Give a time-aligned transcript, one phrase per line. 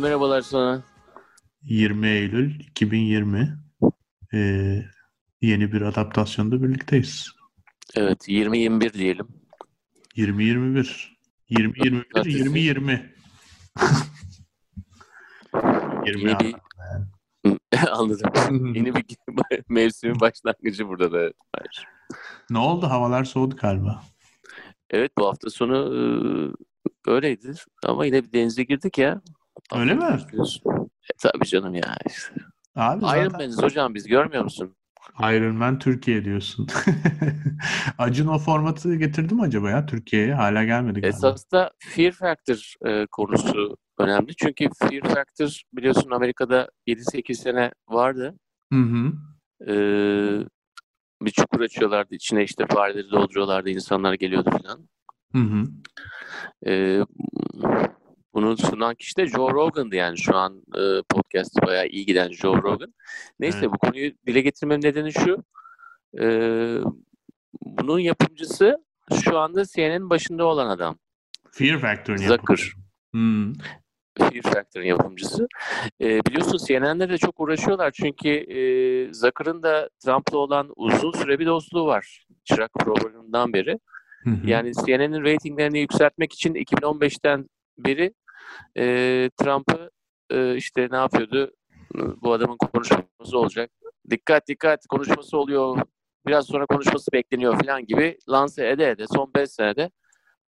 [0.00, 0.82] Merhabalar sana.
[1.62, 3.58] 20 Eylül 2020
[4.34, 4.82] ee,
[5.40, 7.28] yeni bir adaptasyonda birlikteyiz.
[7.94, 9.28] Evet 20-21 diyelim.
[10.16, 11.08] 20-21
[11.50, 13.00] 20-21 20-20
[16.06, 16.54] Yeni bir
[17.90, 18.74] anladım.
[18.74, 19.04] Yeni bir
[19.68, 21.18] mevsimin başlangıcı burada da.
[21.56, 21.86] Hayır.
[22.50, 22.86] Ne oldu?
[22.86, 24.02] Havalar soğudu galiba.
[24.90, 26.00] Evet bu hafta sonu e,
[27.10, 27.52] öyleydi.
[27.84, 29.20] Ama yine bir denize girdik ya.
[29.74, 30.04] Öyle mi?
[30.04, 31.96] E, tabii canım ya.
[32.06, 32.34] Işte.
[32.76, 33.32] Abi Iron zaten...
[33.32, 34.76] Man'iz hocam biz görmüyor musun?
[35.18, 36.66] Iron Man Türkiye diyorsun.
[37.98, 40.34] Acun o formatı getirdi mi acaba ya Türkiye'ye?
[40.34, 41.00] Hala gelmedi.
[41.02, 44.36] Esas da Fear Factor e, konusu önemli.
[44.36, 48.34] Çünkü Fear Factor biliyorsun Amerika'da 7-8 sene vardı.
[48.72, 49.12] Hı hı.
[49.70, 49.74] E,
[51.22, 52.14] bir çukur açıyorlardı.
[52.14, 53.70] içine işte fareleri dolduruyorlardı.
[53.70, 54.88] insanlar geliyordu falan.
[55.32, 55.64] Hı hı.
[56.66, 57.04] E,
[58.40, 62.62] bunu sunan kişi de Joe Rogan'dı yani şu an e, podcast bayağı iyi giden Joe
[62.62, 62.94] Rogan.
[63.40, 63.70] Neyse evet.
[63.72, 65.44] bu konuyu dile getirmem nedeni şu.
[66.20, 66.24] E,
[67.62, 68.84] bunun yapımcısı
[69.24, 70.98] şu anda CNN'in başında olan adam.
[71.50, 72.72] Fear Factor'ın Zucker.
[73.12, 73.52] Hmm.
[74.18, 75.48] Fear Factor'ın yapımcısı.
[76.00, 78.58] E, biliyorsun CNN'de de çok uğraşıyorlar çünkü e,
[79.14, 82.26] Zucker'ın da Trump'la olan uzun süre bir dostluğu var.
[82.44, 83.78] Çırak programından beri.
[84.24, 84.50] Hı hı.
[84.50, 87.46] Yani CNN'in reytinglerini yükseltmek için 2015'ten
[87.78, 88.14] beri
[88.76, 88.84] e,
[89.36, 89.90] Trump'ı
[90.30, 91.52] e, işte ne yapıyordu?
[91.94, 93.70] Bu adamın konuşması olacak.
[94.10, 95.82] Dikkat dikkat konuşması oluyor.
[96.26, 99.90] Biraz sonra konuşması bekleniyor falan gibi lanse ede ede son 5 senede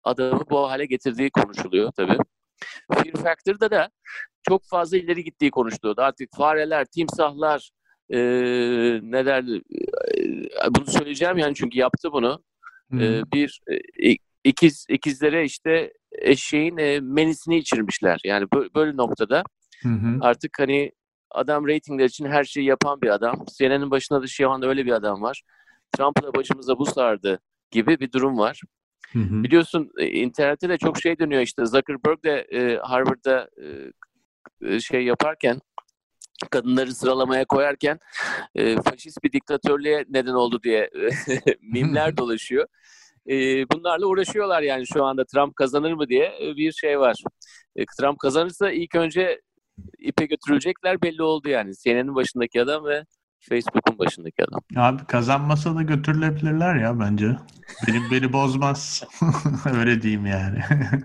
[0.05, 2.19] adamı bu hale getirdiği konuşuluyor tabii.
[2.93, 3.91] Fear Factor'da da
[4.49, 6.03] çok fazla ileri gittiği konuşuluyordu.
[6.03, 7.71] Artık fareler, timsahlar
[8.11, 8.19] e,
[9.03, 9.63] ne derdi?
[10.67, 12.43] E, bunu söyleyeceğim yani çünkü yaptı bunu.
[12.91, 13.01] Hmm.
[13.01, 13.61] E, bir
[14.03, 18.21] e, ikiz ikizlere işte eşeğin e, menisini içirmişler.
[18.25, 19.43] Yani böyle, böyle noktada
[19.83, 20.19] hı hı.
[20.21, 20.93] artık hani
[21.31, 23.45] adam reytingler için her şeyi yapan bir adam.
[23.59, 25.43] CNN'in başında da şu anda öyle bir adam var.
[25.93, 28.61] Trump'la başımıza bu sardı gibi bir durum var.
[29.13, 29.43] Hı hı.
[29.43, 33.49] Biliyorsun internette de çok şey dönüyor işte Zuckerberg de e, Harvard'da
[34.63, 35.61] e, şey yaparken
[36.51, 37.99] kadınları sıralamaya koyarken
[38.55, 40.91] e, faşist bir diktatörlüğe neden oldu diye
[41.61, 42.67] mimler dolaşıyor.
[43.31, 47.17] E, bunlarla uğraşıyorlar yani şu anda Trump kazanır mı diye bir şey var.
[47.77, 49.41] E, Trump kazanırsa ilk önce
[49.99, 51.73] ipe götürülecekler belli oldu yani.
[51.85, 53.05] CNN'in başındaki adam ve
[53.41, 54.61] Facebook'un başındaki adam.
[54.77, 57.37] Abi kazanmasa da götürülebilirler ya bence.
[57.89, 59.05] Benim beni bozmaz.
[59.79, 60.59] Öyle diyeyim yani.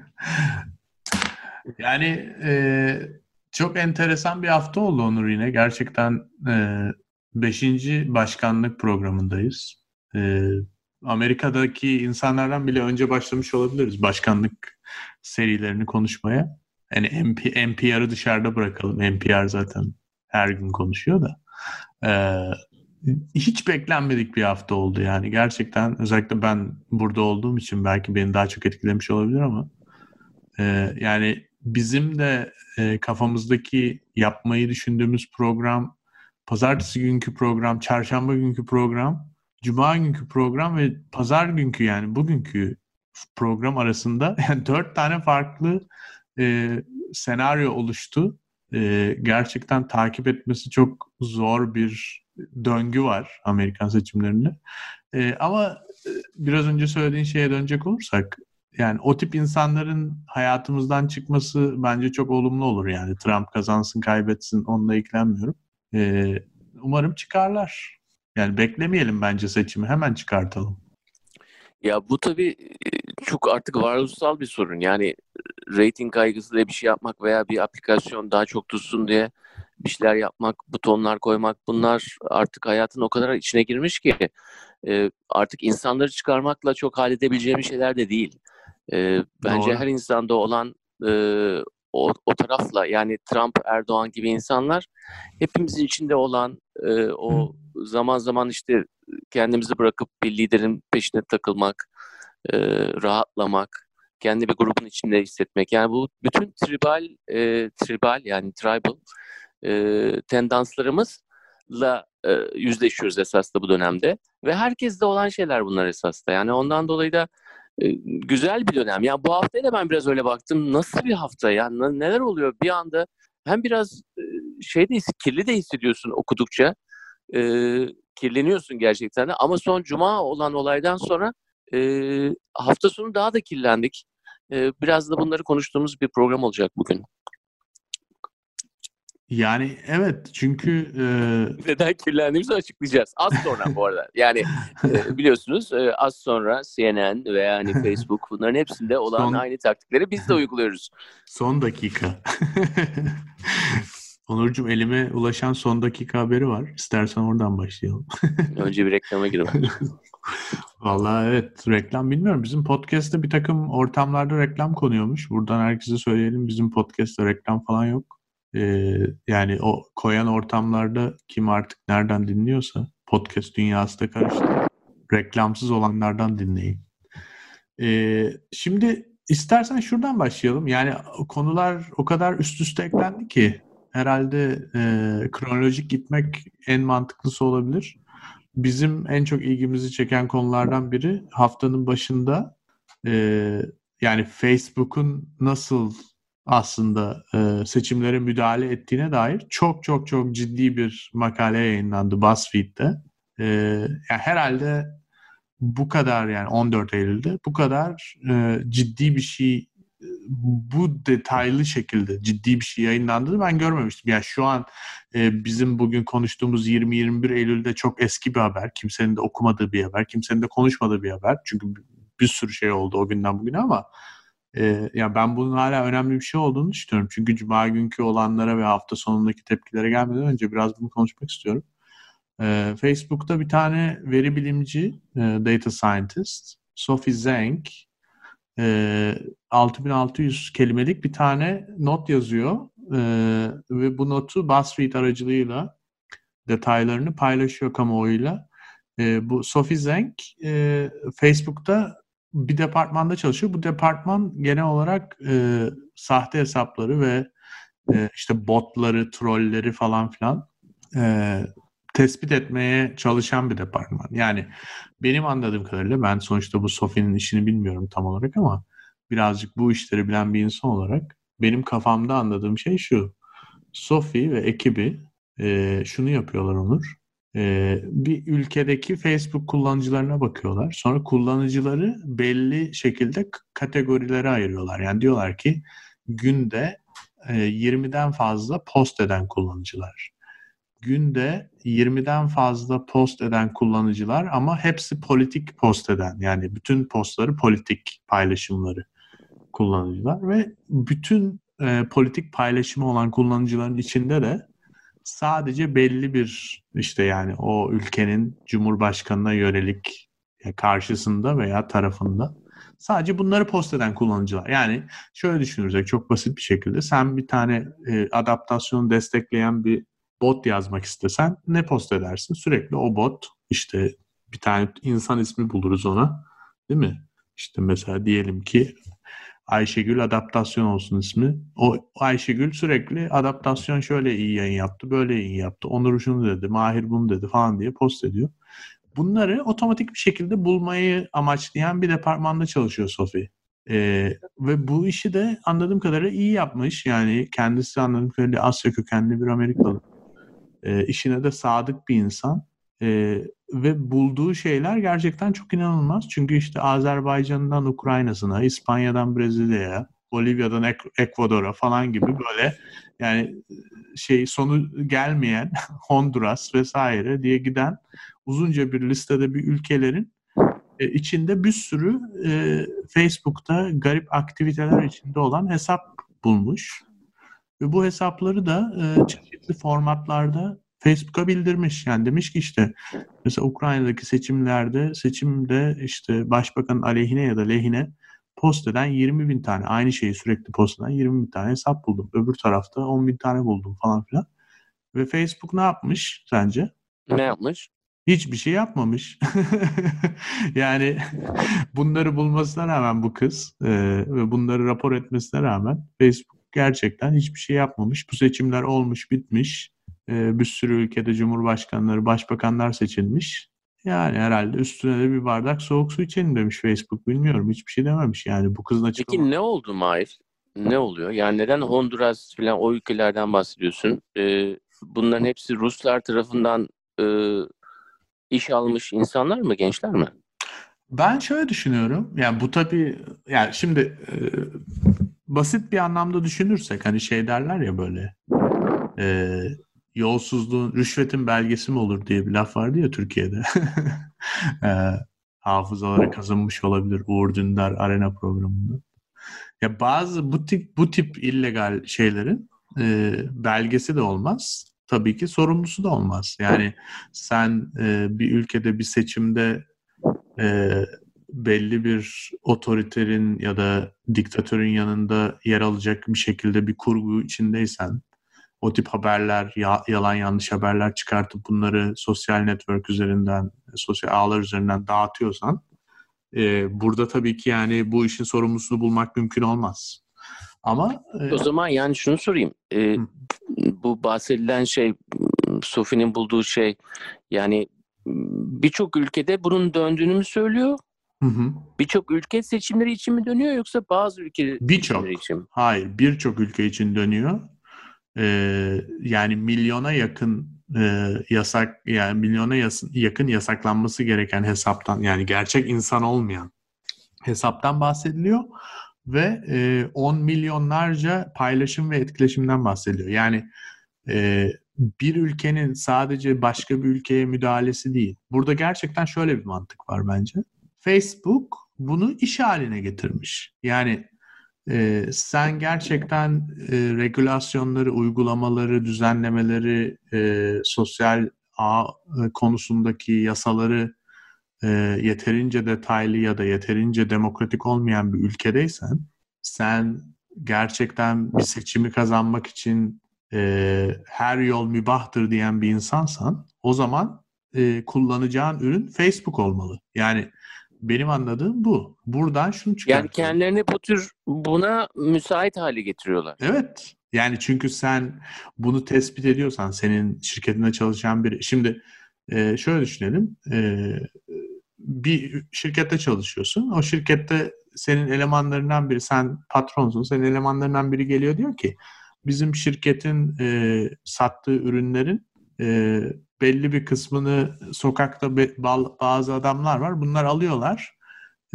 [1.77, 3.01] yani e,
[3.51, 5.51] çok enteresan bir hafta oldu Onur yine.
[5.51, 6.85] Gerçekten e,
[7.35, 9.85] beşinci başkanlık programındayız.
[10.15, 10.49] E,
[11.05, 14.79] Amerika'daki insanlardan bile önce başlamış olabiliriz başkanlık
[15.21, 16.59] serilerini konuşmaya.
[16.95, 19.15] Yani MP, NPR'ı dışarıda bırakalım.
[19.15, 19.93] NPR zaten
[20.27, 21.41] her gün konuşuyor da.
[22.05, 22.37] Ee,
[23.35, 25.31] hiç beklenmedik bir hafta oldu yani.
[25.31, 29.69] Gerçekten özellikle ben burada olduğum için belki beni daha çok etkilemiş olabilir ama
[30.59, 35.97] e, yani bizim de e, kafamızdaki yapmayı düşündüğümüz program
[36.45, 39.34] pazartesi günkü program, çarşamba günkü program,
[39.65, 42.77] cuma günkü program ve pazar günkü yani bugünkü
[43.35, 45.81] program arasında yani dört tane farklı
[46.39, 46.75] e,
[47.13, 48.39] senaryo oluştu
[48.73, 52.25] e, gerçekten takip etmesi çok zor bir
[52.65, 54.55] döngü var Amerikan seçimlerinde.
[55.13, 55.77] E, ama
[56.35, 58.37] biraz önce söylediğin şeye dönecek olursak
[58.77, 63.15] yani o tip insanların hayatımızdan çıkması bence çok olumlu olur yani.
[63.15, 65.55] Trump kazansın kaybetsin onunla ilgilenmiyorum.
[65.93, 66.33] E,
[66.81, 67.99] umarım çıkarlar.
[68.35, 70.77] Yani beklemeyelim bence seçimi hemen çıkartalım.
[71.83, 72.55] Ya bu tabii
[73.23, 74.79] çok artık varoluşsal bir sorun.
[74.79, 75.15] Yani
[75.69, 79.31] rating kaygısı diye bir şey yapmak veya bir aplikasyon daha çok tutsun diye
[79.79, 84.15] bir şeyler yapmak, butonlar koymak bunlar artık hayatın o kadar içine girmiş ki
[84.87, 88.39] e, artık insanları çıkarmakla çok halledebileceğimiz şeyler de değil.
[88.93, 89.79] E, bence Doğru.
[89.79, 90.75] her insanda olan
[91.07, 91.11] e,
[91.93, 94.85] o, o tarafla yani Trump, Erdoğan gibi insanlar
[95.39, 98.83] hepimizin içinde olan e, o zaman zaman işte
[99.31, 101.75] kendimizi bırakıp bir liderin peşine takılmak,
[102.53, 102.59] e,
[103.01, 103.89] rahatlamak,
[104.19, 105.71] kendi bir grubun içinde hissetmek.
[105.71, 108.95] Yani bu bütün tribal, e, tribal yani tribal
[109.65, 114.17] e, tendanslarımızla e, yüzleşiyoruz esasında bu dönemde.
[114.45, 116.31] Ve herkeste olan şeyler bunlar esasında.
[116.31, 117.27] Yani ondan dolayı da
[117.79, 119.03] e, güzel bir dönem.
[119.03, 120.73] Yani bu haftaya da ben biraz öyle baktım.
[120.73, 121.69] Nasıl bir hafta ya?
[121.69, 122.53] Neler oluyor?
[122.61, 123.07] Bir anda
[123.45, 124.23] hem biraz e,
[124.61, 126.75] şey de kirli de hissediyorsun okudukça.
[127.35, 127.39] E,
[128.15, 129.33] kirleniyorsun gerçekten de.
[129.33, 131.31] Ama son cuma olan olaydan sonra
[131.73, 131.79] e,
[132.53, 134.05] hafta sonu daha da kirlendik.
[134.51, 137.03] E, biraz da bunları konuştuğumuz bir program olacak bugün.
[139.35, 141.03] Yani evet çünkü e...
[141.71, 143.13] neden kirlendiğimizi açıklayacağız.
[143.17, 144.07] Az sonra bu arada.
[144.15, 144.43] Yani
[144.83, 149.33] e, biliyorsunuz e, az sonra CNN veya hani Facebook bunların hepsinde olan son...
[149.33, 150.89] aynı taktikleri biz de uyguluyoruz.
[151.25, 152.21] Son dakika.
[154.27, 156.69] Onurcuğum elime ulaşan son dakika haberi var.
[156.77, 158.07] İstersen oradan başlayalım.
[158.57, 159.69] Önce bir reklama girelim.
[160.79, 162.43] Vallahi evet reklam bilmiyorum.
[162.43, 165.29] Bizim podcast'te bir takım ortamlarda reklam konuyormuş.
[165.29, 168.14] Buradan herkese söyleyelim bizim podcast'te reklam falan yok.
[168.55, 168.97] Ee,
[169.27, 174.45] yani o koyan ortamlarda kim artık nereden dinliyorsa podcast dünyası da karıştı.
[175.13, 176.79] Reklamsız olanlardan dinleyin.
[177.81, 180.67] Ee, şimdi istersen şuradan başlayalım.
[180.67, 180.93] Yani
[181.29, 183.61] konular o kadar üst üste eklendi ki
[183.91, 184.81] herhalde e,
[185.31, 187.99] kronolojik gitmek en mantıklısı olabilir.
[188.55, 192.57] Bizim en çok ilgimizi çeken konulardan biri haftanın başında
[193.07, 193.11] e,
[194.01, 195.93] yani Facebook'un nasıl
[196.45, 203.01] aslında e, seçimlere müdahale ettiğine dair çok çok çok ciddi bir makale yayınlandı BuzzFeed'de.
[203.39, 203.45] E,
[204.09, 204.85] yani herhalde
[205.59, 209.69] bu kadar yani 14 Eylül'de bu kadar e, ciddi bir şey
[210.29, 214.11] bu detaylı şekilde ciddi bir şey yayınlandığını ben görmemiştim.
[214.11, 214.65] Yani şu an
[215.15, 218.71] e, bizim bugün konuştuğumuz 20-21 Eylül'de çok eski bir haber.
[218.75, 220.07] Kimsenin de okumadığı bir haber.
[220.07, 221.37] Kimsenin de konuşmadığı bir haber.
[221.45, 221.67] Çünkü
[222.19, 223.85] bir sürü şey oldu o günden bugüne ama
[224.57, 227.09] e, yani ben bunun hala önemli bir şey olduğunu düşünüyorum.
[227.11, 231.63] Çünkü Cuma günkü olanlara ve hafta sonundaki tepkilere gelmeden önce biraz bunu konuşmak istiyorum.
[232.41, 237.65] E, Facebook'ta bir tane veri bilimci, e, data scientist, Sophie Zhang,
[238.59, 239.15] e,
[239.51, 242.99] 6600 kelimelik bir tane not yazıyor e,
[243.71, 245.77] ve bu notu BuzzFeed aracılığıyla
[246.47, 248.49] detaylarını paylaşıyor kamuoyuyla.
[248.99, 250.13] E, bu Sophie Zhang
[250.43, 252.04] e, Facebook'ta
[252.35, 253.53] bir departmanda çalışıyor.
[253.53, 255.65] Bu departman genel olarak e,
[255.95, 257.27] sahte hesapları ve
[257.93, 260.49] e, işte botları, trolleri falan filan
[260.95, 261.41] e,
[261.93, 264.07] tespit etmeye çalışan bir departman.
[264.11, 264.47] Yani
[265.01, 268.63] benim anladığım kadarıyla ben sonuçta bu Sophie'nin işini bilmiyorum tam olarak ama
[269.11, 273.15] birazcık bu işleri bilen bir insan olarak benim kafamda anladığım şey şu.
[273.73, 275.01] Sophie ve ekibi
[275.39, 276.95] e, şunu yapıyorlar Onur.
[277.35, 280.71] E, bir ülkedeki Facebook kullanıcılarına bakıyorlar.
[280.71, 284.79] Sonra kullanıcıları belli şekilde kategorilere ayırıyorlar.
[284.79, 285.63] Yani diyorlar ki
[286.07, 286.81] günde
[287.27, 290.15] e, 20'den fazla post eden kullanıcılar
[290.85, 298.01] günde 20'den fazla post eden kullanıcılar ama hepsi politik post eden yani bütün postları politik
[298.07, 298.85] paylaşımları
[299.53, 304.47] kullanıcılar ve bütün e, politik paylaşımı olan kullanıcıların içinde de
[305.05, 310.09] sadece belli bir işte yani o ülkenin cumhurbaşkanına yönelik
[310.55, 312.35] karşısında veya tarafında
[312.77, 314.49] sadece bunları post eden kullanıcılar.
[314.49, 319.85] Yani şöyle düşünürsek çok basit bir şekilde sen bir tane e, adaptasyonu destekleyen bir
[320.21, 322.33] bot yazmak istesen ne post edersin?
[322.33, 323.91] Sürekli o bot işte
[324.33, 326.25] bir tane insan ismi buluruz ona.
[326.69, 327.05] Değil mi?
[327.37, 328.75] İşte mesela diyelim ki
[329.47, 331.37] Ayşegül adaptasyon olsun ismi.
[331.55, 335.67] O Ayşegül sürekli adaptasyon şöyle iyi yayın yaptı, böyle iyi yaptı.
[335.67, 338.29] Onur şunu dedi, Mahir bunu dedi falan diye post ediyor.
[338.95, 343.29] Bunları otomatik bir şekilde bulmayı amaçlayan bir departmanda çalışıyor Sophie.
[343.69, 346.85] Ee, ve bu işi de anladığım kadarıyla iyi yapmış.
[346.85, 349.81] Yani kendisi anladığım kadarıyla Asya kökenli bir Amerikalı.
[350.63, 352.45] Ee, işine de sadık bir insan.
[352.81, 353.21] Ee,
[353.53, 356.09] ve bulduğu şeyler gerçekten çok inanılmaz.
[356.09, 362.55] Çünkü işte Azerbaycan'dan Ukrayna'sına, İspanya'dan Brezilya'ya, Bolivya'dan Ek- Ekvador'a falan gibi böyle
[362.99, 363.35] yani
[363.95, 365.51] şey sonu gelmeyen
[365.87, 367.77] Honduras vesaire diye giden
[368.25, 370.13] uzunca bir listede bir ülkelerin
[370.79, 375.81] e, içinde bir sürü e, Facebook'ta garip aktiviteler içinde olan hesap
[376.23, 376.83] bulmuş.
[377.61, 381.87] Ve bu hesapları da e, çeşitli formatlarda Facebook'a bildirmiş.
[381.87, 382.73] Yani demiş ki işte
[383.25, 387.91] mesela Ukrayna'daki seçimlerde seçimde işte başbakanın aleyhine ya da lehine
[388.35, 392.09] post eden 20 bin tane aynı şeyi sürekli post eden 20 bin tane hesap buldum.
[392.13, 394.25] Öbür tarafta 10 bin tane buldum falan filan.
[394.95, 396.73] Ve Facebook ne yapmış sence?
[397.09, 397.69] Ne yapmış?
[398.07, 399.19] Hiçbir şey yapmamış.
[400.55, 400.97] yani
[401.75, 403.69] bunları bulmasına rağmen bu kız e,
[404.07, 408.11] ve bunları rapor etmesine rağmen Facebook gerçekten hiçbir şey yapmamış.
[408.11, 409.74] Bu seçimler olmuş bitmiş
[410.09, 413.49] e, bir sürü ülkede cumhurbaşkanları, başbakanlar seçilmiş.
[413.83, 417.07] Yani herhalde üstüne de bir bardak soğuk su içelim demiş Facebook.
[417.07, 419.21] Bilmiyorum hiçbir şey dememiş yani bu kızın açıklaması.
[419.21, 420.19] Peki ne oldu Mahir?
[420.55, 421.11] Ne oluyor?
[421.11, 424.01] Yani neden Honduras falan o ülkelerden bahsediyorsun?
[424.17, 426.69] Ee, bunların hepsi Ruslar tarafından
[426.99, 427.05] e,
[428.29, 430.07] iş almış insanlar mı, gençler mi?
[430.89, 432.13] Ben şöyle düşünüyorum.
[432.15, 434.15] Yani bu tabii yani şimdi e,
[435.27, 438.15] basit bir anlamda düşünürsek hani şey derler ya böyle
[438.99, 439.37] e,
[439.95, 443.41] yolsuzluğun, rüşvetin belgesi mi olur diye bir laf vardı ya Türkiye'de.
[444.63, 444.69] e,
[445.39, 448.73] hafızaları kazınmış olabilir Uğur Dündar Arena programında.
[449.61, 452.49] Ya bazı bu tip bu tip illegal şeylerin
[452.79, 454.71] e, belgesi de olmaz.
[454.87, 456.37] Tabii ki sorumlusu da olmaz.
[456.39, 456.73] Yani
[457.11, 459.65] sen e, bir ülkede bir seçimde
[460.39, 460.71] e,
[461.33, 468.01] belli bir otoriterin ya da diktatörün yanında yer alacak bir şekilde bir kurgu içindeysen
[468.65, 474.87] o tip haberler, ya, yalan yanlış haberler çıkartıp bunları sosyal network üzerinden, sosyal ağlar üzerinden
[474.87, 475.61] dağıtıyorsan
[476.35, 479.99] e, burada tabii ki yani bu işin sorumlusunu bulmak mümkün olmaz.
[480.63, 482.53] Ama e, o zaman yani şunu sorayım.
[482.73, 482.95] E,
[483.57, 484.93] bu bahsedilen şey
[485.63, 486.75] Sofi'nin bulduğu şey
[487.31, 487.67] yani
[488.61, 490.77] birçok ülkede bunun döndüğünü mü söylüyor?
[491.79, 496.95] Birçok ülke seçimleri için mi dönüyor yoksa bazı ülke birçok için Hayır, birçok ülke için
[496.95, 497.39] dönüyor.
[498.17, 505.69] Ee, yani milyona yakın e, yasak yani milyona yas- yakın yasaklanması gereken hesaptan yani gerçek
[505.69, 506.51] insan olmayan
[507.23, 508.43] hesaptan bahsediliyor
[509.07, 513.09] ve e, 10 milyonlarca paylaşım ve etkileşimden bahsediyor.
[513.09, 513.45] Yani
[514.09, 518.15] e, bir ülkenin sadece başka bir ülkeye müdahalesi değil.
[518.31, 520.39] Burada gerçekten şöyle bir mantık var bence.
[520.79, 523.53] Facebook bunu iş haline getirmiş.
[523.63, 524.07] Yani
[524.69, 533.95] e, sen gerçekten e, regülasyonları, uygulamaları, düzenlemeleri, e, sosyal ağ e, konusundaki yasaları
[534.63, 534.67] e,
[535.01, 538.99] yeterince detaylı ya da yeterince demokratik olmayan bir ülkedeysen,
[539.41, 540.01] sen
[540.43, 543.01] gerçekten bir seçimi kazanmak için
[543.33, 547.23] e, her yol mübahtır diyen bir insansan, o zaman
[547.55, 549.79] e, kullanacağın ürün Facebook olmalı.
[549.95, 550.31] Yani
[550.81, 551.97] benim anladığım bu.
[552.05, 553.03] Buradan şunu çıkartıyor.
[553.03, 556.35] Yani kendilerini bu tür buna müsait hale getiriyorlar.
[556.41, 556.93] Evet.
[557.13, 558.21] Yani çünkü sen
[558.57, 561.43] bunu tespit ediyorsan senin şirketinde çalışan biri.
[561.43, 561.81] Şimdi
[562.31, 563.37] e, şöyle düşünelim.
[563.51, 563.89] E,
[564.79, 566.71] bir şirkette çalışıyorsun.
[566.71, 571.75] O şirkette senin elemanlarından biri, sen patronsun, senin elemanlarından biri geliyor diyor ki
[572.25, 575.27] bizim şirketin e, sattığı ürünlerin
[575.61, 575.99] e,
[576.41, 578.37] belli bir kısmını sokakta
[579.01, 580.01] bazı adamlar var.
[580.01, 580.95] Bunlar alıyorlar.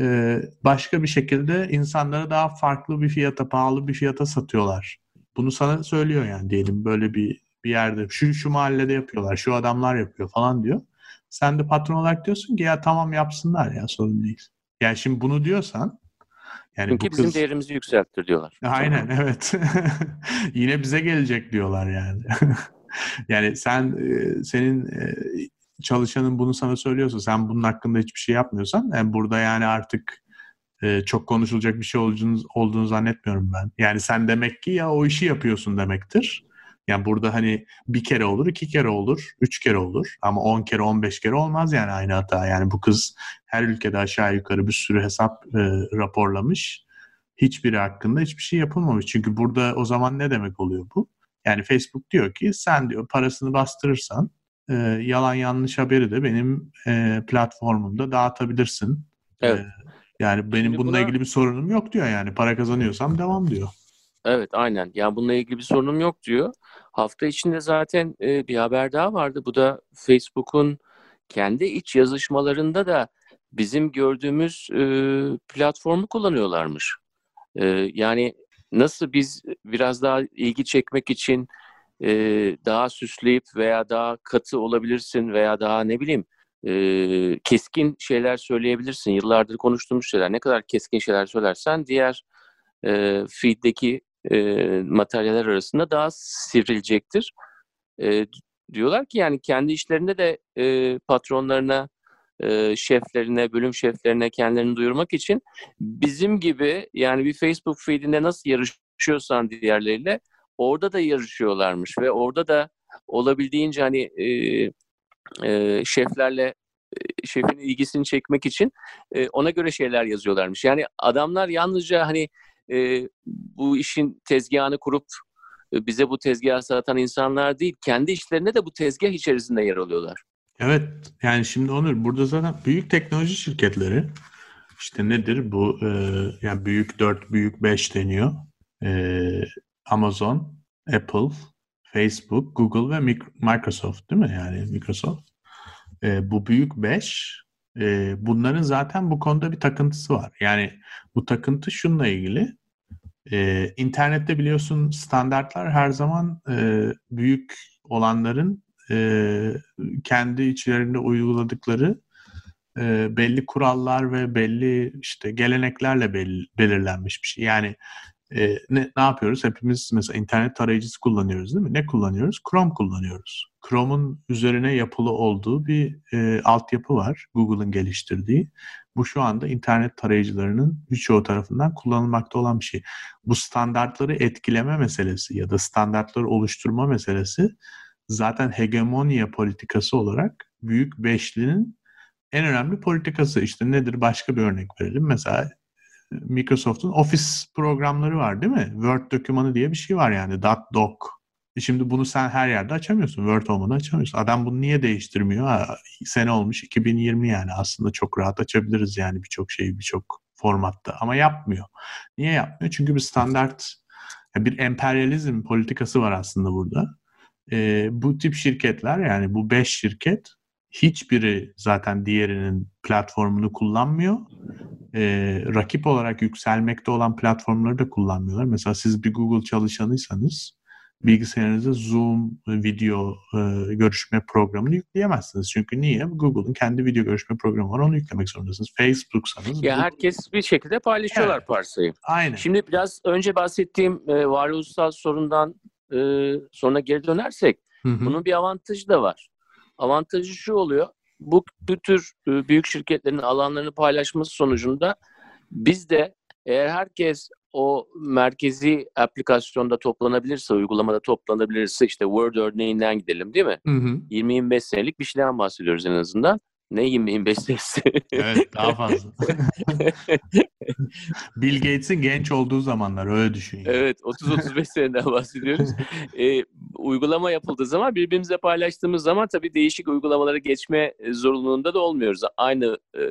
[0.00, 4.98] Ee, başka bir şekilde insanlara daha farklı bir fiyata, pahalı bir fiyata satıyorlar.
[5.36, 9.96] Bunu sana söylüyor yani diyelim böyle bir bir yerde şu şu mahallede yapıyorlar, şu adamlar
[9.96, 10.80] yapıyor falan diyor.
[11.28, 14.42] Sen de patron olarak diyorsun ki ya tamam yapsınlar ya sorun değil.
[14.80, 16.00] Yani şimdi bunu diyorsan
[16.76, 17.34] yani Çünkü bu bizim kız...
[17.34, 18.58] değerimizi yükselttir diyorlar.
[18.62, 19.54] Aynen evet.
[20.54, 22.22] Yine bize gelecek diyorlar yani.
[23.28, 23.96] yani sen
[24.42, 24.88] senin
[25.82, 30.22] çalışanın bunu sana söylüyorsa sen bunun hakkında hiçbir şey yapmıyorsan yani burada yani artık
[31.06, 33.70] çok konuşulacak bir şey olduğunu, olduğunu zannetmiyorum ben.
[33.78, 36.44] Yani sen demek ki ya o işi yapıyorsun demektir.
[36.88, 40.14] Yani burada hani bir kere olur, iki kere olur, üç kere olur.
[40.22, 42.46] Ama on kere, on beş kere olmaz yani aynı hata.
[42.46, 43.14] Yani bu kız
[43.46, 45.58] her ülkede aşağı yukarı bir sürü hesap e,
[45.96, 46.84] raporlamış.
[47.36, 49.06] Hiçbiri hakkında hiçbir şey yapılmamış.
[49.06, 51.08] Çünkü burada o zaman ne demek oluyor bu?
[51.46, 54.30] Yani Facebook diyor ki sen diyor parasını bastırırsan
[54.70, 59.06] e, yalan yanlış haberi de benim e, platformumda dağıtabilirsin.
[59.40, 59.60] E, evet.
[59.60, 59.64] E,
[60.20, 61.00] yani benim Şimdi bununla buna...
[61.00, 62.34] ilgili bir sorunum yok diyor yani.
[62.34, 63.68] Para kazanıyorsam devam diyor.
[64.24, 64.90] Evet aynen.
[64.94, 66.52] Yani bununla ilgili bir sorunum yok diyor.
[66.92, 69.42] Hafta içinde zaten e, bir haber daha vardı.
[69.44, 70.78] Bu da Facebook'un
[71.28, 73.08] kendi iç yazışmalarında da
[73.52, 74.80] bizim gördüğümüz e,
[75.48, 76.94] platformu kullanıyorlarmış.
[77.56, 78.34] E, yani
[78.72, 81.48] nasıl biz biraz daha ilgi çekmek için
[82.02, 82.08] e,
[82.64, 86.24] daha süsleyip veya daha katı olabilirsin veya daha ne bileyim
[86.66, 89.12] e, keskin şeyler söyleyebilirsin.
[89.12, 90.32] Yıllardır konuştuğumuz şeyler.
[90.32, 92.24] Ne kadar keskin şeyler söylersen diğer
[92.86, 94.00] e, feed'deki
[94.30, 94.36] e,
[94.84, 97.32] materyaller arasında daha sivrilecektir.
[98.02, 98.26] E,
[98.72, 101.88] diyorlar ki yani kendi işlerinde de e, patronlarına
[102.42, 105.42] e, şeflerine, bölüm şeflerine kendilerini duyurmak için
[105.80, 110.20] bizim gibi yani bir Facebook feedinde nasıl yarışıyorsan diğerleriyle
[110.58, 112.68] orada da yarışıyorlarmış ve orada da
[113.06, 114.26] olabildiğince hani e,
[115.44, 116.54] e, şeflerle
[116.96, 118.72] e, şefin ilgisini çekmek için
[119.12, 120.64] e, ona göre şeyler yazıyorlarmış.
[120.64, 122.28] Yani adamlar yalnızca hani
[122.72, 125.04] e, bu işin tezgahını kurup
[125.74, 130.22] e, bize bu tezgahı satan insanlar değil, kendi işlerinde de bu tezgah içerisinde yer alıyorlar.
[130.60, 134.04] Evet yani şimdi Onur burada zaten büyük teknoloji şirketleri
[134.80, 135.88] işte nedir bu e,
[136.42, 138.32] yani büyük 4 büyük 5 deniyor.
[138.82, 139.20] E,
[139.86, 140.58] Amazon,
[140.94, 141.28] Apple,
[141.92, 143.00] Facebook, Google ve
[143.40, 145.30] Microsoft değil mi yani Microsoft.
[146.02, 147.40] E, bu büyük 5
[147.80, 150.32] e, bunların zaten bu konuda bir takıntısı var.
[150.40, 150.80] Yani
[151.14, 152.60] bu takıntı şununla ilgili
[153.32, 159.54] E, internette biliyorsun standartlar her zaman e, büyük olanların e,
[160.04, 162.00] kendi içlerinde uyguladıkları
[162.78, 167.44] e, belli kurallar ve belli işte geleneklerle belli, belirlenmiş bir şey.
[167.44, 167.76] Yani
[168.34, 169.44] e, ne, ne yapıyoruz?
[169.44, 171.74] Hepimiz mesela internet tarayıcısı kullanıyoruz değil mi?
[171.74, 172.40] Ne kullanıyoruz?
[172.50, 173.46] Chrome kullanıyoruz.
[173.68, 177.26] Chrome'un üzerine yapılı olduğu bir e, altyapı var.
[177.34, 178.50] Google'ın geliştirdiği.
[178.96, 182.82] Bu şu anda internet tarayıcılarının birçoğu tarafından kullanılmakta olan bir şey.
[183.24, 187.48] Bu standartları etkileme meselesi ya da standartları oluşturma meselesi
[188.10, 191.78] zaten hegemonya politikası olarak büyük beşlinin
[192.32, 193.40] en önemli politikası.
[193.40, 194.00] İşte nedir?
[194.00, 195.06] Başka bir örnek verelim.
[195.06, 195.50] Mesela
[196.10, 197.24] Microsoft'un Office
[197.54, 198.70] programları var değil mi?
[198.72, 200.42] Word dokümanı diye bir şey var yani.
[200.74, 200.96] .doc.
[201.56, 203.22] E şimdi bunu sen her yerde açamıyorsun.
[203.22, 204.18] Word olmadan açamıyorsun.
[204.18, 205.46] Adam bunu niye değiştirmiyor?
[205.46, 207.52] Ha, sene olmuş 2020 yani.
[207.52, 210.96] Aslında çok rahat açabiliriz yani birçok şeyi birçok formatta.
[211.00, 211.66] Ama yapmıyor.
[212.18, 212.70] Niye yapmıyor?
[212.70, 213.74] Çünkü bir standart,
[214.36, 216.99] bir emperyalizm politikası var aslında burada.
[217.52, 220.28] E, bu tip şirketler yani bu beş şirket
[220.70, 224.18] hiçbiri zaten diğerinin platformunu kullanmıyor.
[224.94, 228.44] Ee, rakip olarak yükselmekte olan platformları da kullanmıyorlar.
[228.44, 230.60] Mesela siz bir Google çalışanıysanız
[231.02, 235.50] bilgisayarınıza Zoom video e, görüşme programını yükleyemezsiniz.
[235.50, 236.04] Çünkü niye?
[236.04, 237.78] Google'un kendi video görüşme programı var.
[237.78, 238.68] Onu yüklemek zorundasınız.
[238.76, 239.62] Facebook'sanız...
[239.62, 241.48] Ya herkes bir şekilde paylaşıyorlar evet.
[241.48, 241.92] parsayı.
[242.02, 242.36] Aynen.
[242.36, 245.54] Şimdi biraz önce bahsettiğim e, varoluşsal sorundan
[245.94, 248.06] e, sonra geri dönersek hı hı.
[248.06, 249.28] bunun bir avantajı da var.
[249.78, 250.88] Avantajı şu oluyor.
[251.20, 254.94] Bu, bu tür e, büyük şirketlerin alanlarını paylaşması sonucunda
[255.50, 256.14] biz de
[256.46, 263.58] eğer herkes o merkezi aplikasyonda toplanabilirse, uygulamada toplanabilirse işte Word örneğinden gidelim değil mi?
[264.10, 266.40] 20-25 senelik bir şeyden bahsediyoruz en azından.
[266.70, 267.82] Ne 25 senesi?
[268.12, 269.10] evet daha fazla.
[271.36, 273.62] Bill Gates'in genç olduğu zamanlar öyle düşün.
[273.66, 275.70] Evet 30-35 seneden bahsediyoruz.
[276.18, 276.44] e,
[276.78, 282.20] uygulama yapıldığı zaman birbirimize paylaştığımız zaman tabii değişik uygulamaları geçme zorunluluğunda da olmuyoruz.
[282.36, 283.02] Aynı e,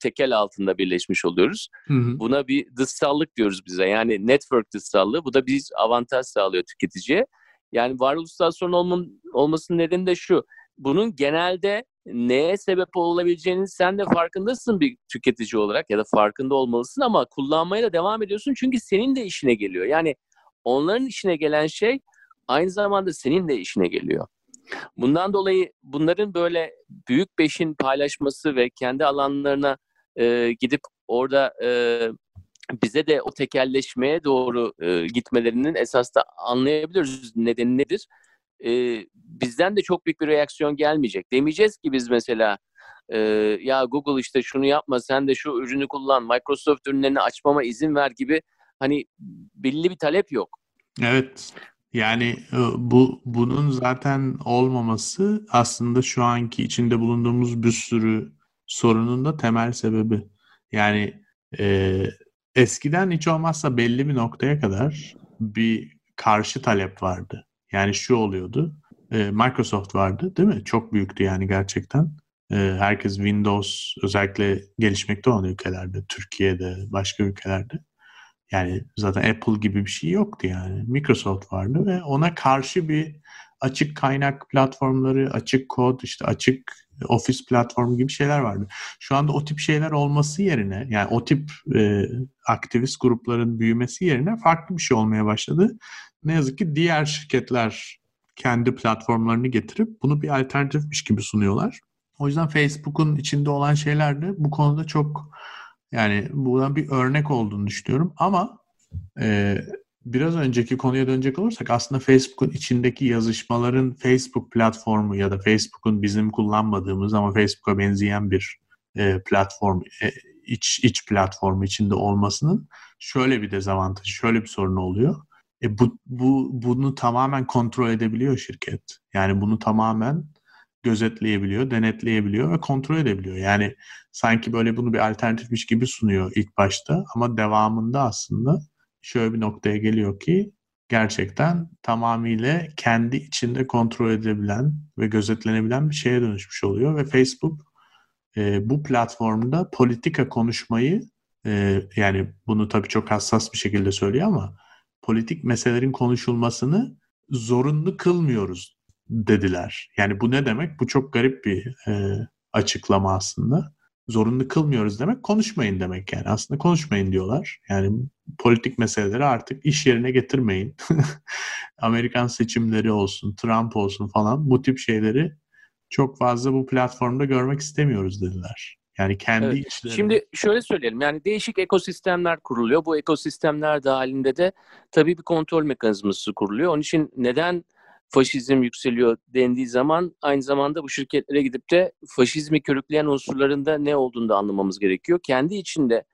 [0.00, 1.68] tekel altında birleşmiş oluyoruz.
[1.86, 2.18] Hı hı.
[2.18, 3.86] Buna bir dışsallık diyoruz bize.
[3.86, 5.24] Yani network dışsallığı.
[5.24, 7.26] Bu da biz avantaj sağlıyor tüketiciye.
[7.72, 10.44] Yani varoluşsal sorun olmanın, olmasının nedeni de şu.
[10.78, 17.00] Bunun genelde neye sebep olabileceğini sen de farkındasın bir tüketici olarak ya da farkında olmalısın
[17.02, 19.86] ama kullanmaya da devam ediyorsun çünkü senin de işine geliyor.
[19.86, 20.16] Yani
[20.64, 22.00] onların işine gelen şey
[22.48, 24.26] aynı zamanda senin de işine geliyor.
[24.96, 26.74] Bundan dolayı bunların böyle
[27.08, 29.78] büyük beşin paylaşması ve kendi alanlarına
[30.16, 31.68] e, gidip orada e,
[32.82, 38.06] bize de o tekelleşmeye doğru e, gitmelerinin esas da anlayabiliyoruz nedeni nedir
[38.64, 41.32] e, bizden de çok büyük bir reaksiyon gelmeyecek.
[41.32, 42.58] Demeyeceğiz ki biz mesela
[43.08, 43.18] e,
[43.60, 48.10] ya Google işte şunu yapma sen de şu ürünü kullan Microsoft ürünlerini açmama izin ver
[48.10, 48.42] gibi
[48.78, 49.04] hani
[49.54, 50.58] belli bir talep yok.
[51.02, 51.52] Evet.
[51.92, 52.36] Yani
[52.76, 58.32] bu bunun zaten olmaması aslında şu anki içinde bulunduğumuz bir sürü
[58.66, 60.22] sorunun da temel sebebi.
[60.72, 61.24] Yani
[61.58, 62.02] e,
[62.54, 67.46] eskiden hiç olmazsa belli bir noktaya kadar bir karşı talep vardı.
[67.74, 68.76] Yani şu oluyordu.
[69.12, 70.64] E, Microsoft vardı değil mi?
[70.64, 72.10] Çok büyüktü yani gerçekten.
[72.50, 77.74] E, herkes Windows özellikle gelişmekte olan ülkelerde, Türkiye'de, başka ülkelerde.
[78.52, 80.84] Yani zaten Apple gibi bir şey yoktu yani.
[80.86, 83.16] Microsoft vardı ve ona karşı bir
[83.60, 86.72] açık kaynak platformları, açık kod, işte açık
[87.08, 88.68] ofis platformu gibi şeyler vardı.
[89.00, 92.04] Şu anda o tip şeyler olması yerine yani o tip e,
[92.48, 95.78] aktivist grupların büyümesi yerine farklı bir şey olmaya başladı
[96.24, 97.98] ne yazık ki diğer şirketler
[98.36, 101.80] kendi platformlarını getirip bunu bir alternatifmiş gibi sunuyorlar.
[102.18, 105.30] O yüzden Facebook'un içinde olan şeyler de bu konuda çok
[105.92, 108.14] yani buradan bir örnek olduğunu düşünüyorum.
[108.16, 108.58] Ama
[109.20, 109.58] e,
[110.06, 116.30] biraz önceki konuya dönecek olursak aslında Facebook'un içindeki yazışmaların Facebook platformu ya da Facebook'un bizim
[116.30, 118.58] kullanmadığımız ama Facebook'a benzeyen bir
[118.96, 120.10] e, platform, e,
[120.46, 125.16] iç, iç platformu içinde olmasının şöyle bir dezavantajı, şöyle bir sorunu oluyor.
[125.64, 128.82] E bu, bu bunu tamamen kontrol edebiliyor şirket.
[129.14, 130.24] Yani bunu tamamen
[130.82, 133.36] gözetleyebiliyor, denetleyebiliyor ve kontrol edebiliyor.
[133.36, 133.74] Yani
[134.12, 138.58] sanki böyle bunu bir alternatifmiş gibi sunuyor ilk başta ama devamında aslında
[139.02, 140.52] şöyle bir noktaya geliyor ki
[140.88, 147.60] gerçekten tamamıyla kendi içinde kontrol edebilen ve gözetlenebilen bir şeye dönüşmüş oluyor ve Facebook
[148.36, 151.02] e, bu platformda politika konuşmayı
[151.46, 154.56] e, yani bunu tabii çok hassas bir şekilde söylüyor ama
[155.04, 156.96] politik meselelerin konuşulmasını
[157.30, 159.90] zorunlu kılmıyoruz dediler.
[159.96, 160.80] Yani bu ne demek?
[160.80, 162.18] Bu çok garip bir e,
[162.52, 163.74] açıklama aslında.
[164.08, 166.28] zorunlu kılmıyoruz demek konuşmayın demek yani.
[166.28, 167.60] Aslında konuşmayın diyorlar.
[167.68, 167.98] Yani
[168.38, 170.76] politik meseleleri artık iş yerine getirmeyin.
[171.78, 175.32] Amerikan seçimleri olsun, Trump olsun falan bu tip şeyleri
[175.90, 178.78] çok fazla bu platformda görmek istemiyoruz dediler.
[178.98, 179.66] Yani kendi evet.
[179.66, 179.94] işleri.
[179.94, 181.00] Şimdi şöyle söyleyelim.
[181.00, 182.84] Yani değişik ekosistemler kuruluyor.
[182.84, 184.52] Bu ekosistemler dahilinde de
[184.92, 186.72] tabii bir kontrol mekanizması kuruluyor.
[186.72, 187.64] Onun için neden
[188.08, 193.96] faşizm yükseliyor dendiği zaman aynı zamanda bu şirketlere gidip de faşizmi körükleyen unsurların da ne
[193.96, 195.20] olduğunu da anlamamız gerekiyor.
[195.22, 196.04] Kendi içinde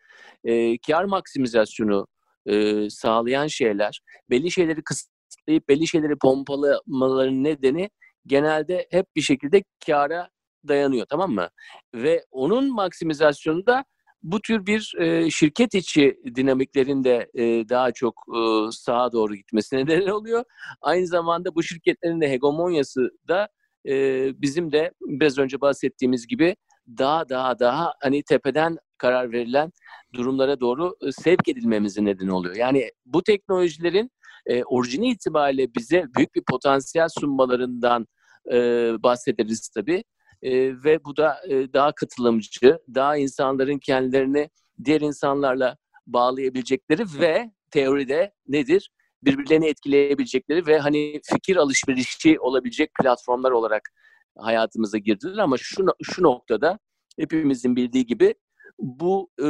[0.45, 2.07] e, kar maksimizasyonu
[2.47, 7.91] e, sağlayan şeyler, belli şeyleri kısıtlayıp belli şeyleri pompalamaların nedeni
[8.27, 10.29] genelde hep bir şekilde kara
[10.69, 11.49] dayanıyor tamam mı?
[11.95, 13.85] Ve onun maksimizasyonu da
[14.23, 18.41] bu tür bir e, şirket içi dinamiklerin de e, daha çok e,
[18.73, 20.45] sağa doğru gitmesine neden oluyor.
[20.81, 23.49] Aynı zamanda bu şirketlerin de hegemonyası da
[23.89, 23.95] e,
[24.43, 26.57] bizim de biraz önce bahsettiğimiz gibi
[26.99, 29.73] daha daha daha hani tepeden karar verilen
[30.15, 32.57] durumlara doğru e, sevk edilmemizin nedeni oluyor.
[32.57, 34.11] Yani bu teknolojilerin
[34.47, 38.07] e, orijini itibariyle bize büyük bir potansiyel sunmalarından
[38.53, 38.57] e,
[39.03, 40.05] bahsederiz tabii
[40.43, 40.51] e,
[40.85, 44.51] ve bu da e, daha katılımcı, daha insanların kendilerini
[44.85, 45.77] diğer insanlarla
[46.07, 48.91] bağlayabilecekleri ve teoride nedir?
[49.23, 53.83] Birbirlerini etkileyebilecekleri ve hani fikir alışverişi olabilecek platformlar olarak
[54.39, 56.79] hayatımıza girdiler ama şu şu noktada
[57.19, 58.35] hepimizin bildiği gibi
[58.79, 59.49] bu e,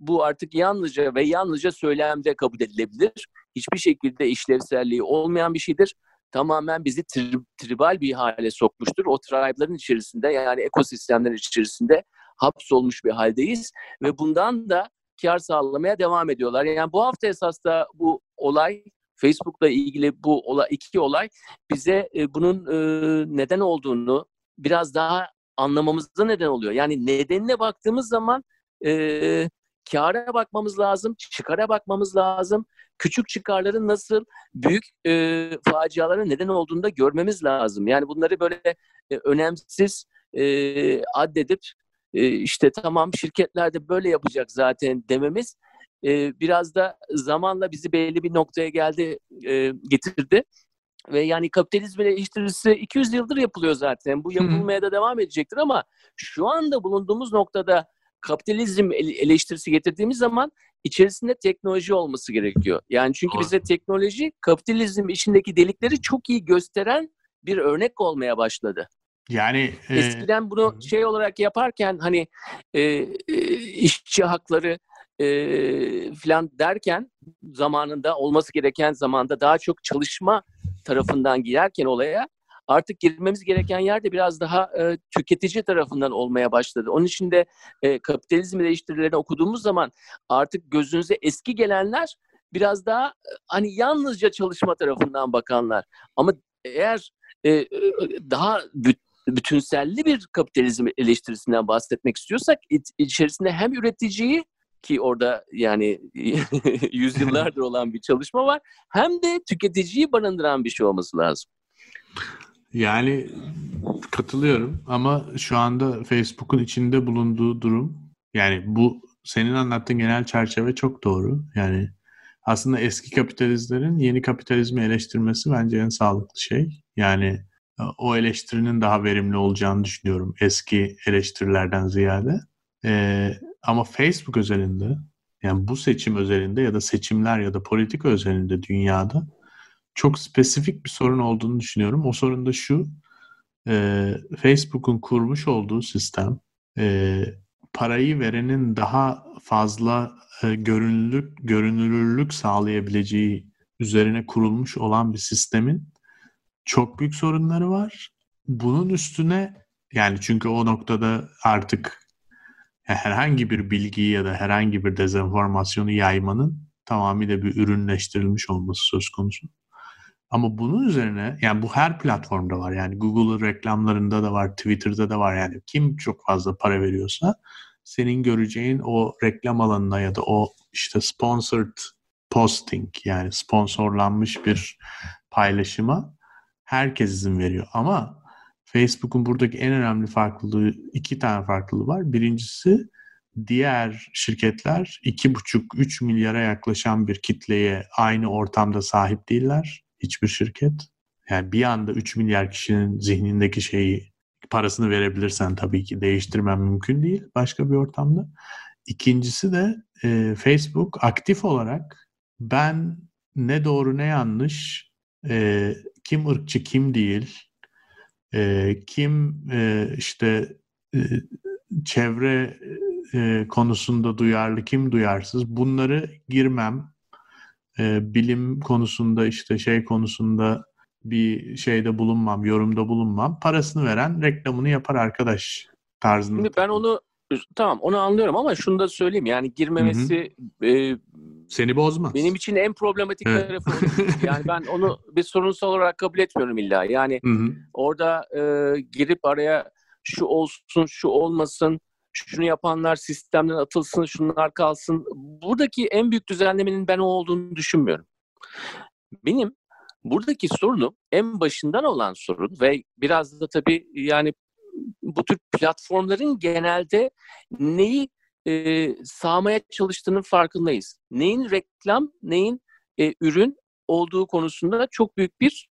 [0.00, 3.28] bu artık yalnızca ve yalnızca söylemde kabul edilebilir.
[3.56, 5.94] Hiçbir şekilde işlevselliği olmayan bir şeydir
[6.32, 9.06] tamamen bizi tri- tribal bir hale sokmuştur.
[9.06, 12.04] O tribe'ların içerisinde yani ekosistemlerin içerisinde
[12.36, 14.88] hapsolmuş bir haldeyiz ve bundan da
[15.22, 16.64] kar sağlamaya devam ediyorlar.
[16.64, 18.84] Yani bu hafta esas da bu olay
[19.16, 21.28] Facebook'la ilgili bu olay, iki olay
[21.70, 22.76] bize e, bunun e,
[23.36, 24.26] neden olduğunu
[24.58, 26.72] biraz daha anlamamızda neden oluyor.
[26.72, 28.44] Yani nedenine baktığımız zaman
[28.86, 29.48] e,
[29.90, 32.66] kâra bakmamız lazım, çıkara bakmamız lazım.
[32.98, 37.86] Küçük çıkarların nasıl büyük e, facialara neden olduğunu da görmemiz lazım.
[37.86, 38.60] Yani bunları böyle
[39.10, 41.60] e, önemsiz e, addedip
[42.14, 45.56] e, işte tamam şirketler de böyle yapacak zaten dememiz
[46.04, 50.44] e, biraz da zamanla bizi belli bir noktaya geldi e, getirdi.
[51.08, 54.24] Ve yani kapitalizm eleştirisi 200 yıldır yapılıyor zaten.
[54.24, 55.84] Bu yapılmaya da devam edecektir ama
[56.16, 57.86] şu anda bulunduğumuz noktada
[58.22, 60.52] kapitalizm eleştirisi getirdiğimiz zaman
[60.84, 62.80] içerisinde teknoloji olması gerekiyor.
[62.90, 67.08] Yani çünkü bize teknoloji kapitalizm içindeki delikleri çok iyi gösteren
[67.44, 68.88] bir örnek olmaya başladı.
[69.28, 69.98] Yani e...
[69.98, 72.26] eskiden bunu şey olarak yaparken hani
[72.74, 74.78] e, e, işçi hakları
[75.18, 77.10] e, falan derken
[77.42, 80.42] zamanında olması gereken zamanda daha çok çalışma
[80.84, 82.28] tarafından girerken olaya
[82.72, 86.90] artık girmemiz gereken yer de biraz daha e, tüketici tarafından olmaya başladı.
[86.90, 87.44] Onun için de
[87.82, 89.92] e, kapitalizm eleştirilerini okuduğumuz zaman
[90.28, 92.16] artık gözünüze eski gelenler
[92.52, 95.84] biraz daha e, hani yalnızca çalışma tarafından bakanlar.
[96.16, 96.32] Ama
[96.64, 97.12] eğer
[97.44, 97.68] e, e
[98.30, 98.60] daha
[99.28, 102.58] bütünselli bir kapitalizm eleştirisinden bahsetmek istiyorsak
[102.98, 104.44] içerisinde hem üreticiyi
[104.82, 106.00] ki orada yani
[106.92, 111.50] yüzyıllardır olan bir çalışma var hem de tüketiciyi barındıran bir şey olması lazım.
[112.74, 113.30] Yani
[114.10, 121.04] katılıyorum ama şu anda Facebook'un içinde bulunduğu durum yani bu senin anlattığın genel çerçeve çok
[121.04, 121.44] doğru.
[121.54, 121.90] Yani
[122.42, 126.82] aslında eski kapitalistlerin yeni kapitalizmi eleştirmesi bence en sağlıklı şey.
[126.96, 127.26] Yani
[127.80, 132.40] e, o eleştirinin daha verimli olacağını düşünüyorum eski eleştirilerden ziyade.
[132.84, 133.32] Ee,
[133.62, 134.98] ama Facebook özelinde
[135.42, 139.26] yani bu seçim özelinde ya da seçimler ya da politika özelinde dünyada
[139.94, 142.06] çok spesifik bir sorun olduğunu düşünüyorum.
[142.06, 142.86] O sorun da şu,
[143.68, 146.38] e, Facebook'un kurmuş olduğu sistem
[146.78, 147.24] e,
[147.72, 153.46] parayı verenin daha fazla e, görünürlük, görünürlük sağlayabileceği
[153.80, 155.88] üzerine kurulmuş olan bir sistemin
[156.64, 158.10] çok büyük sorunları var.
[158.48, 159.54] Bunun üstüne
[159.92, 161.98] yani çünkü o noktada artık
[162.82, 169.46] herhangi bir bilgiyi ya da herhangi bir dezenformasyonu yaymanın tamamıyla bir ürünleştirilmiş olması söz konusu.
[170.32, 172.72] Ama bunun üzerine yani bu her platformda var.
[172.72, 175.36] Yani Google'ın reklamlarında da var, Twitter'da da var.
[175.36, 177.34] Yani kim çok fazla para veriyorsa
[177.84, 181.76] senin göreceğin o reklam alanına ya da o işte sponsored
[182.30, 184.78] posting yani sponsorlanmış bir
[185.30, 186.14] paylaşıma
[186.64, 187.66] herkes izin veriyor.
[187.72, 188.22] Ama
[188.64, 192.12] Facebook'un buradaki en önemli farklılığı iki tane farklılığı var.
[192.12, 192.78] Birincisi
[193.46, 200.72] diğer şirketler 2,5-3 milyara yaklaşan bir kitleye aynı ortamda sahip değiller hiçbir şirket.
[201.30, 204.12] Yani bir anda 3 milyar kişinin zihnindeki şeyi
[204.50, 208.28] parasını verebilirsen tabii ki değiştirmem mümkün değil başka bir ortamda.
[208.86, 212.08] İkincisi de e, Facebook aktif olarak
[212.40, 212.98] ben
[213.36, 214.90] ne doğru ne yanlış,
[215.28, 217.38] e, kim ırkçı kim değil,
[218.34, 220.56] e, kim e, işte
[220.94, 220.98] e,
[221.84, 222.58] çevre
[223.14, 226.91] e, konusunda duyarlı, kim duyarsız bunları girmem.
[227.78, 230.64] E, bilim konusunda işte şey konusunda
[231.04, 233.40] bir şeyde bulunmam, yorumda bulunmam.
[233.40, 235.66] Parasını veren reklamını yapar arkadaş
[236.00, 236.36] tarzında.
[236.36, 237.00] Şimdi ben onu
[237.54, 240.96] tamam onu anlıyorum ama şunu da söyleyeyim yani girmemesi e,
[241.48, 242.14] seni bozmaz.
[242.14, 243.48] Benim için en problematik evet.
[243.48, 243.70] tarafı
[244.26, 246.84] yani ben onu bir sorunsal olarak kabul etmiyorum illa.
[246.84, 247.54] Yani hı hı.
[247.72, 248.40] orada e,
[248.80, 249.70] girip araya
[250.04, 251.80] şu olsun, şu olmasın,
[252.12, 255.04] şunu yapanlar sistemden atılsın, şunlar kalsın.
[255.14, 258.06] Buradaki en büyük düzenlemenin ben o olduğunu düşünmüyorum.
[259.24, 259.56] Benim
[260.04, 264.32] buradaki sorunu en başından olan sorun ve biraz da tabii yani
[265.02, 267.10] bu tür platformların genelde
[267.58, 268.08] neyi
[268.46, 270.98] e, sağmaya çalıştığının farkındayız.
[271.10, 272.60] Neyin reklam, neyin
[272.98, 273.56] e, ürün
[273.88, 275.71] olduğu konusunda çok büyük bir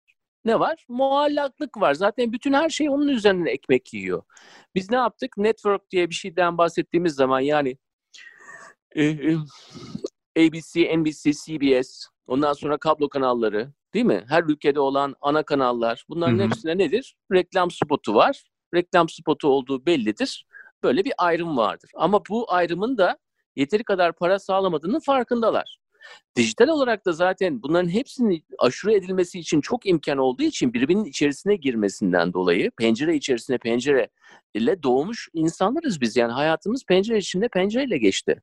[0.45, 0.85] ne var?
[0.89, 1.93] Muallaklık var.
[1.93, 4.23] Zaten bütün her şey onun üzerine ekmek yiyor.
[4.75, 5.37] Biz ne yaptık?
[5.37, 7.77] Network diye bir şeyden bahsettiğimiz zaman yani
[8.95, 9.37] e, e,
[10.37, 14.25] ABC, NBC, CBS, ondan sonra kablo kanalları, değil mi?
[14.27, 16.05] Her ülkede olan ana kanallar.
[16.09, 16.45] Bunların hı hı.
[16.45, 17.15] hepsinde nedir?
[17.31, 18.43] Reklam spotu var.
[18.73, 20.45] Reklam spotu olduğu bellidir.
[20.83, 21.91] Böyle bir ayrım vardır.
[21.95, 23.17] Ama bu ayrımın da
[23.55, 25.82] yeteri kadar para sağlamadığının farkındalar.
[26.35, 31.55] Dijital olarak da zaten bunların hepsinin aşure edilmesi için çok imkan olduğu için birbirinin içerisine
[31.55, 34.09] girmesinden dolayı pencere içerisine pencere
[34.53, 36.17] ile doğmuş insanlarız biz.
[36.17, 38.41] Yani hayatımız pencere içinde pencereyle geçti.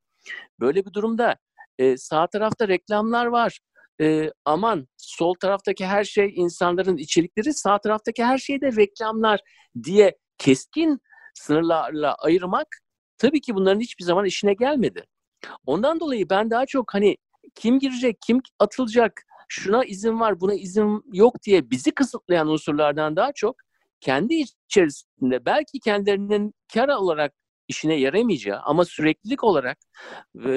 [0.60, 1.36] Böyle bir durumda
[1.78, 3.58] e, sağ tarafta reklamlar var.
[4.00, 9.40] E, aman sol taraftaki her şey insanların içerikleri, sağ taraftaki her şey de reklamlar
[9.84, 11.00] diye keskin
[11.34, 12.66] sınırlarla ayırmak
[13.18, 15.04] tabii ki bunların hiçbir zaman işine gelmedi.
[15.66, 17.16] Ondan dolayı ben daha çok hani
[17.54, 23.32] kim girecek, kim atılacak, şuna izin var, buna izin yok diye bizi kısıtlayan unsurlardan daha
[23.32, 23.56] çok
[24.00, 27.32] kendi içerisinde belki kendilerinin kar olarak
[27.68, 29.78] işine yaramayacağı ama süreklilik olarak
[30.46, 30.52] e,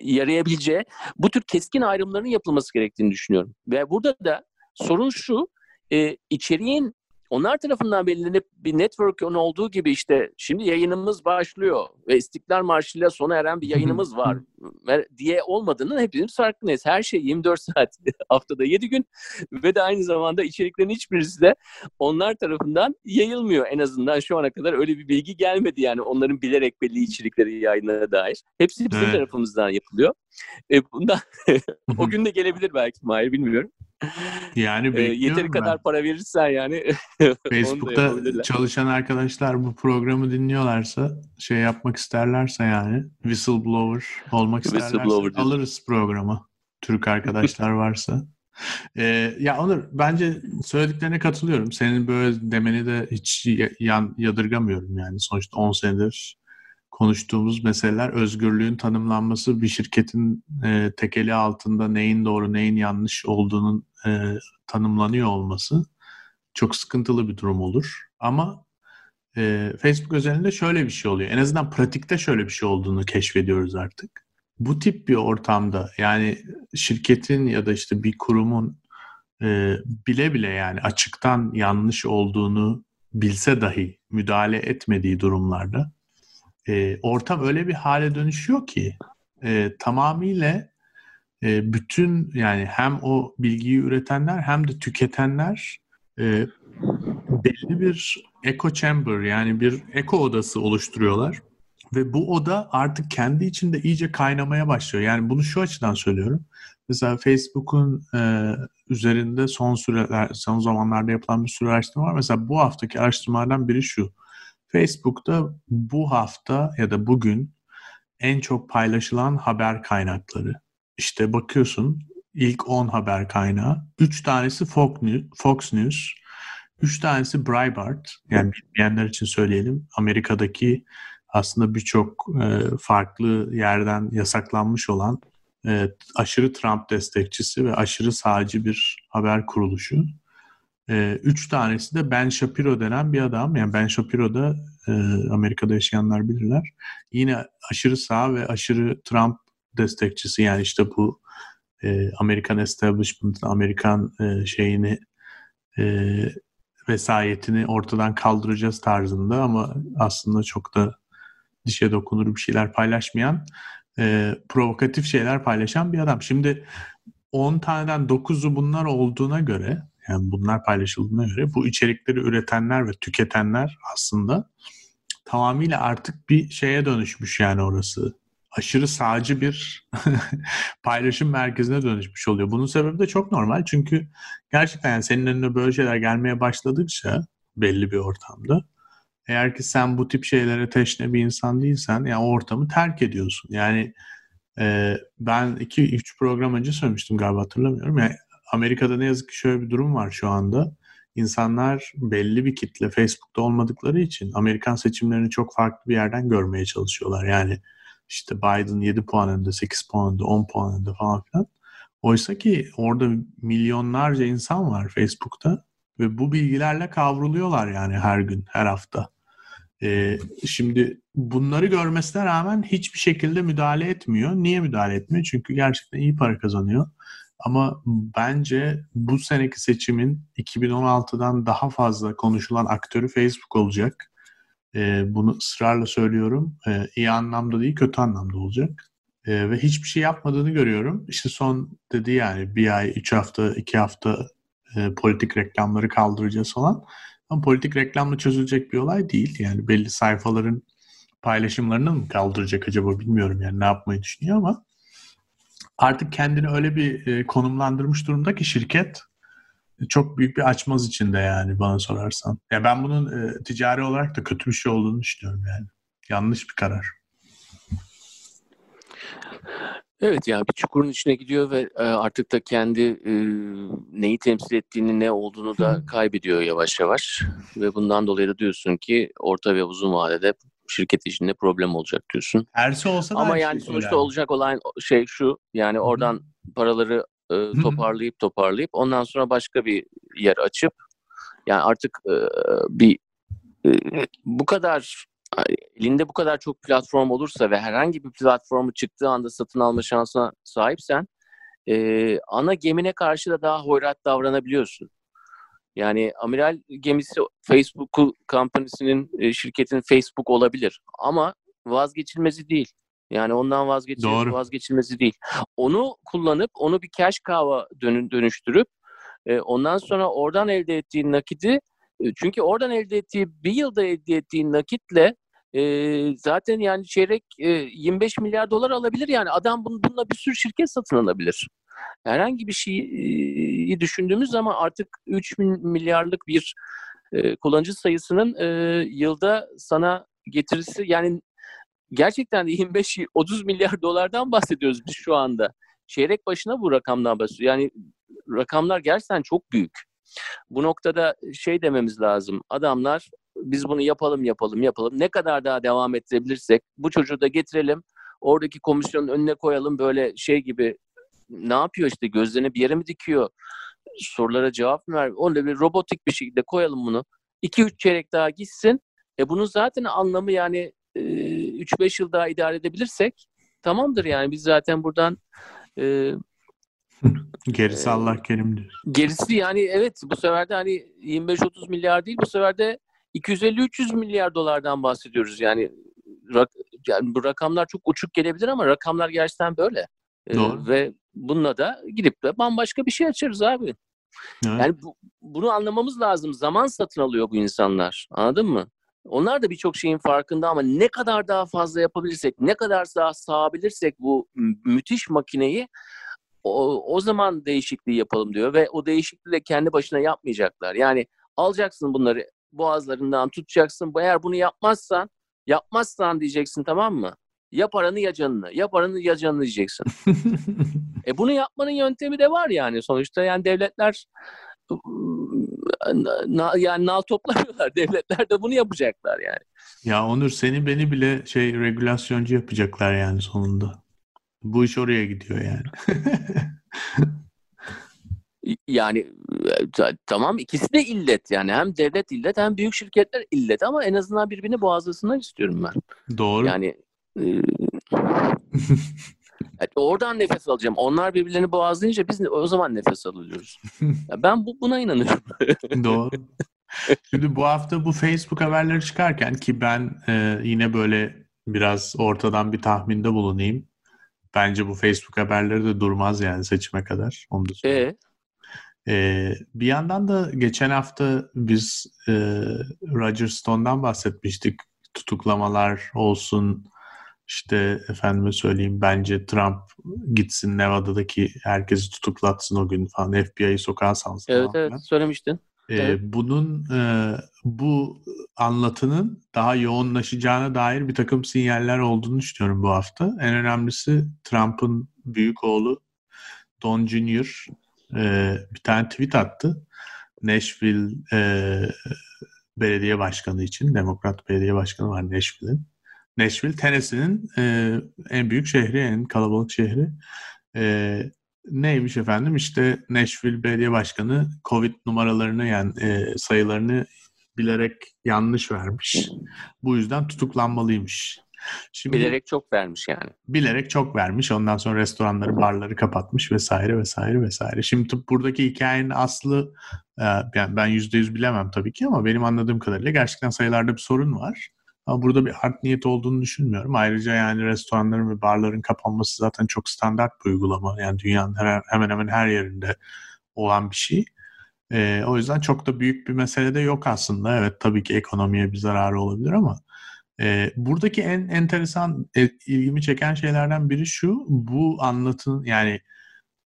[0.00, 0.84] yarayabileceği
[1.16, 3.54] bu tür keskin ayrımların yapılması gerektiğini düşünüyorum.
[3.68, 5.48] Ve burada da sorun şu,
[5.92, 6.94] e, içeriğin
[7.32, 13.10] onlar tarafından belirlenip bir network'ün olduğu gibi işte şimdi yayınımız başlıyor ve İstiklal Marşı ile
[13.10, 14.38] sona eren bir yayınımız var
[15.16, 16.86] diye olmadığının hepimiz farkındayız.
[16.86, 19.06] Her şey 24 saat haftada 7 gün
[19.52, 21.54] ve de aynı zamanda içeriklerin hiçbirisi de
[21.98, 23.66] onlar tarafından yayılmıyor.
[23.70, 28.10] En azından şu ana kadar öyle bir bilgi gelmedi yani onların bilerek belli içerikleri yayınlara
[28.10, 28.42] dair.
[28.58, 29.12] Hepsi bizim evet.
[29.12, 30.14] tarafımızdan yapılıyor.
[30.70, 31.18] E, bundan
[31.98, 33.70] o gün de gelebilir belki Mahir bilmiyorum.
[34.56, 35.50] Yani e, yeteri ben.
[35.50, 36.84] kadar para verirsen yani
[37.50, 45.84] Facebook'ta çalışan arkadaşlar bu programı dinliyorlarsa şey yapmak isterlerse yani whistleblower olmak isterlerse whistleblower alırız
[45.86, 46.46] programı.
[46.80, 48.22] Türk arkadaşlar varsa.
[48.96, 51.72] Ee, ya Onur bence söylediklerine katılıyorum.
[51.72, 53.46] Senin böyle demeni de hiç
[53.80, 55.20] yan, yadırgamıyorum yani.
[55.20, 56.42] Sonuçta 10 senedir
[56.90, 64.38] konuştuğumuz meseleler özgürlüğün tanımlanması bir şirketin e, tekeli altında neyin doğru neyin yanlış olduğunun e,
[64.66, 65.84] tanımlanıyor olması
[66.54, 68.02] çok sıkıntılı bir durum olur.
[68.18, 68.64] Ama
[69.36, 71.30] e, Facebook özelinde şöyle bir şey oluyor.
[71.30, 74.26] En azından pratikte şöyle bir şey olduğunu keşfediyoruz artık.
[74.58, 76.38] Bu tip bir ortamda yani
[76.74, 78.80] şirketin ya da işte bir kurumun
[79.42, 82.84] e, bile bile yani açıktan yanlış olduğunu
[83.14, 85.92] bilse dahi müdahale etmediği durumlarda
[86.68, 88.96] e, ortam öyle bir hale dönüşüyor ki
[89.44, 90.68] e, tamamıyla
[91.42, 95.78] e, bütün yani hem o bilgiyi üretenler hem de tüketenler
[96.18, 96.46] e,
[97.44, 101.42] belli bir echo chamber yani bir echo odası oluşturuyorlar.
[101.94, 105.04] Ve bu oda artık kendi içinde iyice kaynamaya başlıyor.
[105.04, 106.44] Yani bunu şu açıdan söylüyorum.
[106.88, 108.52] Mesela Facebook'un e,
[108.88, 112.14] üzerinde son süreler, son zamanlarda yapılan bir sürü araştırma var.
[112.14, 114.12] Mesela bu haftaki araştırmalardan biri şu.
[114.68, 117.54] Facebook'ta bu hafta ya da bugün
[118.20, 120.52] en çok paylaşılan haber kaynakları.
[121.02, 122.02] İşte bakıyorsun
[122.34, 123.86] ilk 10 haber kaynağı.
[123.98, 126.10] 3 tanesi Fox News, Fox News
[126.80, 128.14] 3 tanesi Breitbart.
[128.30, 129.88] Yani bilmeyenler için söyleyelim.
[129.96, 130.84] Amerika'daki
[131.28, 135.20] aslında birçok e, farklı yerden yasaklanmış olan
[135.66, 140.04] e, aşırı Trump destekçisi ve aşırı sağcı bir haber kuruluşu.
[140.90, 143.56] E, üç tanesi de Ben Shapiro denen bir adam.
[143.56, 144.56] Yani Ben Shapiro da
[144.88, 144.92] e,
[145.30, 146.68] Amerika'da yaşayanlar bilirler.
[147.12, 149.41] Yine aşırı sağ ve aşırı Trump
[149.76, 150.42] destekçisi.
[150.42, 151.20] Yani işte bu
[151.82, 154.98] e, Amerikan establishment, Amerikan e, şeyini
[155.78, 155.84] e,
[156.88, 160.94] vesayetini ortadan kaldıracağız tarzında ama aslında çok da
[161.66, 163.46] dişe dokunur bir şeyler paylaşmayan
[163.98, 166.22] e, provokatif şeyler paylaşan bir adam.
[166.22, 166.66] Şimdi
[167.32, 173.78] 10 taneden 9'u bunlar olduğuna göre yani bunlar paylaşıldığına göre bu içerikleri üretenler ve tüketenler
[173.94, 174.50] aslında
[175.24, 178.21] tamamıyla artık bir şeye dönüşmüş yani orası.
[178.58, 179.88] Aşırı sağcı bir
[180.82, 182.50] paylaşım merkezine dönüşmüş oluyor.
[182.50, 184.08] Bunun sebebi de çok normal çünkü
[184.52, 187.20] gerçekten yani senin önüne böyle şeyler gelmeye başladıkça
[187.56, 188.64] belli bir ortamda
[189.26, 193.48] eğer ki sen bu tip şeylere teşne bir insan değilsen yani ortamı terk ediyorsun.
[193.52, 193.92] Yani
[194.58, 197.98] e, ben 2-3 program önce söylemiştim galiba hatırlamıyorum.
[197.98, 198.14] Yani
[198.52, 200.76] Amerika'da ne yazık ki şöyle bir durum var şu anda.
[201.14, 207.24] İnsanlar belli bir kitle Facebook'ta olmadıkları için Amerikan seçimlerini çok farklı bir yerden görmeye çalışıyorlar.
[207.24, 207.60] Yani
[208.12, 211.46] işte Biden 7 puan önünde, 8 puan önünde, 10 puan önünde falan filan.
[212.02, 213.08] Oysa ki orada
[213.42, 215.64] milyonlarca insan var Facebook'ta
[215.98, 219.08] ve bu bilgilerle kavruluyorlar yani her gün, her hafta.
[219.82, 224.34] Ee, şimdi bunları görmesine rağmen hiçbir şekilde müdahale etmiyor.
[224.34, 225.24] Niye müdahale etmiyor?
[225.24, 226.90] Çünkü gerçekten iyi para kazanıyor.
[227.38, 234.11] Ama bence bu seneki seçimin 2016'dan daha fazla konuşulan aktörü Facebook olacak.
[234.76, 236.56] Ee, bunu ısrarla söylüyorum.
[236.68, 238.92] Ee, iyi anlamda değil, kötü anlamda olacak.
[239.26, 241.04] Ee, ve hiçbir şey yapmadığını görüyorum.
[241.08, 244.26] İşte son dedi yani bir ay, üç hafta, iki hafta
[244.76, 246.84] e, politik reklamları kaldıracağız falan.
[247.28, 249.36] Ama politik reklamla çözülecek bir olay değil.
[249.40, 250.62] Yani belli sayfaların
[251.22, 254.64] paylaşımlarını mı kaldıracak acaba bilmiyorum yani ne yapmayı düşünüyor ama
[255.78, 259.02] artık kendini öyle bir e, konumlandırmış durumda ki şirket
[259.88, 262.38] çok büyük bir açmaz içinde yani bana sorarsan.
[262.50, 265.66] Ya ben bunun e, ticari olarak da kötü bir şey olduğunu düşünüyorum yani.
[266.08, 266.86] Yanlış bir karar.
[270.00, 273.12] Evet yani bir çukurun içine gidiyor ve e, artık da kendi e,
[274.00, 277.22] neyi temsil ettiğini ne olduğunu da kaybediyor yavaş yavaş.
[277.56, 280.34] Ve bundan dolayı da diyorsun ki orta ve uzun vadede
[280.68, 282.46] şirket içinde problem olacak diyorsun.
[282.56, 283.96] Tersi olsa da Ama yani şey sonuçta yani.
[283.96, 286.20] olacak olan şey şu yani oradan
[286.56, 289.84] paraları e, toparlayıp toparlayıp ondan sonra başka bir
[290.16, 290.74] yer açıp
[291.46, 292.14] yani artık e,
[292.68, 292.98] bir
[293.66, 293.70] e,
[294.24, 295.06] bu kadar
[295.76, 300.32] elinde bu kadar çok platform olursa ve herhangi bir platformu çıktığı anda satın alma şansına
[300.44, 301.06] sahipsen
[301.68, 304.90] e, ana gemine karşı da daha hoyrat davranabiliyorsun.
[305.76, 311.34] Yani amiral gemisi Facebook company'sinin e, şirketin Facebook olabilir ama
[311.66, 312.72] vazgeçilmezi değil.
[313.12, 314.32] Yani ondan vazgeçil Doğru.
[314.32, 315.14] vazgeçilmezi değil.
[315.56, 317.66] Onu kullanıp onu bir cash cow'a
[318.10, 318.66] dönüştürüp
[319.26, 321.60] e, ondan sonra oradan elde ettiğin nakiti
[322.00, 325.14] e, çünkü oradan elde ettiği bir yılda elde ettiği nakitle
[325.54, 325.62] e,
[326.16, 330.72] zaten yani çeyrek e, 25 milyar dolar alabilir yani adam bun, bununla bir sürü şirket
[330.72, 331.48] satın alabilir.
[332.04, 336.54] Herhangi bir şeyi düşündüğümüz zaman artık 3 milyarlık bir
[337.12, 338.46] e, kullanıcı sayısının e,
[338.90, 341.20] yılda sana getirisi yani
[341.92, 345.52] gerçekten 25-30 milyar dolardan bahsediyoruz biz şu anda.
[345.86, 347.46] Çeyrek başına bu rakamdan bahsediyoruz.
[347.46, 347.70] Yani
[348.36, 349.72] rakamlar gerçekten çok büyük.
[350.50, 352.42] Bu noktada şey dememiz lazım.
[352.50, 354.98] Adamlar biz bunu yapalım yapalım yapalım.
[354.98, 357.82] Ne kadar daha devam ettirebilirsek bu çocuğu da getirelim.
[358.20, 360.76] Oradaki komisyonun önüne koyalım böyle şey gibi
[361.30, 363.28] ne yapıyor işte gözlerine bir yere mi dikiyor?
[363.98, 365.10] Sorulara cevap mı ver?
[365.16, 367.04] Onu da bir robotik bir şekilde koyalım bunu.
[367.42, 368.80] 2-3 çeyrek daha gitsin.
[369.18, 370.72] E bunun zaten anlamı yani
[371.62, 373.26] 3-5 yıl daha idare edebilirsek
[373.62, 375.18] tamamdır yani biz zaten buradan
[375.78, 376.12] e,
[377.48, 378.82] Gerisi ee, Allah kerimdir.
[378.90, 382.78] Gerisi yani evet bu sefer de hani 25-30 milyar değil bu sefer de
[383.14, 385.40] 250-300 milyar dolardan bahsediyoruz.
[385.40, 385.72] Yani,
[386.34, 386.50] rak,
[386.88, 389.88] yani bu rakamlar çok uçuk gelebilir ama rakamlar gerçekten böyle.
[390.26, 390.62] Ee, Doğru.
[390.62, 393.74] Ee, ve bununla da gidip de bambaşka bir şey açarız abi.
[394.46, 394.60] Evet.
[394.60, 396.34] Yani bu, bunu anlamamız lazım.
[396.34, 398.08] Zaman satın alıyor bu insanlar.
[398.10, 398.66] Anladın mı?
[399.04, 403.98] Onlar da birçok şeyin farkında ama ne kadar daha fazla yapabilirsek, ne kadar daha sağabilirsek
[403.98, 404.28] bu
[404.64, 405.68] müthiş makineyi
[406.44, 410.74] o, o zaman değişikliği yapalım diyor ve o değişikliği de kendi başına yapmayacaklar.
[410.74, 413.92] Yani alacaksın bunları boğazlarından tutacaksın.
[414.00, 415.10] Eğer bunu yapmazsan,
[415.46, 417.16] yapmazsan diyeceksin tamam mı?
[417.52, 418.50] Ya paranı ya canını.
[418.52, 419.84] Ya paranı ya canını diyeceksin.
[421.06, 422.82] e bunu yapmanın yöntemi de var yani.
[422.82, 424.06] Sonuçta yani devletler
[426.26, 427.74] na, yani nal toplamıyorlar.
[427.76, 429.38] Devletler de bunu yapacaklar yani.
[429.84, 433.82] Ya Onur seni beni bile şey regülasyoncu yapacaklar yani sonunda.
[434.42, 435.96] Bu iş oraya gidiyor yani.
[438.68, 438.98] yani
[439.78, 443.94] e, tamam ikisi de illet yani hem devlet illet hem büyük şirketler illet ama en
[443.94, 445.82] azından birbirini boğazlasınlar istiyorum ben.
[446.18, 446.46] Doğru.
[446.46, 446.76] Yani
[447.20, 447.24] e,
[449.76, 450.74] oradan nefes alacağım.
[450.76, 453.60] Onlar birbirlerini boğazlayınca biz o zaman nefes alıyoruz.
[454.08, 455.22] Ya ben bu buna inanıyorum.
[455.84, 456.10] Doğru.
[457.10, 462.62] Şimdi bu hafta bu Facebook haberleri çıkarken ki ben e, yine böyle biraz ortadan bir
[462.62, 463.68] tahminde bulunayım.
[464.34, 467.26] Bence bu Facebook haberleri de durmaz yani seçime kadar.
[467.30, 467.88] Onu da söyleyeyim.
[467.90, 468.12] E,
[468.88, 472.12] Ee, bir yandan da geçen hafta biz e,
[472.94, 474.60] Roger Stone'dan bahsetmiştik.
[474.94, 476.64] Tutuklamalar olsun,
[477.28, 479.60] işte efendime söyleyeyim bence Trump
[480.14, 483.12] gitsin Nevada'daki herkesi tutuklatsın o gün falan.
[483.12, 485.40] FBI'yi sokağa salsın evet falan evet söylemiştin.
[485.68, 486.00] Ee, Evet.
[486.02, 487.14] bunun e,
[487.44, 488.02] bu
[488.36, 493.04] anlatının daha yoğunlaşacağına dair bir takım sinyaller olduğunu düşünüyorum bu hafta.
[493.20, 495.80] En önemlisi Trump'ın büyük oğlu
[496.62, 497.46] Don Jr.
[497.96, 499.66] e, bir tane tweet attı.
[500.22, 501.18] Nashville e,
[502.56, 503.74] belediye başkanı için.
[503.74, 505.66] Demokrat belediye başkanı var Nashville'in.
[506.16, 507.74] Nashville, Tennessee'nin e,
[508.10, 509.88] en büyük şehri, en kalabalık şehri.
[510.56, 511.02] E,
[511.50, 512.36] neymiş efendim?
[512.36, 516.86] İşte Nashville Belediye Başkanı Covid numaralarını yani e, sayılarını
[517.36, 517.72] bilerek
[518.04, 519.08] yanlış vermiş.
[519.62, 521.18] Bu yüzden tutuklanmalıymış.
[521.72, 523.10] Şimdi Bilerek çok vermiş yani.
[523.28, 524.32] bilerek çok vermiş.
[524.32, 527.62] Ondan sonra restoranları, barları kapatmış vesaire vesaire vesaire.
[527.62, 529.52] Şimdi tıp buradaki hikayenin aslı
[530.00, 530.04] e,
[530.34, 534.14] yani ben yüzde yüz bilemem tabii ki ama benim anladığım kadarıyla gerçekten sayılarda bir sorun
[534.14, 534.48] var.
[534.86, 536.74] Ama burada bir art niyet olduğunu düşünmüyorum.
[536.76, 540.76] Ayrıca yani restoranların ve barların kapanması zaten çok standart bir uygulama.
[540.80, 542.76] Yani dünyanın her, hemen hemen her yerinde
[543.34, 544.04] olan bir şey.
[544.72, 547.38] E, o yüzden çok da büyük bir mesele de yok aslında.
[547.38, 549.60] Evet tabii ki ekonomiye bir zararı olabilir ama
[550.20, 554.24] e, buradaki en enteresan e, ilgimi çeken şeylerden biri şu.
[554.28, 555.80] Bu anlatın yani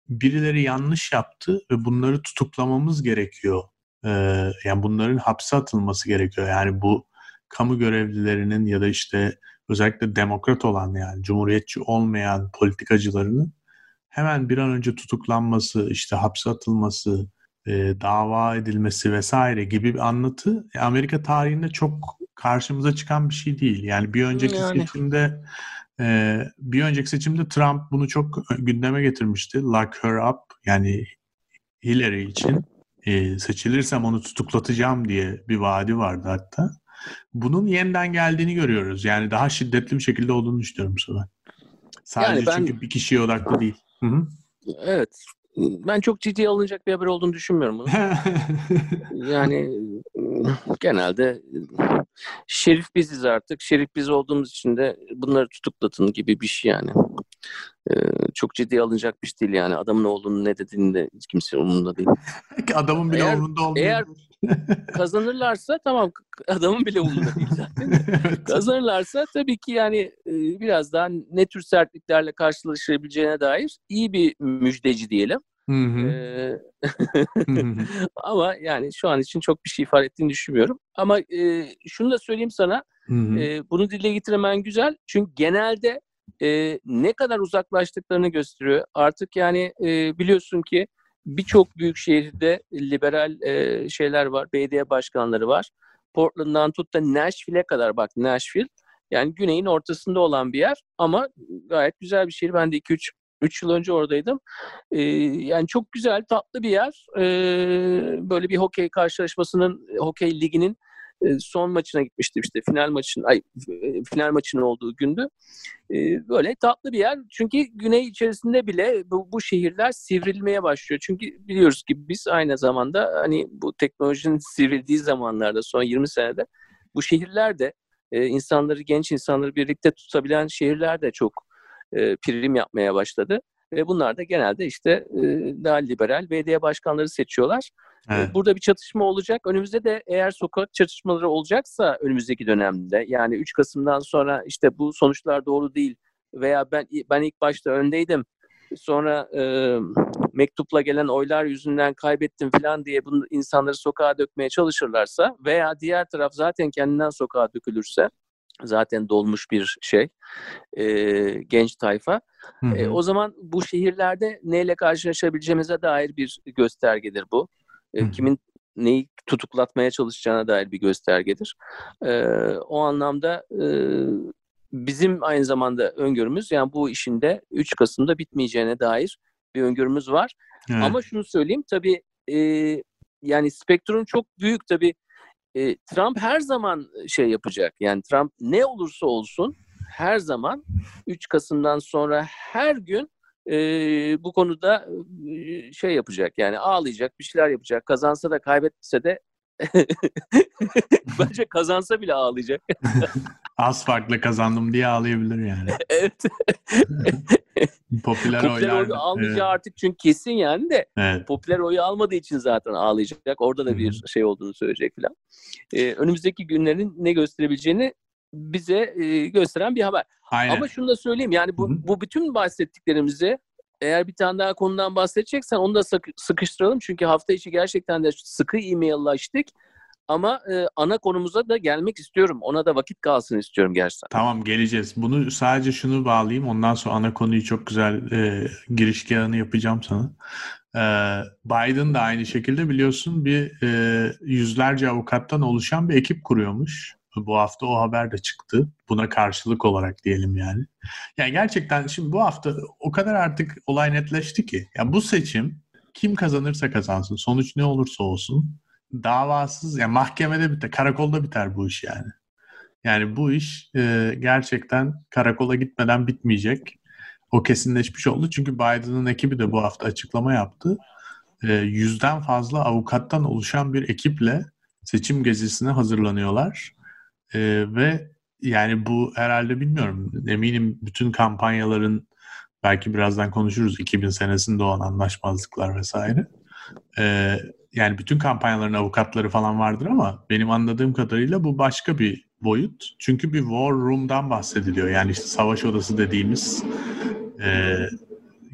[0.09, 3.63] birileri yanlış yaptı ve bunları tutuklamamız gerekiyor.
[4.05, 4.09] E,
[4.65, 6.47] yani bunların hapse atılması gerekiyor.
[6.49, 7.07] Yani bu
[7.49, 9.39] kamu görevlilerinin ya da işte
[9.69, 13.53] özellikle demokrat olan yani cumhuriyetçi olmayan politikacılarının
[14.09, 17.27] hemen bir an önce tutuklanması, işte hapse atılması,
[17.67, 17.71] e,
[18.01, 23.83] dava edilmesi vesaire gibi bir anlatı e, Amerika tarihinde çok karşımıza çıkan bir şey değil.
[23.83, 24.79] Yani bir önceki Yani.
[24.79, 25.43] seçimde
[25.99, 29.61] e, bir önceki seçimde Trump bunu çok gündeme getirmişti.
[29.61, 31.05] Lock her up yani
[31.83, 32.65] Hillary için
[33.05, 36.71] e, seçilirsem onu tutuklatacağım diye bir vaadi vardı hatta.
[37.33, 39.05] Bunun yeniden geldiğini görüyoruz.
[39.05, 41.23] Yani daha şiddetli bir şekilde olduğunu düşünüyorum sefer.
[42.03, 43.75] Sadece Yani ben- çünkü bir kişiye odaklı değil.
[43.99, 44.27] Hı hı.
[44.85, 45.09] Evet.
[45.57, 47.87] Ben çok ciddiye alınacak bir haber olduğunu düşünmüyorum bunu.
[49.31, 49.71] Yani
[50.79, 51.41] genelde
[52.47, 53.61] şerif biziz artık.
[53.61, 56.91] Şerif biz olduğumuz için de bunları tutuklatın gibi bir şey yani.
[57.91, 57.95] Ee,
[58.33, 59.75] çok ciddiye alınacak bir şey değil yani.
[59.75, 62.07] Adamın oğlunun ne dediğini de kimse umurunda değil.
[62.75, 63.85] Adamın bile Eğer- umurunda olmuyor.
[63.85, 64.05] eğer-
[64.93, 66.11] Kazanırlarsa tamam
[66.47, 67.91] adamın bile umurunda değil zaten.
[68.27, 68.43] Evet.
[68.43, 75.09] Kazanırlarsa tabii ki yani e, biraz daha ne tür sertliklerle karşılaşabileceğine dair iyi bir müjdeci
[75.09, 75.39] diyelim.
[75.69, 76.07] Hı hı.
[76.07, 76.59] Ee,
[78.23, 80.79] ama yani şu an için çok bir şey ifade ettiğini düşünmüyorum.
[80.95, 82.83] Ama e, şunu da söyleyeyim sana.
[83.05, 83.39] Hı hı.
[83.39, 84.97] e, bunu dile getiremen güzel.
[85.07, 86.01] Çünkü genelde
[86.41, 88.85] e, ne kadar uzaklaştıklarını gösteriyor.
[88.93, 90.87] Artık yani e, biliyorsun ki
[91.25, 94.47] birçok büyük şehirde liberal e, şeyler var.
[94.53, 95.69] Belediye başkanları var.
[96.13, 98.67] Portland'dan tut da Nashville'e kadar bak Nashville.
[99.11, 101.29] Yani güneyin ortasında olan bir yer ama
[101.69, 102.53] gayet güzel bir şehir.
[102.53, 103.11] Ben de 2-3
[103.41, 104.39] 3 yıl önce oradaydım.
[104.91, 107.05] Ee, yani çok güzel, tatlı bir yer.
[107.17, 110.77] Ee, böyle bir hokey karşılaşmasının, hokey liginin
[111.39, 115.27] son maçına gitmiştim işte final maçın ay e, final maçının olduğu gündü.
[115.91, 117.19] E, böyle tatlı bir yer.
[117.29, 120.99] Çünkü güney içerisinde bile bu, bu şehirler sivrilmeye başlıyor.
[121.05, 126.45] Çünkü biliyoruz ki biz aynı zamanda hani bu teknolojinin sivrildiği zamanlarda son 20 senede
[126.95, 127.73] bu şehirler de
[128.11, 131.45] e, insanları genç insanları birlikte tutabilen şehirler de çok
[131.93, 133.39] e, prim yapmaya başladı.
[133.73, 135.21] Ve bunlar da genelde işte e,
[135.63, 137.69] daha liberal belediye başkanları seçiyorlar.
[138.11, 138.29] Evet.
[138.33, 139.47] Burada bir çatışma olacak.
[139.47, 145.45] Önümüzde de eğer sokak çatışmaları olacaksa önümüzdeki dönemde yani 3 Kasım'dan sonra işte bu sonuçlar
[145.45, 145.95] doğru değil
[146.33, 148.25] veya ben ben ilk başta öndeydim.
[148.75, 149.41] Sonra e,
[150.33, 156.33] mektupla gelen oylar yüzünden kaybettim falan diye bunu insanları sokağa dökmeye çalışırlarsa veya diğer taraf
[156.33, 158.09] zaten kendinden sokağa dökülürse
[158.63, 160.07] zaten dolmuş bir şey
[160.77, 160.83] e,
[161.33, 162.21] genç tayfa.
[162.59, 162.75] Hı hı.
[162.75, 167.47] E, o zaman bu şehirlerde neyle karşılaşabileceğimize dair bir göstergedir bu.
[167.93, 168.39] E, Hı kimin
[168.75, 171.55] neyi tutuklatmaya çalışacağına dair bir göstergedir.
[172.05, 172.25] E,
[172.67, 173.65] o anlamda e,
[174.73, 179.17] bizim aynı zamanda öngörümüz yani bu işin de 3 Kasım'da bitmeyeceğine dair
[179.55, 180.33] bir öngörümüz var.
[180.71, 180.83] Evet.
[180.83, 182.01] Ama şunu söyleyeyim tabii
[182.31, 182.37] e,
[183.21, 184.93] yani spektrum çok büyük tabii.
[185.55, 187.73] E, Trump her zaman şey yapacak.
[187.79, 189.55] Yani Trump ne olursa olsun
[189.91, 190.63] her zaman
[191.07, 193.09] 3 Kasım'dan sonra her gün
[193.49, 193.53] e,
[194.23, 194.87] bu konuda
[195.29, 196.33] e, şey yapacak.
[196.37, 197.85] Yani ağlayacak, bir şeyler yapacak.
[197.85, 199.19] Kazansa da kaybetse de
[201.19, 202.61] Bence kazansa bile ağlayacak.
[203.57, 205.69] Az farklı kazandım diye ağlayabilir yani.
[205.89, 206.23] evet.
[208.03, 208.81] popüler, popüler oylar.
[208.81, 209.41] oyu almayacağı Evet.
[209.41, 211.27] artık çünkü kesin yani de evet.
[211.27, 213.41] popüler oyu almadığı için zaten ağlayacak.
[213.41, 215.15] Orada da bir şey olduğunu söyleyecek falan.
[215.73, 217.93] Ee, önümüzdeki günlerin ne gösterebileceğini
[218.33, 220.03] bize e, gösteren bir haber.
[220.31, 220.55] Aynen.
[220.55, 223.37] Ama şunu da söyleyeyim yani bu, bu bütün bahsettiklerimizi
[223.85, 226.79] eğer bir tane daha konudan bahsedeceksen onu da sık- sıkıştıralım.
[226.79, 229.47] Çünkü hafta içi gerçekten de sıkı e-maillaştık.
[230.07, 232.37] Ama e, ana konumuza da gelmek istiyorum.
[232.41, 234.07] Ona da vakit kalsın istiyorum gerçekten.
[234.09, 234.93] Tamam geleceğiz.
[234.95, 236.47] Bunu sadece şunu bağlayayım.
[236.47, 240.11] Ondan sonra ana konuyu çok güzel e, girişgahını yapacağım sana.
[240.75, 240.83] E,
[241.45, 246.95] Biden da aynı şekilde biliyorsun bir e, yüzlerce avukattan oluşan bir ekip kuruyormuş.
[247.15, 248.69] Bu hafta o haber de çıktı.
[248.89, 250.65] Buna karşılık olarak diyelim yani.
[251.17, 254.69] Yani gerçekten şimdi bu hafta o kadar artık olay netleşti ki.
[254.77, 255.61] Ya bu seçim
[255.93, 258.57] kim kazanırsa kazansın, sonuç ne olursa olsun
[258.93, 262.07] davasız, yani mahkemede biter, karakolda biter bu iş yani.
[262.83, 266.79] Yani bu iş e, gerçekten karakola gitmeden bitmeyecek.
[267.31, 268.29] O kesinleşmiş oldu.
[268.29, 270.77] Çünkü Biden'ın ekibi de bu hafta açıklama yaptı.
[271.43, 274.45] E, yüzden fazla avukattan oluşan bir ekiple
[274.83, 276.74] seçim gezisine hazırlanıyorlar.
[277.35, 278.11] E, ve
[278.41, 280.11] yani bu herhalde bilmiyorum.
[280.27, 282.07] Eminim bütün kampanyaların
[282.63, 286.27] belki birazdan konuşuruz 2000 senesinde olan anlaşmazlıklar vesaire.
[286.99, 287.35] E,
[287.73, 292.83] yani bütün kampanyaların avukatları falan vardır ama benim anladığım kadarıyla bu başka bir boyut.
[292.99, 294.89] Çünkü bir war room'dan bahsediliyor.
[294.89, 296.63] Yani işte savaş odası dediğimiz
[297.43, 297.75] e,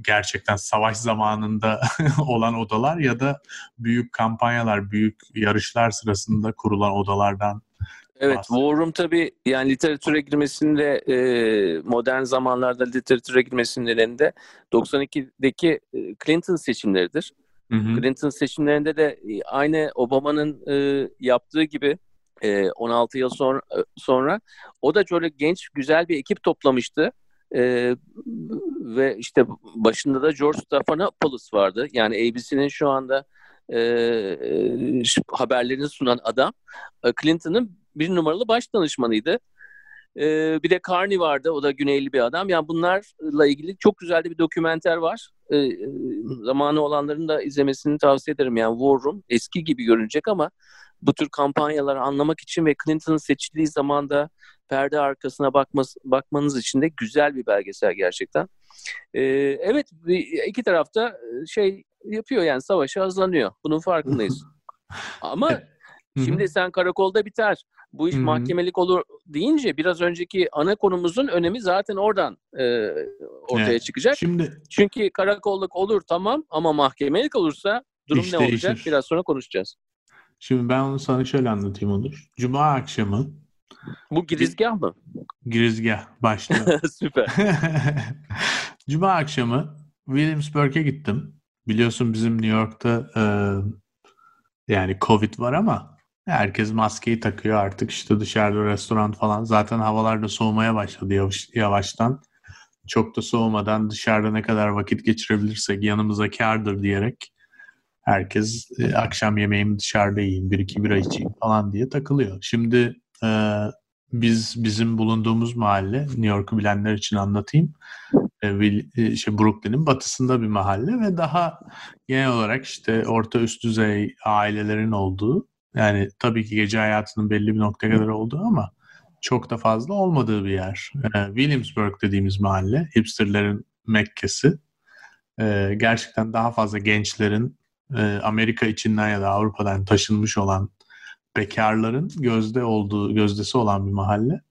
[0.06, 1.82] gerçekten savaş zamanında
[2.28, 3.42] olan odalar ya da
[3.80, 7.62] büyük kampanyalar, büyük yarışlar sırasında kurulan odalardan
[8.22, 8.70] Evet, bahsediyor.
[8.70, 11.16] War Room tabii yani literatüre girmesinde e,
[11.84, 14.32] modern zamanlarda literatüre girmesinin nedeni
[14.74, 17.34] 92'deki e, Clinton seçimleridir.
[17.72, 18.02] Hı hı.
[18.02, 21.98] Clinton seçimlerinde de e, aynı Obama'nın e, yaptığı gibi
[22.42, 23.62] e, 16 yıl sonra,
[23.98, 24.42] sonra
[24.82, 27.12] o da şöyle genç güzel bir ekip toplamıştı.
[27.56, 27.96] E,
[28.80, 29.46] ve işte
[29.76, 31.88] başında da George Stephanopoulos vardı.
[31.92, 33.26] Yani ABC'nin şu anda
[33.70, 36.54] e, e, haberlerini sunan adam.
[37.06, 39.40] E, Clinton'ın bir numaralı baş danışmanıydı.
[40.18, 40.24] E,
[40.64, 41.52] bir de Carney vardı.
[41.52, 42.50] O da Güneyli bir adam.
[42.50, 45.30] Yani bunlarla ilgili çok güzel de bir dokümenter var.
[45.50, 45.78] E, e,
[46.44, 48.58] zamanı olanların da izlemesini tavsiye ederim.
[48.58, 50.52] Yani War Room eski gibi görünecek ama
[51.02, 54.30] bu tür kampanyaları anlamak için ve Clinton'ın seçildiği zamanda
[54.70, 58.48] perde arkasına bakması, bakmanız için de güzel bir belgesel gerçekten.
[59.14, 59.22] Ee,
[59.62, 59.88] evet
[60.48, 63.52] iki tarafta e, şey yapıyor yani savaşa hazırlanıyor.
[63.64, 64.46] Bunun farkındayız.
[65.22, 65.62] Ama
[66.18, 67.64] şimdi sen karakolda biter.
[67.94, 68.24] Bu iş Hı hı.
[68.26, 72.64] mahkemelik olur deyince biraz önceki ana konumuzun önemi zaten oradan e,
[73.48, 73.82] ortaya Evet.
[73.82, 74.18] çıkacak.
[74.18, 78.76] Şimdi Çünkü karakolluk olur tamam ama mahkemelik olursa durum İş ne olacak?
[78.76, 78.92] değişir.
[78.92, 79.76] Biraz sonra konuşacağız.
[80.40, 82.30] şimdi ben onu sana şöyle anlatayım olur.
[82.38, 83.28] Cuma akşamı
[84.12, 84.94] Bu girizgah mı?
[85.46, 86.80] girizgah başlıyor.
[86.92, 87.28] Süper.
[88.90, 91.36] Cuma akşamı Williamsburg'e gittim.
[91.68, 93.24] Biliyorsun bizim New York'ta e,
[94.74, 95.91] yani Covid var ama
[96.26, 99.44] herkes maskeyi takıyor artık işte dışarıda restoran falan.
[99.44, 102.22] Zaten havalar da soğumaya başladı yavaş, yavaştan.
[102.88, 107.34] Çok da soğumadan dışarıda ne kadar vakit geçirebilirsek yanımıza kârdır diyerek
[108.02, 112.38] herkes e, akşam yemeğimi dışarıda yiyeyim, bir iki bira içeyim falan diye takılıyor.
[112.42, 113.58] Şimdi e,
[114.14, 117.74] biz bizim bulunduğumuz mahalle New York'u bilenler için anlatayım.
[118.44, 121.60] E, şey Brooklyn'in batısında bir mahalle ve daha
[122.08, 127.60] genel olarak işte orta üst düzey ailelerin olduğu yani tabii ki gece hayatının belli bir
[127.60, 128.72] noktaya kadar olduğu ama
[129.22, 130.92] çok da fazla olmadığı bir yer.
[131.16, 134.60] E, Williamsburg dediğimiz mahalle hipsterlerin Mekke'si.
[135.40, 137.58] E, gerçekten daha fazla gençlerin
[137.98, 140.70] e, Amerika içinden ya da Avrupa'dan taşınmış olan
[141.38, 144.42] bekarların gözde olduğu gözdesi olan bir mahalle.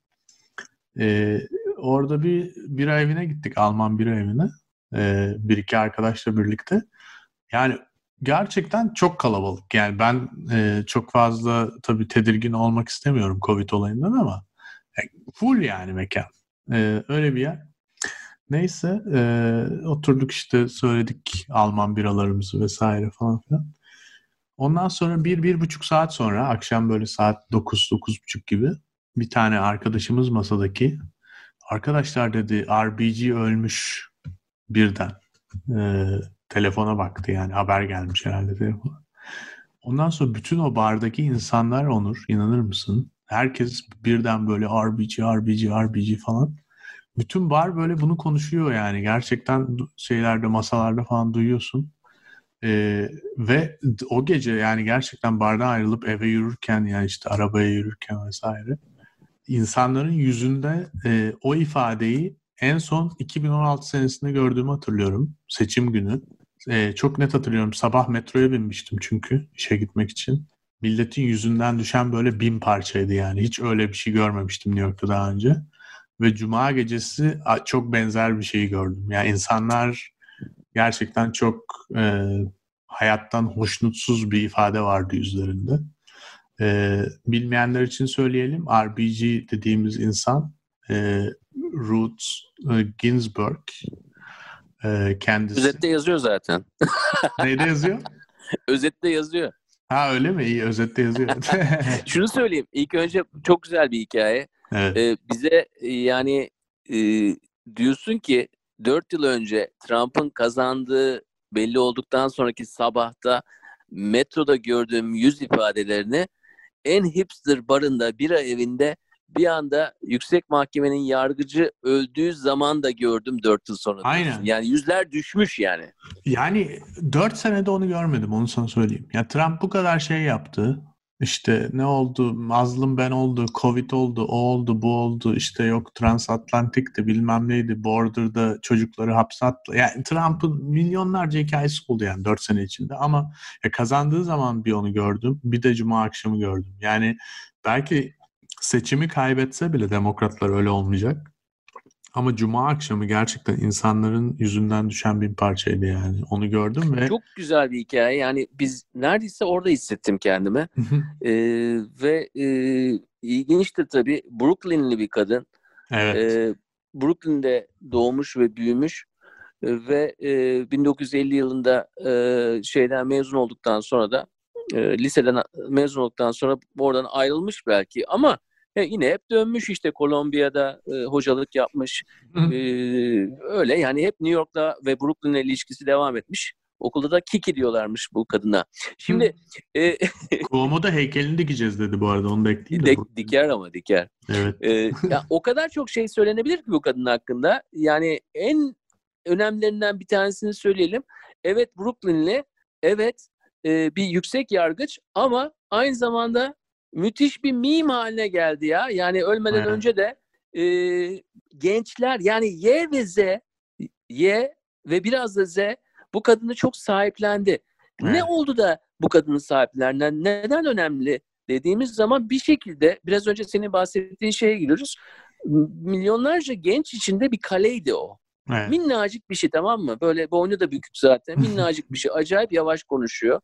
[0.99, 1.41] Ee,
[1.77, 4.51] orada bir bira evine gittik Alman bira evine.
[4.95, 6.83] Ee, bir iki arkadaşla birlikte.
[7.53, 7.79] Yani
[8.23, 9.75] gerçekten çok kalabalık.
[9.75, 14.45] Yani ben e, çok fazla tabii tedirgin olmak istemiyorum Covid olayından ama
[14.99, 15.03] e,
[15.35, 16.25] full yani mekan.
[16.73, 17.62] Ee, öyle bir yer.
[18.51, 19.23] Neyse e,
[19.87, 23.73] oturduk işte söyledik Alman biralarımızı vesaire falan filan.
[24.57, 28.71] Ondan sonra bir, bir buçuk saat sonra akşam böyle saat dokuz, dokuz buçuk gibi
[29.16, 30.99] bir tane arkadaşımız masadaki
[31.71, 34.09] arkadaşlar dedi RBG ölmüş
[34.71, 35.11] birden.
[35.77, 36.07] Ee,
[36.51, 39.03] telefona baktı yani haber gelmiş herhalde telefona.
[39.82, 43.12] Ondan sonra bütün o bardaki insanlar Onur inanır mısın?
[43.26, 46.57] Herkes birden böyle RBG, RBG, RBG falan.
[47.18, 49.03] Bütün bar böyle bunu konuşuyor yani.
[49.03, 51.92] Gerçekten şeylerde masalarda falan duyuyorsun.
[52.64, 53.78] Ee, ve
[54.11, 58.78] o gece yani gerçekten bardan ayrılıp eve yürürken yani işte arabaya yürürken vesaire
[59.51, 65.34] insanların yüzünde e, o ifadeyi en son 2016 senesinde gördüğümü hatırlıyorum.
[65.48, 66.22] Seçim günü.
[66.68, 67.72] E, çok net hatırlıyorum.
[67.72, 70.48] Sabah metroya binmiştim çünkü işe gitmek için.
[70.82, 73.42] Milletin yüzünden düşen böyle bin parçaydı yani.
[73.42, 75.56] Hiç öyle bir şey görmemiştim New York'ta daha önce.
[76.20, 79.06] Ve cuma gecesi çok benzer bir şeyi gördüm.
[79.11, 80.11] Yani insanlar
[80.74, 81.64] gerçekten çok
[81.96, 82.24] e,
[82.86, 85.72] hayattan hoşnutsuz bir ifade vardı yüzlerinde.
[86.61, 88.64] E, bilmeyenler için söyleyelim.
[88.66, 90.54] RBG dediğimiz insan
[90.90, 91.24] e,
[91.72, 92.24] Ruth
[92.70, 93.62] e, Ginsburg
[94.85, 95.61] e, kendisi.
[95.61, 96.64] Özette yazıyor zaten.
[97.45, 97.99] Neyde yazıyor?
[98.68, 99.53] Özette yazıyor.
[99.89, 100.45] Ha öyle mi?
[100.45, 101.31] İyi özette yazıyor.
[102.07, 102.66] Şunu söyleyeyim.
[102.72, 104.49] İlk önce çok güzel bir hikaye.
[104.72, 104.97] evet.
[104.97, 106.51] Ee, bize yani
[106.93, 106.99] e,
[107.76, 108.49] diyorsun ki
[108.85, 111.22] 4 yıl önce Trump'ın kazandığı
[111.53, 113.43] belli olduktan sonraki sabahta
[113.91, 116.28] metroda gördüğüm yüz ifadelerini
[116.85, 118.97] en hipster barında bira evinde
[119.37, 124.01] bir anda yüksek mahkemenin yargıcı öldüğü zaman da gördüm 4 yıl sonra.
[124.05, 124.41] Aynen.
[124.43, 125.85] Yani yüzler düşmüş yani.
[126.24, 126.78] Yani
[127.12, 129.09] 4 senede onu görmedim onu sana söyleyeyim.
[129.12, 130.83] Ya Trump bu kadar şey yaptı.
[131.20, 132.35] İşte ne oldu?
[132.35, 135.35] Mazlum ben oldu, Covid oldu, o oldu, bu oldu.
[135.35, 137.85] İşte yok transatlantikti, bilmem neydi.
[137.85, 139.72] Border'da çocukları hapse attı.
[139.74, 142.95] Yani Trump'ın milyonlarca hikayesi oldu yani 4 sene içinde.
[142.95, 143.33] Ama
[143.64, 145.41] ya kazandığı zaman bir onu gördüm.
[145.45, 146.76] Bir de cuma akşamı gördüm.
[146.81, 147.16] Yani
[147.64, 148.14] belki
[148.61, 151.32] seçimi kaybetse bile demokratlar öyle olmayacak.
[152.14, 156.20] Ama cuma akşamı gerçekten insanların yüzünden düşen bir parçaydı yani.
[156.30, 157.08] Onu gördüm ve...
[157.08, 158.16] Çok güzel bir hikaye.
[158.16, 160.68] Yani biz neredeyse orada hissettim kendimi.
[161.22, 161.30] ee,
[162.02, 162.44] ve e,
[163.22, 164.22] ilginçtir tabii.
[164.30, 165.46] Brooklyn'li bir kadın.
[165.90, 166.16] Evet.
[166.16, 166.54] Ee,
[166.94, 169.04] Brooklyn'de doğmuş ve büyümüş.
[169.62, 174.26] Ve e, 1950 yılında e, şeyden mezun olduktan sonra da
[174.74, 178.38] e, liseden mezun olduktan sonra oradan ayrılmış belki ama
[178.77, 182.05] e, yine hep dönmüş işte Kolombiya'da e, hocalık yapmış.
[182.37, 182.57] E,
[183.41, 186.55] öyle yani hep New York'la ve Brooklyn'le ilişkisi devam etmiş.
[186.81, 188.64] Okulda da Kiki diyorlarmış bu kadına.
[188.99, 189.35] Şimdi
[189.77, 189.97] e,
[190.51, 192.91] Cuomo da heykelini dikeceğiz dedi bu arada onu da ekleyeyim de.
[192.91, 194.09] Dik, diker ama diker.
[194.29, 194.57] Evet.
[194.61, 194.71] E,
[195.11, 197.62] ya, o kadar çok şey söylenebilir ki bu kadın hakkında.
[197.73, 198.75] Yani en
[199.27, 201.03] önemlilerinden bir tanesini söyleyelim.
[201.45, 202.45] Evet Brooklyn'li,
[202.83, 203.27] evet
[203.66, 206.55] e, bir yüksek yargıç ama aynı zamanda
[206.93, 208.86] müthiş bir meme haline geldi ya.
[208.91, 209.66] Yani ölmeden Evet.
[209.66, 210.16] önce de
[210.61, 210.64] e,
[211.59, 213.18] gençler yani Y ve Z
[214.09, 214.55] Y
[214.86, 215.59] ve biraz da Z
[216.14, 217.59] bu kadını çok sahiplendi.
[218.03, 218.22] Ne Evet.
[218.28, 220.24] oldu da bu kadını sahiplendi?
[220.24, 224.97] Neden önemli dediğimiz zaman bir şekilde biraz önce senin bahsettiğin şeye giriyoruz.
[225.84, 228.18] Milyonlarca genç içinde bir kaleydi o.
[228.51, 228.70] evet.
[228.70, 230.01] Minnacık bir şey tamam mı?
[230.01, 231.41] Böyle boynu da bükük zaten.
[231.41, 232.11] Minnacık bir şey.
[232.14, 233.41] Acayip yavaş konuşuyor.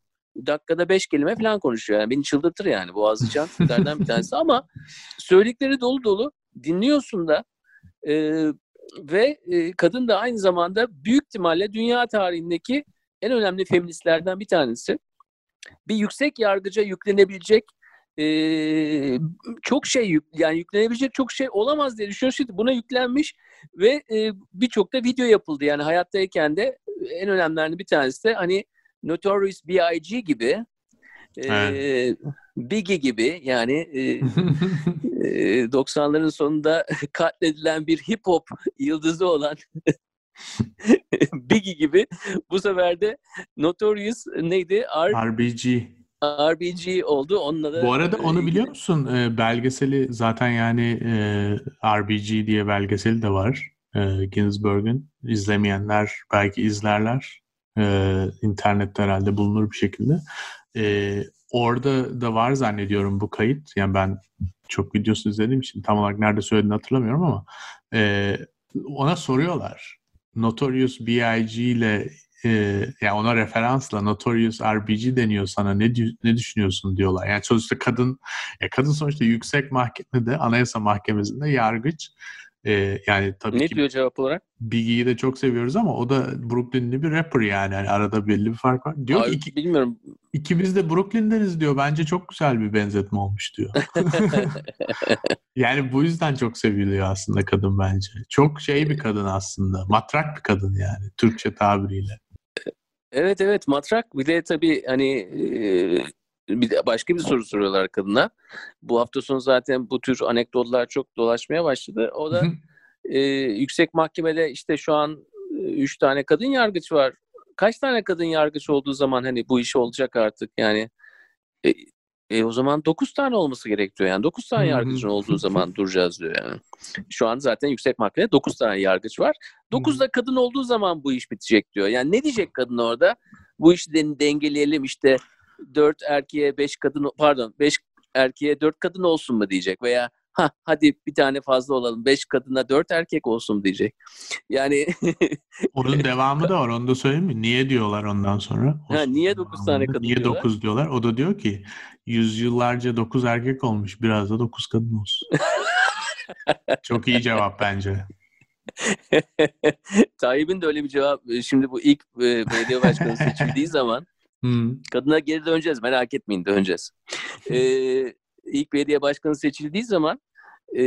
[0.47, 2.01] Dakikada beş kelime falan konuşuyor.
[2.01, 2.95] Yani beni çıldırtır yani.
[2.95, 4.37] Boğazlayacağım tiplerden bir tanesi.
[4.37, 4.67] Ama
[5.19, 6.33] söyledikleri dolu dolu.
[6.63, 7.45] Dinliyorsun da.
[8.09, 8.47] Ee,
[8.99, 12.85] ve e, kadın da aynı zamanda büyük ihtimalle dünya tarihindeki
[13.23, 14.99] en önemli feministlerden bir tanesi.
[15.89, 17.65] Bir yüksek yargıca yüklenebilecek
[18.19, 19.19] e,
[19.63, 22.59] çok şey yük, yani yüklenebilecek çok şey olamaz diye düşünüyorum.
[22.59, 23.35] Buna yüklenmiş
[23.75, 25.65] ve e, birçok da video yapıldı.
[25.65, 26.79] Yani hayattayken de
[27.11, 28.65] en önemlilerinden bir tanesi de hani
[29.07, 30.21] Notorious B.I.G.
[30.21, 30.65] gibi
[31.45, 32.17] e,
[32.57, 38.49] Biggie gibi yani e, e, 90'ların sonunda katledilen bir hip hop
[38.79, 39.57] yıldızı olan
[41.33, 42.07] Biggie gibi
[42.51, 43.17] bu sefer de
[43.57, 44.85] Notorious neydi?
[44.97, 45.97] R, RBG.
[46.25, 47.39] RBG oldu.
[47.39, 49.07] Onunla da Bu arada onu e, biliyor musun?
[49.15, 51.13] Ee, belgeseli zaten yani e,
[52.01, 53.73] RBG diye belgeseli de var.
[53.95, 55.11] E, Ginsberg'in.
[55.23, 57.43] İzlemeyenler belki izlerler.
[57.79, 60.21] E, internette herhalde bulunur bir şekilde.
[60.77, 63.77] E, orada da var zannediyorum bu kayıt.
[63.77, 64.19] Yani ben
[64.69, 67.45] çok videosunu izlediğim için tam olarak nerede söylediğini hatırlamıyorum ama
[67.95, 68.37] e,
[68.85, 69.97] ona soruyorlar.
[70.37, 71.63] Notorious B.I.G.
[71.63, 72.11] ile
[72.45, 72.49] e,
[73.01, 75.93] yani ona referansla Notorious RBG deniyor sana ne
[76.25, 77.29] ne düşünüyorsun diyorlar.
[77.29, 78.19] Yani sonuçta kadın
[78.61, 82.11] ya kadın sonuçta yüksek mahkemede Anayasa Mahkemesi'nde yargıç.
[82.67, 84.43] E, yani tabii Ne ki diyor cevap olarak?
[84.61, 87.75] Biggie'yi de çok seviyoruz ama o da Brooklyn'li bir rapper yani.
[87.75, 89.07] Yani arada belli bir fark var.
[89.07, 89.99] Diyor ki Abi, iki, bilmiyorum.
[90.33, 91.77] ikimiz de Brooklyn'deniz diyor.
[91.77, 93.71] Bence çok güzel bir benzetme olmuş diyor.
[95.57, 98.11] yani bu yüzden çok seviliyor aslında kadın bence.
[98.29, 99.85] Çok şey bir kadın aslında.
[99.89, 102.19] Matrak bir kadın yani Türkçe tabiriyle.
[103.13, 106.05] Evet evet matrak bir de tabii hani e,
[106.49, 108.31] bir de başka bir soru soruyorlar kadına.
[108.83, 112.11] Bu hafta sonu zaten bu tür anekdotlar çok dolaşmaya başladı.
[112.15, 112.43] O da
[113.05, 117.15] e, yüksek mahkemede işte şu an e, üç tane kadın yargıç var.
[117.57, 120.91] kaç tane kadın yargıç olduğu zaman hani bu iş olacak artık yani
[121.67, 121.73] e,
[122.31, 126.35] e, o zaman 9 tane olması gerekiyor yani 9 tane yargıcın olduğu zaman duracağız diyor
[126.43, 126.61] yani.
[127.11, 129.37] Şu an zaten yüksek mahkemede 9 tane yargıç var.
[129.73, 131.89] 9 da kadın olduğu zaman bu iş bitecek diyor.
[131.89, 133.17] Yani ne diyecek kadın orada?
[133.59, 135.17] Bu işi dengeleyelim işte
[135.75, 137.79] 4 erkeğe 5 kadın pardon 5
[138.15, 142.05] erkeğe 4 kadın olsun mu diyecek veya ha hadi bir tane fazla olalım.
[142.05, 143.95] Beş kadına dört erkek olsun diyecek.
[144.51, 144.87] Yani
[145.75, 146.69] onun devamı da var.
[146.69, 147.43] Onu da söyleyeyim mi?
[147.43, 148.81] Niye diyorlar ondan sonra?
[148.89, 150.37] Ha, niye dokuz tane kadın Niye diyorlar?
[150.37, 150.87] dokuz diyorlar?
[150.87, 151.65] O da diyor ki
[152.07, 154.03] yüzyıllarca dokuz erkek olmuş.
[154.03, 155.29] Biraz da dokuz kadın olsun.
[156.83, 158.07] Çok iyi cevap bence.
[160.19, 161.23] Tayyip'in de öyle bir cevap.
[161.43, 164.07] Şimdi bu ilk e, belediye başkanı seçildiği zaman
[164.43, 164.83] Hmm.
[164.93, 165.83] kadına geri döneceğiz.
[165.83, 166.91] Merak etmeyin döneceğiz.
[167.51, 168.15] Ee,
[168.47, 170.21] ilk belediye başkanı seçildiği zaman
[170.77, 170.83] e,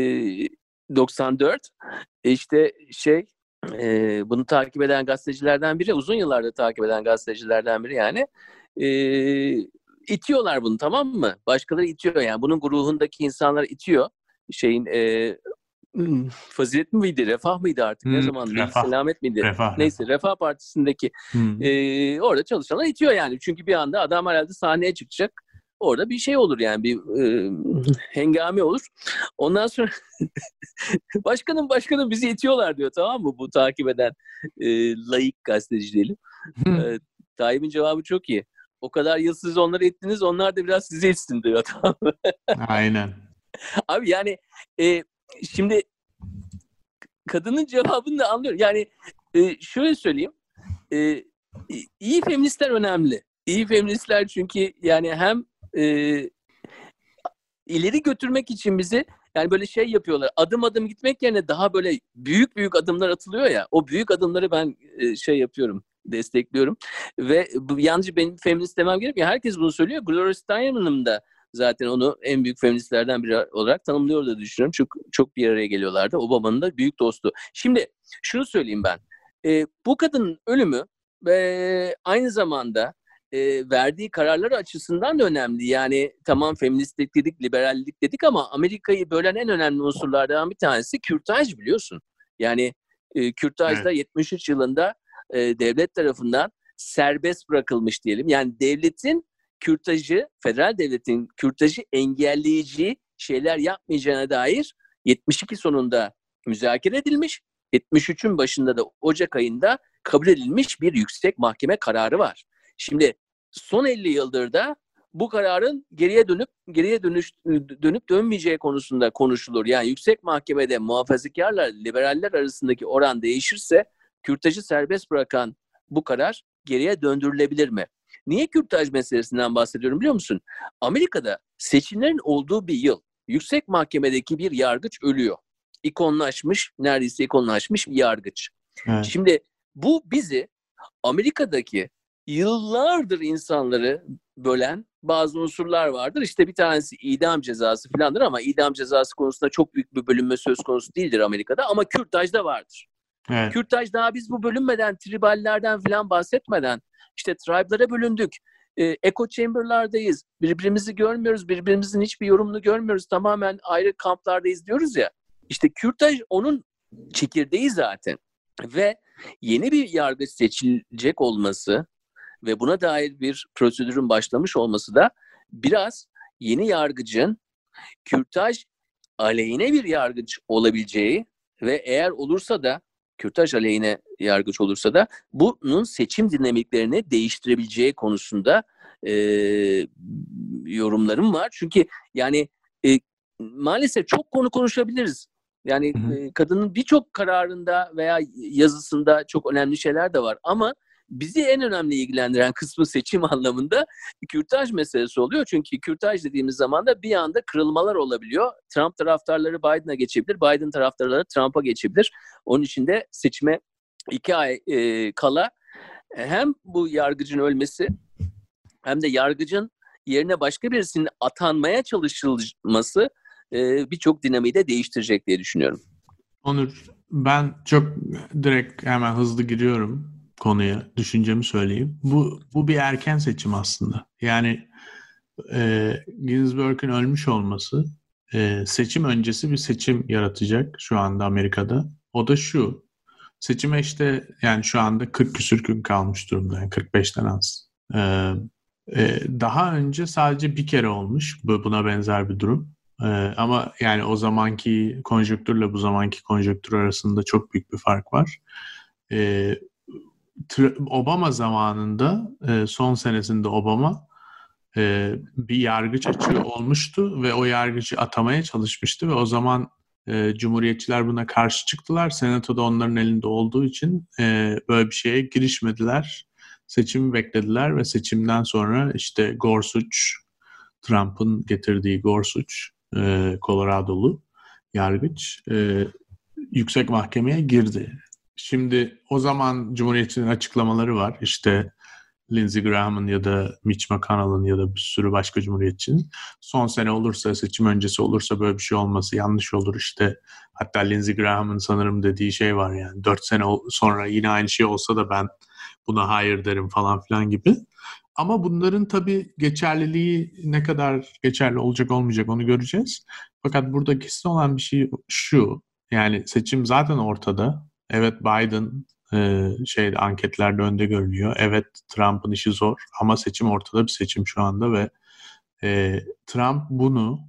[0.95, 1.70] 94
[2.24, 3.26] işte şey
[3.74, 8.28] e, bunu takip eden gazetecilerden biri uzun yıllarda takip eden gazetecilerden biri yani
[8.78, 8.89] e,
[10.08, 11.36] itiyorlar bunu tamam mı?
[11.47, 14.10] Başkaları itiyor yani bunun ruhundaki insanlar itiyor
[14.52, 15.38] şeyin e,
[15.96, 18.84] hmm, fazilet miydi refah mıydı artık ne Hmm, zaman Refah.
[18.84, 19.44] selamet miydi?
[19.44, 19.78] Refah.
[19.78, 21.62] Neyse Refah Partisi'ndeki Hmm.
[21.64, 23.40] ee, orada çalışanlar itiyor yani.
[23.40, 25.32] Çünkü bir anda adam herhalde sahneye çıkacak.
[25.80, 27.52] Orada bir şey olur yani bir e,
[28.14, 28.82] hengame olur.
[29.38, 29.90] Ondan sonra
[31.26, 34.12] başkanım başkanım bizi itiyorlar diyor tamam mı bu takip eden
[34.62, 36.18] e, layık gazeteci diyelim.
[36.64, 36.80] Hmm.
[36.80, 37.00] E,
[37.38, 38.46] Tayyip'in cevabı çok iyi.
[38.82, 42.12] O kadar yıl siz onları ittiniz onlar da biraz sizi itsin diyor tamam mı?
[42.68, 43.10] Aynen.
[43.88, 44.38] Abi yani
[44.82, 45.04] e,
[45.49, 45.82] şimdi
[47.27, 48.59] kadının cevabını da anlıyorum.
[48.59, 48.88] Yani
[49.34, 50.32] e, şöyle söyleyeyim.
[50.93, 51.23] E,
[51.99, 53.23] iyi feministler önemli.
[53.45, 55.45] İyi feministler çünkü yani hem
[55.77, 55.84] e,
[57.65, 59.05] ileri götürmek için bizi
[59.36, 60.30] yani böyle şey yapıyorlar.
[60.36, 63.67] Adım adım gitmek yerine daha böyle büyük büyük adımlar atılıyor ya.
[63.71, 66.77] O büyük adımları ben e, şey yapıyorum destekliyorum.
[67.19, 69.30] Ve bu yalnızca benim feminist demem gerekmiyor.
[69.30, 70.01] Herkes bunu söylüyor.
[70.05, 71.21] Gloria Steinem'ın da
[71.54, 74.72] zaten onu en büyük feministlerden biri olarak tanımlıyor da düşünüyorum.
[74.72, 76.18] Çok çok bir araya geliyorlardı.
[76.18, 77.32] Obama'nın da büyük dostu.
[77.54, 77.88] Şimdi
[78.22, 79.00] şunu söyleyeyim ben.
[79.45, 80.84] E, bu kadının ölümü
[81.26, 82.93] ve aynı zamanda
[83.32, 85.66] e, verdiği kararlar açısından da önemli.
[85.66, 91.58] Yani tamam feministlik dedik, liberallik dedik ama Amerika'yı bölen en önemli unsurlardan bir tanesi kürtaj
[91.58, 92.02] biliyorsun.
[92.39, 92.74] Yani
[93.16, 94.93] e, kürtajda 73 yılında
[95.34, 98.28] e, devlet tarafından serbest bırakılmış diyelim.
[98.28, 99.28] Yani devletin
[99.60, 106.14] kürtajı, federal devletin kürtajı engelleyici şeyler yapmayacağına dair 72 sonunda
[106.47, 107.41] müzakere edilmiş.
[107.74, 112.43] 73'ün başında da Ocak ayında kabul edilmiş bir yüksek mahkeme kararı var.
[112.78, 113.14] Şimdi
[113.51, 114.76] son 50 yıldır da
[115.14, 117.32] bu kararın geriye dönüp geriye dönüş
[117.82, 119.66] dönüp dönmeyeceği konusunda konuşulur.
[119.66, 123.84] Yani yüksek mahkemede muhafazakarla liberaller arasındaki oran değişirse
[124.24, 125.55] kürtajı serbest bırakan
[125.89, 127.86] bu karar geriye döndürülebilir mi?
[128.28, 130.41] Niye kürtaj meselesinden bahsediyorum biliyor musun?
[130.82, 135.38] Amerika'da seçimlerin olduğu bir yıl yüksek mahkemedeki bir yargıç ölüyor.
[135.84, 138.49] İkonlaşmış, neredeyse ikonlaşmış bir yargıç.
[138.88, 139.05] Evet.
[139.05, 139.43] Şimdi
[139.76, 140.47] bu bizi
[141.03, 141.89] Amerika'daki
[142.28, 144.05] yıllardır insanları
[144.38, 146.22] bölen bazı unsurlar vardır.
[146.22, 150.57] İşte bir tanesi idam cezası falandır ama idam cezası konusunda çok büyük bir bölünme söz
[150.57, 152.88] konusu değildir Amerika'da ama kürtajda vardır.
[153.30, 153.53] Evet.
[153.53, 156.82] Kürtaj daha biz bu bölünmeden, triballerden falan bahsetmeden
[157.17, 158.36] işte tribe'lara bölündük.
[158.77, 160.23] E, echo chamber'lardayız.
[160.41, 161.47] Birbirimizi görmüyoruz.
[161.47, 163.05] Birbirimizin hiçbir yorumunu görmüyoruz.
[163.05, 165.09] Tamamen ayrı kamplardayız diyoruz ya.
[165.49, 166.63] İşte kürtaj onun
[167.13, 168.17] çekirdeği zaten.
[168.63, 168.97] Ve
[169.41, 171.86] yeni bir yargı seçilecek olması
[172.43, 175.09] ve buna dair bir prosedürün başlamış olması da
[175.51, 176.05] biraz
[176.39, 177.38] yeni yargıcın
[178.05, 178.63] kürtaj
[179.17, 181.25] aleyhine bir yargıç olabileceği
[181.61, 182.82] ve eğer olursa da
[183.20, 188.63] kürtaj aleyhine yargıç olursa da bunun seçim dinamiklerini değiştirebileceği konusunda
[189.07, 189.13] e,
[190.65, 191.49] yorumlarım var.
[191.51, 192.47] Çünkü yani
[192.86, 192.99] e,
[193.39, 195.28] maalesef çok konu konuşabiliriz.
[195.65, 196.13] Yani Hı hı.
[196.13, 200.74] e, kadının birçok kararında veya yazısında çok önemli şeyler de var ama
[201.10, 203.86] bizi en önemli ilgilendiren kısmı seçim anlamında
[204.30, 205.45] kürtaj meselesi oluyor.
[205.45, 208.51] Çünkü kürtaj dediğimiz zaman da bir anda kırılmalar olabiliyor.
[208.70, 212.12] Trump taraftarları Biden'a geçebilir, Biden taraftarları Trump'a geçebilir.
[212.45, 213.60] Onun için de seçime
[214.12, 215.51] iki ay e, kala
[216.16, 217.88] hem bu yargıcın ölmesi
[218.82, 219.72] hem de yargıcın
[220.05, 223.10] yerine başka birisinin atanmaya çalışılması
[223.53, 225.82] e, birçok dinamiği de değiştirecek diye düşünüyorum.
[226.43, 227.84] Onur ben çok
[228.43, 230.88] direkt hemen hızlı giriyorum konuya.
[230.98, 232.00] Düşüncemi söyleyeyim.
[232.04, 234.06] Bu bu bir erken seçim aslında.
[234.22, 234.70] Yani
[235.54, 235.94] e,
[236.26, 237.86] Ginsburg'un ölmüş olması
[238.34, 241.86] e, seçim öncesi bir seçim yaratacak şu anda Amerika'da.
[242.14, 242.86] O da şu.
[243.40, 246.60] Seçime işte yani şu anda 40 küsür gün kalmış durumda.
[246.60, 247.70] Yani 45'ten az.
[247.96, 248.34] Ee,
[248.96, 252.72] e, daha önce sadece bir kere olmuş bu buna benzer bir durum.
[253.04, 253.06] Ee,
[253.38, 258.38] ama yani o zamanki konjonktürle bu zamanki konjonktür arasında çok büyük bir fark var.
[259.12, 259.60] Ee,
[260.90, 264.08] Obama zamanında e, son senesinde Obama
[264.78, 269.70] e, bir yargıç açığı olmuştu ve o yargıcı atamaya çalışmıştı ve o zaman
[270.08, 272.10] e, Cumhuriyetçiler buna karşı çıktılar.
[272.10, 274.08] Senatoda onların elinde olduğu için
[274.70, 276.26] böyle bir şeye girişmediler.
[276.68, 279.98] Seçimi beklediler ve seçimden sonra işte Gorsuch,
[280.82, 282.54] Trump'ın getirdiği Gorsuch,
[282.96, 284.22] e, Colorado'lu
[284.74, 285.44] yargıç
[286.52, 288.00] yüksek mahkemeye girdi.
[288.42, 291.18] Şimdi o zaman Cumhuriyetçilerin açıklamaları var.
[291.22, 291.72] İşte
[292.32, 296.10] Lindsey Graham'ın ya da Mitch McConnell'ın ya da bir sürü başka cumhuriyetçinin
[296.42, 300.16] son sene olursa, seçim öncesi olursa böyle bir şey olması yanlış olur işte.
[300.54, 304.96] Hatta Lindsey Graham'ın sanırım dediği şey var yani dört sene sonra yine aynı şey olsa
[304.96, 305.28] da ben
[305.88, 307.56] buna hayır derim falan filan gibi.
[308.16, 313.06] Ama bunların tabii geçerliliği ne kadar geçerli olacak olmayacak onu göreceğiz.
[313.44, 315.62] Fakat burada kesin olan bir şey şu.
[315.92, 317.68] Yani seçim zaten ortada.
[317.90, 321.36] Evet Biden e, şey anketlerde önde görünüyor.
[321.40, 321.66] Evet
[321.96, 324.90] Trump'ın işi zor ama seçim ortada bir seçim şu anda ve
[325.64, 327.20] e, Trump bunu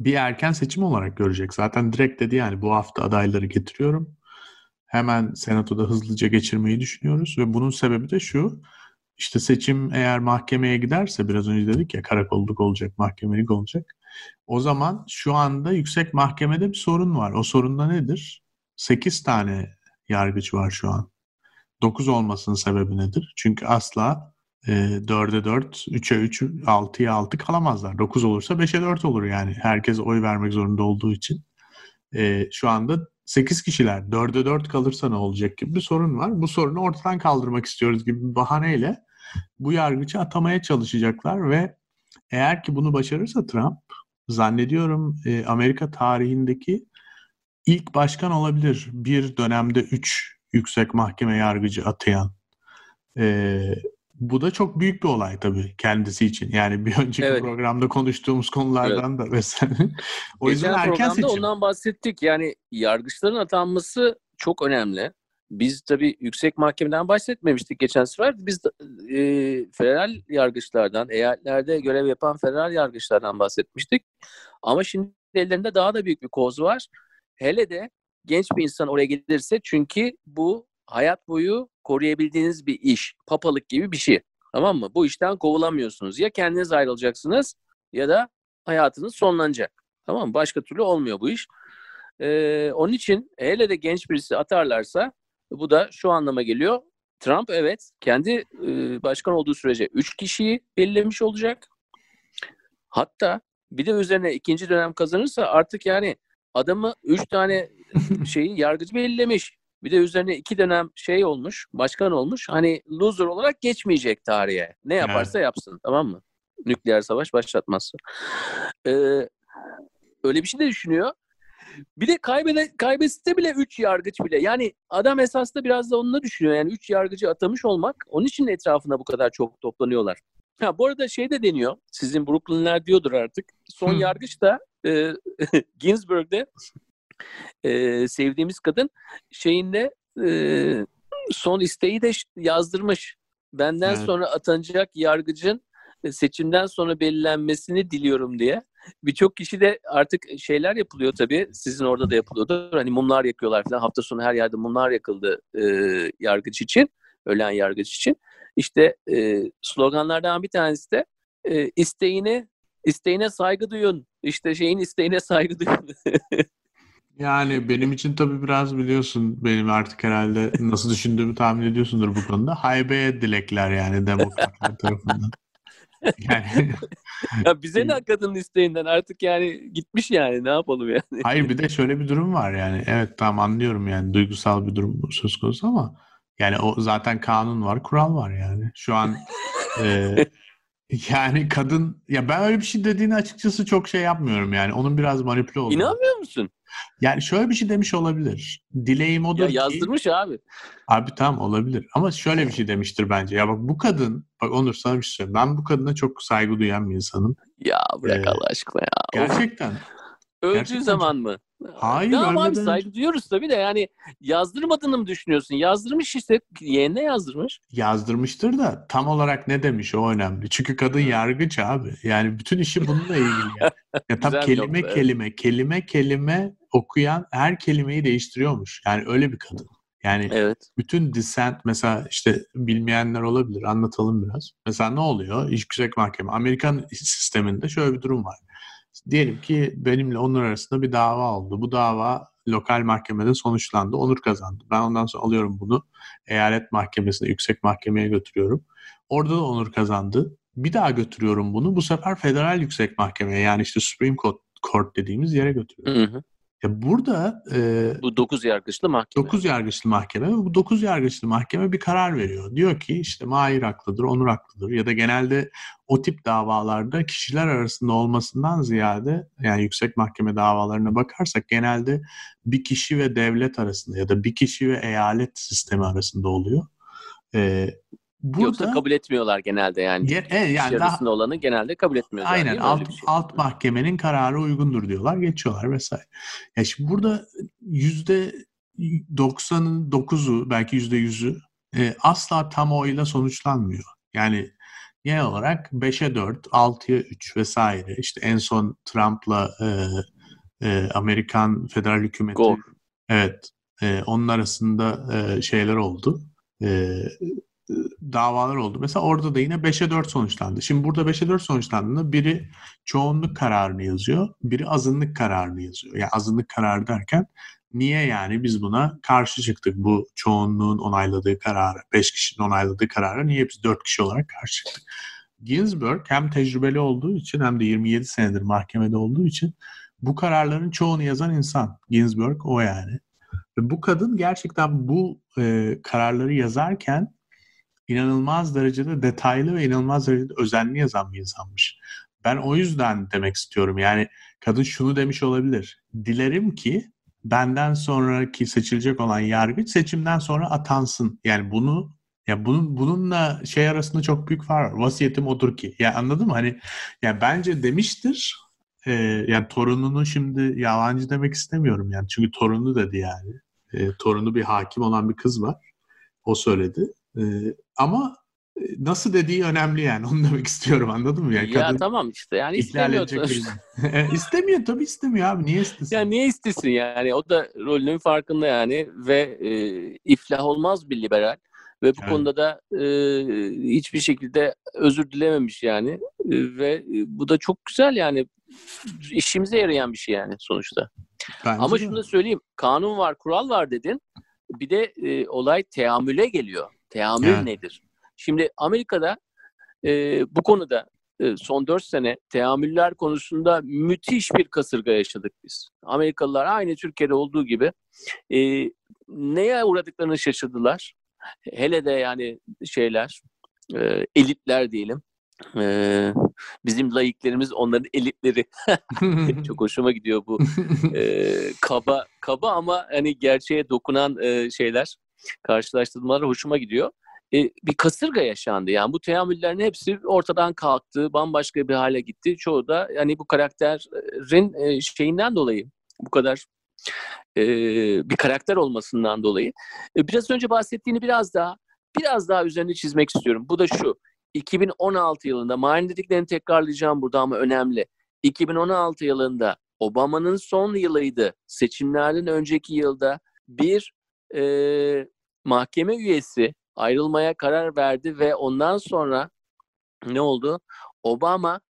[0.00, 1.54] bir erken seçim olarak görecek.
[1.54, 4.16] Zaten direkt dedi yani bu hafta adayları getiriyorum.
[4.86, 8.62] Hemen senatoda hızlıca geçirmeyi düşünüyoruz ve bunun sebebi de şu.
[9.16, 13.96] İşte seçim eğer mahkemeye giderse biraz önce dedik ya karakolluk olacak, mahkemelik olacak.
[14.46, 17.32] O zaman şu anda yüksek mahkemede bir sorun var.
[17.32, 18.42] O sorun da nedir?
[18.76, 19.77] 8 tane
[20.08, 21.10] yargıç var şu an.
[21.82, 23.32] 9 olmasının sebebi nedir?
[23.36, 24.34] Çünkü asla
[24.66, 27.98] e, 4'e 4, 3'e 3, 6'ya 6 kalamazlar.
[27.98, 29.56] 9 olursa 5'e 4 olur yani.
[29.62, 31.44] Herkes oy vermek zorunda olduğu için.
[32.16, 36.40] E, şu anda 8 kişiler 4'e 4 kalırsa ne olacak gibi bir sorun var.
[36.42, 38.98] Bu sorunu ortadan kaldırmak istiyoruz gibi bir bahaneyle
[39.58, 41.76] bu yargıcı atamaya çalışacaklar ve
[42.30, 43.78] eğer ki bunu başarırsa Trump
[44.28, 46.84] zannediyorum e, Amerika tarihindeki
[47.68, 48.88] ilk başkan olabilir.
[48.92, 52.32] Bir dönemde 3 yüksek mahkeme yargıcı atayan.
[53.18, 53.60] E,
[54.14, 56.52] bu da çok büyük bir olay tabii kendisi için.
[56.52, 57.40] Yani bir önceki evet.
[57.40, 59.18] programda konuştuğumuz konulardan evet.
[59.18, 59.76] da mesela.
[60.40, 61.30] o yüzden erken seçim.
[61.30, 62.22] ondan bahsettik.
[62.22, 65.12] Yani yargıçların atanması çok önemli.
[65.50, 68.34] Biz tabii yüksek mahkemeden bahsetmemiştik geçen sefer.
[68.38, 68.60] Biz
[69.10, 69.20] e,
[69.72, 74.02] federal yargıçlardan, eyaletlerde görev yapan federal yargıçlardan bahsetmiştik.
[74.62, 76.88] Ama şimdi ellerinde daha da büyük bir koz var.
[77.38, 77.90] Hele de
[78.24, 83.14] genç bir insan oraya gelirse çünkü bu hayat boyu koruyabildiğiniz bir iş.
[83.26, 84.20] Papalık gibi bir şey.
[84.52, 84.94] Tamam mı?
[84.94, 86.18] Bu işten kovulamıyorsunuz.
[86.18, 87.54] Ya kendiniz ayrılacaksınız
[87.92, 88.28] ya da
[88.64, 89.84] hayatınız sonlanacak.
[90.06, 90.34] Tamam mı?
[90.34, 91.46] Başka türlü olmuyor bu iş.
[92.20, 95.12] Ee, onun için hele de genç birisi atarlarsa
[95.50, 96.82] bu da şu anlama geliyor.
[97.20, 98.30] Trump evet kendi
[98.62, 101.68] e, başkan olduğu sürece 3 kişiyi belirlemiş olacak.
[102.88, 103.40] Hatta
[103.72, 106.16] bir de üzerine ikinci dönem kazanırsa artık yani
[106.54, 107.68] adamı 3 tane
[108.26, 109.58] şeyi yargıcı belirlemiş.
[109.82, 112.48] Bir de üzerine iki dönem şey olmuş, başkan olmuş.
[112.48, 114.74] Hani loser olarak geçmeyecek tarihe.
[114.84, 115.44] Ne yaparsa evet.
[115.44, 116.22] yapsın tamam mı?
[116.66, 117.98] Nükleer savaş başlatmazsa.
[118.86, 118.90] Ee,
[120.24, 121.12] öyle bir şey de düşünüyor.
[121.96, 124.38] Bir de kaybede, kaybetse bile üç yargıç bile.
[124.38, 126.56] Yani adam esasında biraz da onunla düşünüyor.
[126.56, 128.04] Yani üç yargıcı atamış olmak.
[128.08, 130.18] Onun için etrafına bu kadar çok toplanıyorlar.
[130.60, 131.76] Ha, bu arada şey de deniyor.
[131.92, 133.44] Sizin Brooklyn'ler diyordur artık.
[133.64, 134.00] Son hmm.
[134.00, 135.12] yargıç da e,
[135.78, 136.46] Ginsburg'de
[137.64, 138.90] e, sevdiğimiz kadın
[139.30, 140.86] şeyinde e,
[141.30, 143.16] son isteği de yazdırmış.
[143.52, 144.06] Benden evet.
[144.06, 145.62] sonra atanacak yargıcın
[146.10, 148.62] seçimden sonra belirlenmesini diliyorum diye.
[149.02, 151.48] Birçok kişi de artık şeyler yapılıyor tabii.
[151.52, 152.72] Sizin orada da yapılıyordur.
[152.72, 153.80] Hani mumlar yakıyorlar falan.
[153.80, 155.62] Hafta sonu her yerde mumlar yakıldı e,
[156.20, 156.88] yargıç için.
[157.26, 158.16] Ölen yargıç için.
[158.56, 161.04] İşte e, sloganlardan bir tanesi de
[161.44, 162.48] e, isteğine
[162.84, 164.06] isteğine saygı duyun.
[164.22, 165.88] İşte şeyin isteğine saygı duyun.
[167.18, 172.54] Yani benim için tabii biraz biliyorsun benim artık herhalde nasıl düşündüğümü tahmin ediyorsundur bu konuda.
[172.54, 175.30] Haybeye dilekler yani demokratlar tarafından.
[176.18, 176.72] Yani
[177.44, 181.22] ya bize ne kadının isteğinden artık yani gitmiş yani ne yapalım yani.
[181.22, 185.00] Hayır bir de şöyle bir durum var yani evet tamam anlıyorum yani duygusal bir durum
[185.10, 185.94] söz konusu ama
[186.38, 188.70] yani o zaten kanun var kural var yani.
[188.74, 189.16] Şu an
[189.82, 190.16] e,
[191.10, 195.22] yani kadın ya ben öyle bir şey dediğini açıkçası çok şey yapmıyorum yani onun biraz
[195.22, 195.74] manipüle olduğunu.
[195.74, 196.50] İnanmıyor musun?
[197.00, 198.62] Yani şöyle bir şey demiş olabilir.
[198.86, 200.14] Dileğim odur ya yazdırmış ki...
[200.14, 200.38] abi.
[200.88, 201.86] Abi tamam olabilir.
[201.94, 203.36] Ama şöyle bir şey demiştir bence.
[203.36, 205.34] Ya bak bu kadın, bak Onur sana bir şey söyleyeyim.
[205.34, 207.36] Ben bu kadına çok saygı duyan bir insanım.
[207.58, 209.26] Ya bırak ee, Allah aşkına ya.
[209.26, 209.72] Gerçekten.
[210.42, 211.36] Öldüğü Gerçekten zaman mı?
[211.74, 213.88] Hayır, Tamam abi saygı duyuyoruz tabii de yani
[214.20, 215.54] yazdırmadığını mı düşünüyorsun?
[215.54, 217.60] Yazdırmış işte yeğenine yazdırmış.
[217.72, 220.48] yazdırmıştır da tam olarak ne demiş o önemli.
[220.50, 221.94] Çünkü kadın yargıç abi.
[222.02, 223.48] Yani bütün işi bununla ilgili.
[223.60, 223.70] Ya,
[224.10, 224.94] ya tam Güzel bir kelime evet.
[224.94, 228.82] kelime kelime kelime okuyan her kelimeyi değiştiriyormuş.
[228.86, 229.66] Yani öyle bir kadın.
[230.04, 230.58] Yani Evet.
[230.78, 234.50] bütün dissent mesela işte bilmeyenler olabilir anlatalım biraz.
[234.66, 235.50] Mesela ne oluyor?
[235.50, 238.36] Yüksek Mahkeme Amerikan sisteminde şöyle bir durum var.
[239.10, 241.60] Diyelim ki benimle Onur arasında bir dava oldu.
[241.60, 243.96] Bu dava lokal mahkemede sonuçlandı.
[243.96, 244.64] Onur kazandı.
[244.70, 245.84] Ben ondan sonra alıyorum bunu
[246.26, 248.64] eyalet mahkemesine, yüksek mahkemeye götürüyorum.
[249.08, 250.36] Orada da Onur kazandı.
[250.56, 251.76] Bir daha götürüyorum bunu.
[251.76, 254.40] Bu sefer federal yüksek mahkemeye yani işte Supreme Court,
[254.72, 256.12] Court dediğimiz yere götürüyorum.
[256.12, 256.22] Hı hı.
[256.62, 259.26] Ya burada e, Bu dokuz yargıçlı mahkeme.
[259.26, 262.56] 9 yargıçlı mahkeme bu 9 yargıçlı mahkeme bir karar veriyor.
[262.56, 265.50] Diyor ki işte Mahir haklıdır, Onur haklıdır ya da genelde
[265.86, 272.02] o tip davalarda kişiler arasında olmasından ziyade yani yüksek mahkeme davalarına bakarsak genelde
[272.46, 276.66] bir kişi ve devlet arasında ya da bir kişi ve eyalet sistemi arasında oluyor.
[277.34, 277.70] Ee,
[278.22, 280.12] burada Yoksa kabul etmiyorlar genelde yani.
[280.12, 282.34] Ye- e, yani daha, olanı genelde kabul etmiyorlar.
[282.34, 282.98] Aynen alt, şey.
[283.06, 286.04] alt mahkemenin kararı uygundur diyorlar geçiyorlar vesaire.
[286.56, 287.26] Ya şimdi burada
[287.60, 288.34] yüzde
[289.14, 291.36] 90'ın 9'u belki yüzde 100'ü
[291.76, 293.84] e, asla tam oyla sonuçlanmıyor.
[294.14, 294.50] Yani
[295.04, 299.66] genel olarak 5'e 4, 6'ya 3 vesaire işte en son Trump'la e,
[300.68, 302.60] e, Amerikan federal hükümeti Gore.
[303.08, 303.50] evet
[303.82, 306.20] e, onun arasında e, şeyler oldu.
[306.62, 306.98] E,
[308.12, 308.78] davalar oldu.
[308.80, 310.62] Mesela orada da yine 5'e 4 sonuçlandı.
[310.62, 312.48] Şimdi burada 5'e 4 sonuçlandığında biri
[312.84, 315.96] çoğunluk kararını yazıyor, biri azınlık kararını yazıyor.
[315.96, 317.26] Yani azınlık kararı derken
[317.72, 323.48] niye yani biz buna karşı çıktık bu çoğunluğun onayladığı karara, 5 kişinin onayladığı karara niye
[323.48, 324.82] biz 4 kişi olarak karşı çıktık?
[325.42, 329.54] Ginsburg hem tecrübeli olduğu için hem de 27 senedir mahkemede olduğu için
[330.02, 331.78] bu kararların çoğunu yazan insan.
[331.90, 332.98] Ginsburg o yani.
[333.58, 337.17] Bu kadın gerçekten bu e, kararları yazarken
[337.88, 341.78] inanılmaz derecede detaylı ve inanılmaz derecede özenli yazan bir insanmış.
[342.24, 343.78] Ben o yüzden demek istiyorum.
[343.78, 344.08] Yani
[344.40, 345.82] kadın şunu demiş olabilir.
[346.04, 346.92] Dilerim ki
[347.24, 351.20] benden sonraki seçilecek olan yargıç seçimden sonra atansın.
[351.24, 354.78] Yani bunu ya bunun bununla şey arasında çok büyük fark var.
[354.78, 355.74] Vasiyetim odur ki.
[355.78, 356.32] Ya anladın mı?
[356.32, 356.58] Hani
[357.02, 358.36] ya bence demiştir.
[358.86, 358.92] Ee,
[359.28, 362.08] yani torununu şimdi yalancı demek istemiyorum yani.
[362.08, 363.34] Çünkü torunu dedi yani.
[363.72, 365.56] Ee, torunu bir hakim olan bir kız var.
[366.24, 366.92] O söyledi.
[367.18, 367.22] Ee,
[367.76, 368.16] ama
[368.56, 370.06] e, nasıl dediği önemli yani.
[370.12, 371.34] Onu demek istiyorum anladın mı?
[371.34, 373.08] Yani ya kadın tamam işte yani istemiyor.
[373.08, 374.08] birini.
[374.14, 375.44] istemiyor tabii istemiyor abi.
[375.44, 375.96] Niye istesin?
[375.96, 377.14] Ya niye istesin yani?
[377.14, 379.50] O da rolünün farkında yani ve e,
[380.04, 381.36] iflah olmaz bir liberal
[381.82, 382.10] ve bu Evet.
[382.10, 382.84] konuda da e,
[383.76, 385.90] hiçbir şekilde özür dilememiş yani
[386.30, 388.26] E, ve e, bu da çok güzel yani
[389.12, 390.90] işimize yarayan bir şey yani sonuçta.
[391.44, 391.78] Bence Ama de.
[391.84, 392.40] şunu da söyleyeyim.
[392.56, 394.00] Kanun var, kural var dedin.
[394.60, 396.68] Bir de e, olay teamüle geliyor.
[396.90, 397.44] Teamül Evet.
[397.44, 397.82] nedir?
[398.16, 399.16] Şimdi Amerika'da
[399.84, 400.86] e, bu konuda
[401.20, 405.68] e, son 4 sene teamüller konusunda müthiş bir kasırga yaşadık biz.
[405.82, 407.72] Amerikalılar aynı Türkiye'de olduğu gibi
[408.30, 408.70] e,
[409.08, 410.94] neye uğradıklarını şaşırdılar.
[411.52, 413.20] Hele de yani şeyler,
[413.74, 415.02] e, elitler diyelim.
[415.56, 416.12] E,
[416.64, 418.44] bizim laiklerimiz onların elitleri.
[419.46, 420.38] Çok hoşuma gidiyor bu
[420.94, 424.96] e, kaba kaba ama hani gerçeğe dokunan e, şeyler
[425.42, 426.90] karşılaştırmalar hoşuma gidiyor.
[427.34, 428.70] E, bir kasırga yaşandı.
[428.70, 432.36] Yani bu teamüllerin hepsi ortadan kalktı, bambaşka bir hale gitti.
[432.36, 436.44] Çoğu da yani bu karakterin e, şeyinden dolayı bu kadar
[437.36, 437.44] e,
[438.10, 439.52] bir karakter olmasından dolayı.
[439.96, 441.56] E, biraz önce bahsettiğini biraz daha
[441.98, 443.46] biraz daha üzerine çizmek istiyorum.
[443.48, 443.98] Bu da şu.
[444.34, 447.86] 2016 yılında Mahir'in dediklerini tekrarlayacağım burada ama önemli.
[448.22, 451.34] 2016 yılında Obama'nın son yılıydı.
[451.46, 453.92] Seçimlerden önceki yılda bir
[454.34, 454.42] e,
[455.44, 459.30] mahkeme üyesi ayrılmaya karar verdi ve ondan sonra
[460.06, 460.60] ne oldu?
[461.02, 461.60] Obama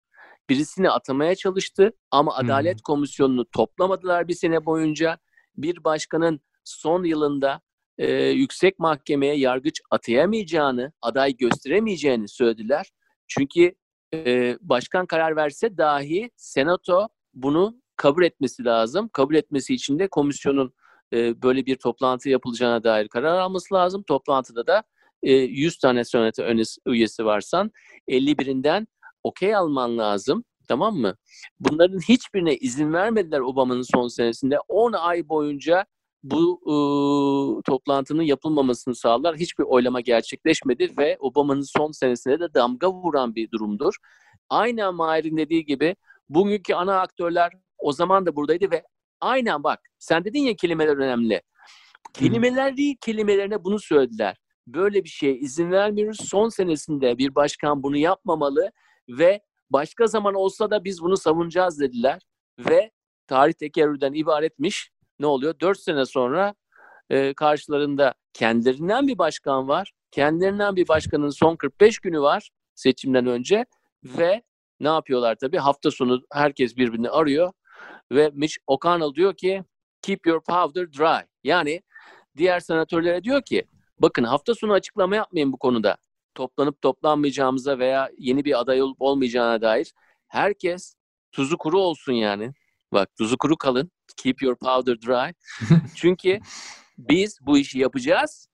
[0.49, 2.37] birisini atamaya çalıştı ama hı.
[2.37, 5.17] Adalet Komisyonu'nu toplamadılar bir sene boyunca.
[5.57, 7.61] Bir başkanın son yılında
[7.97, 12.91] e, yüksek mahkemeye yargıç atayamayacağını, aday gösteremeyeceğini söylediler.
[13.27, 13.75] Çünkü
[14.13, 19.09] e, başkan karar verse dahi senato bunu kabul etmesi lazım.
[19.13, 20.73] Kabul etmesi için de komisyonun
[21.13, 24.03] e, böyle bir toplantı yapılacağına dair karar alması lazım.
[24.03, 24.83] Toplantıda da
[25.23, 27.71] e, 100 tane senato önes- üyesi varsan
[28.07, 28.87] 51'inden
[29.23, 30.43] okey alman lazım.
[30.67, 31.15] Tamam mı?
[31.59, 34.59] Bunların hiçbirine izin vermediler Obama'nın son senesinde.
[34.67, 35.85] 10 ay boyunca
[36.23, 36.73] bu e,
[37.63, 39.35] toplantının yapılmamasını sağlar.
[39.37, 43.95] Hiçbir oylama gerçekleşmedi ve Obama'nın son senesinde de damga vuran bir durumdur.
[44.49, 45.95] Aynen Mahir'in dediği gibi
[46.29, 48.83] bugünkü ana aktörler o zaman da buradaydı ve
[49.21, 51.41] aynen bak sen dedin ya kelimeler önemli.
[52.13, 54.37] Kelimeler değil kelimelerine bunu söylediler.
[54.67, 56.19] Böyle bir şeye izin vermiyoruz.
[56.29, 58.71] Son senesinde bir başkan bunu yapmamalı
[59.09, 62.21] ve başka zaman olsa da biz bunu savunacağız dediler.
[62.59, 62.91] Ve
[63.27, 64.91] tarih tekerrürden ibaretmiş.
[65.19, 65.59] Ne oluyor?
[65.59, 66.55] Dört sene sonra
[67.09, 69.91] e, karşılarında kendilerinden bir başkan var.
[70.11, 73.65] Kendilerinden bir başkanın son 45 günü var seçimden önce
[74.03, 74.41] ve
[74.79, 75.57] ne yapıyorlar tabii?
[75.57, 77.53] Hafta sonu herkes birbirini arıyor
[78.11, 79.63] ve Mitch O'Connell diyor ki
[80.01, 81.27] keep your powder dry.
[81.43, 81.81] Yani
[82.37, 83.65] diğer senatörlere diyor ki
[83.99, 85.97] bakın hafta sonu açıklama yapmayın bu konuda.
[86.35, 89.93] Toplanıp toplanmayacağımıza veya yeni bir aday olup olmayacağına dair
[90.27, 90.95] herkes
[91.31, 92.53] tuzu kuru olsun yani.
[92.93, 93.91] Bak tuzu kuru kalın.
[94.17, 95.33] Keep your powder dry.
[95.95, 96.39] Çünkü
[96.97, 98.47] biz bu işi yapacağız.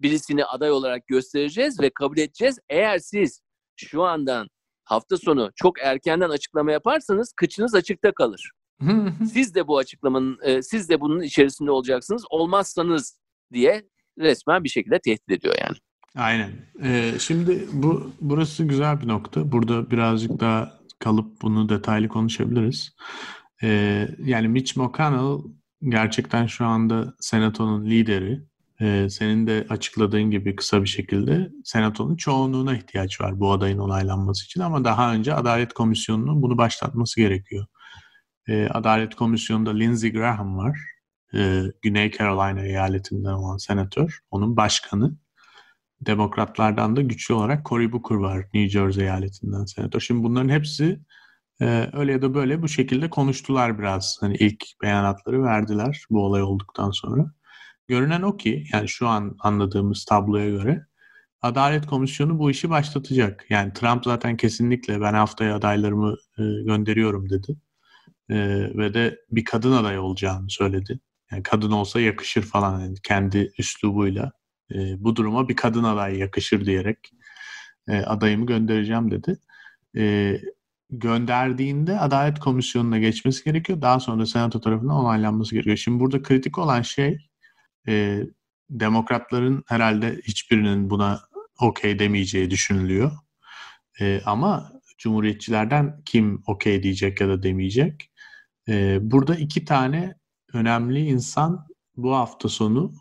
[0.00, 2.58] Birisini aday olarak göstereceğiz ve kabul edeceğiz.
[2.68, 3.40] Eğer siz
[3.76, 4.48] şu andan
[4.84, 8.50] hafta sonu çok erkenden açıklama yaparsanız kıçınız açıkta kalır.
[9.32, 12.24] Siz de bu açıklamanın, e, siz de bunun içerisinde olacaksınız.
[12.30, 13.18] Olmazsanız
[13.52, 15.76] diye resmen bir şekilde tehdit ediyor yani.
[16.16, 16.50] Aynen.
[16.82, 19.52] Ee, şimdi bu burası güzel bir nokta.
[19.52, 22.96] Burada birazcık daha kalıp bunu detaylı konuşabiliriz.
[23.62, 25.38] Ee, yani Mitch McConnell
[25.82, 28.42] gerçekten şu anda Senato'nun lideri.
[28.80, 34.44] Ee, senin de açıkladığın gibi kısa bir şekilde Senato'nun çoğunluğuna ihtiyaç var bu adayın onaylanması
[34.44, 37.66] için ama daha önce Adalet Komisyonu'nun bunu başlatması gerekiyor.
[38.48, 40.78] Ee, Adalet Komisyonu'nda Lindsey Graham var.
[41.34, 44.18] Ee, Güney Carolina eyaletinden olan senatör.
[44.30, 45.16] Onun başkanı.
[46.00, 50.00] Demokratlardan da güçlü olarak Cory Booker var New Jersey eyaletinden senatör.
[50.00, 51.00] Şimdi bunların hepsi
[51.60, 54.18] e, öyle ya da böyle bu şekilde konuştular biraz.
[54.20, 57.32] Hani ilk beyanatları verdiler bu olay olduktan sonra.
[57.88, 60.86] Görünen o ki yani şu an anladığımız tabloya göre
[61.42, 63.46] Adalet Komisyonu bu işi başlatacak.
[63.50, 67.56] Yani Trump zaten kesinlikle ben haftaya adaylarımı e, gönderiyorum dedi.
[68.30, 68.36] E,
[68.78, 71.00] ve de bir kadın aday olacağını söyledi.
[71.32, 74.32] Yani kadın olsa yakışır falan yani kendi üslubuyla.
[74.74, 76.98] E, bu duruma bir kadın aday yakışır diyerek
[77.88, 79.38] e, adayımı göndereceğim dedi.
[79.96, 80.34] E,
[80.90, 83.82] gönderdiğinde Adalet Komisyonu'na geçmesi gerekiyor.
[83.82, 85.76] Daha sonra Senato tarafından onaylanması gerekiyor.
[85.76, 87.18] Şimdi burada kritik olan şey
[87.88, 88.22] e,
[88.70, 91.20] demokratların herhalde hiçbirinin buna
[91.60, 93.12] okey demeyeceği düşünülüyor.
[94.00, 98.10] E, ama cumhuriyetçilerden kim okey diyecek ya da demeyecek.
[98.68, 100.14] E, burada iki tane
[100.54, 101.66] önemli insan
[101.96, 102.92] bu hafta sonu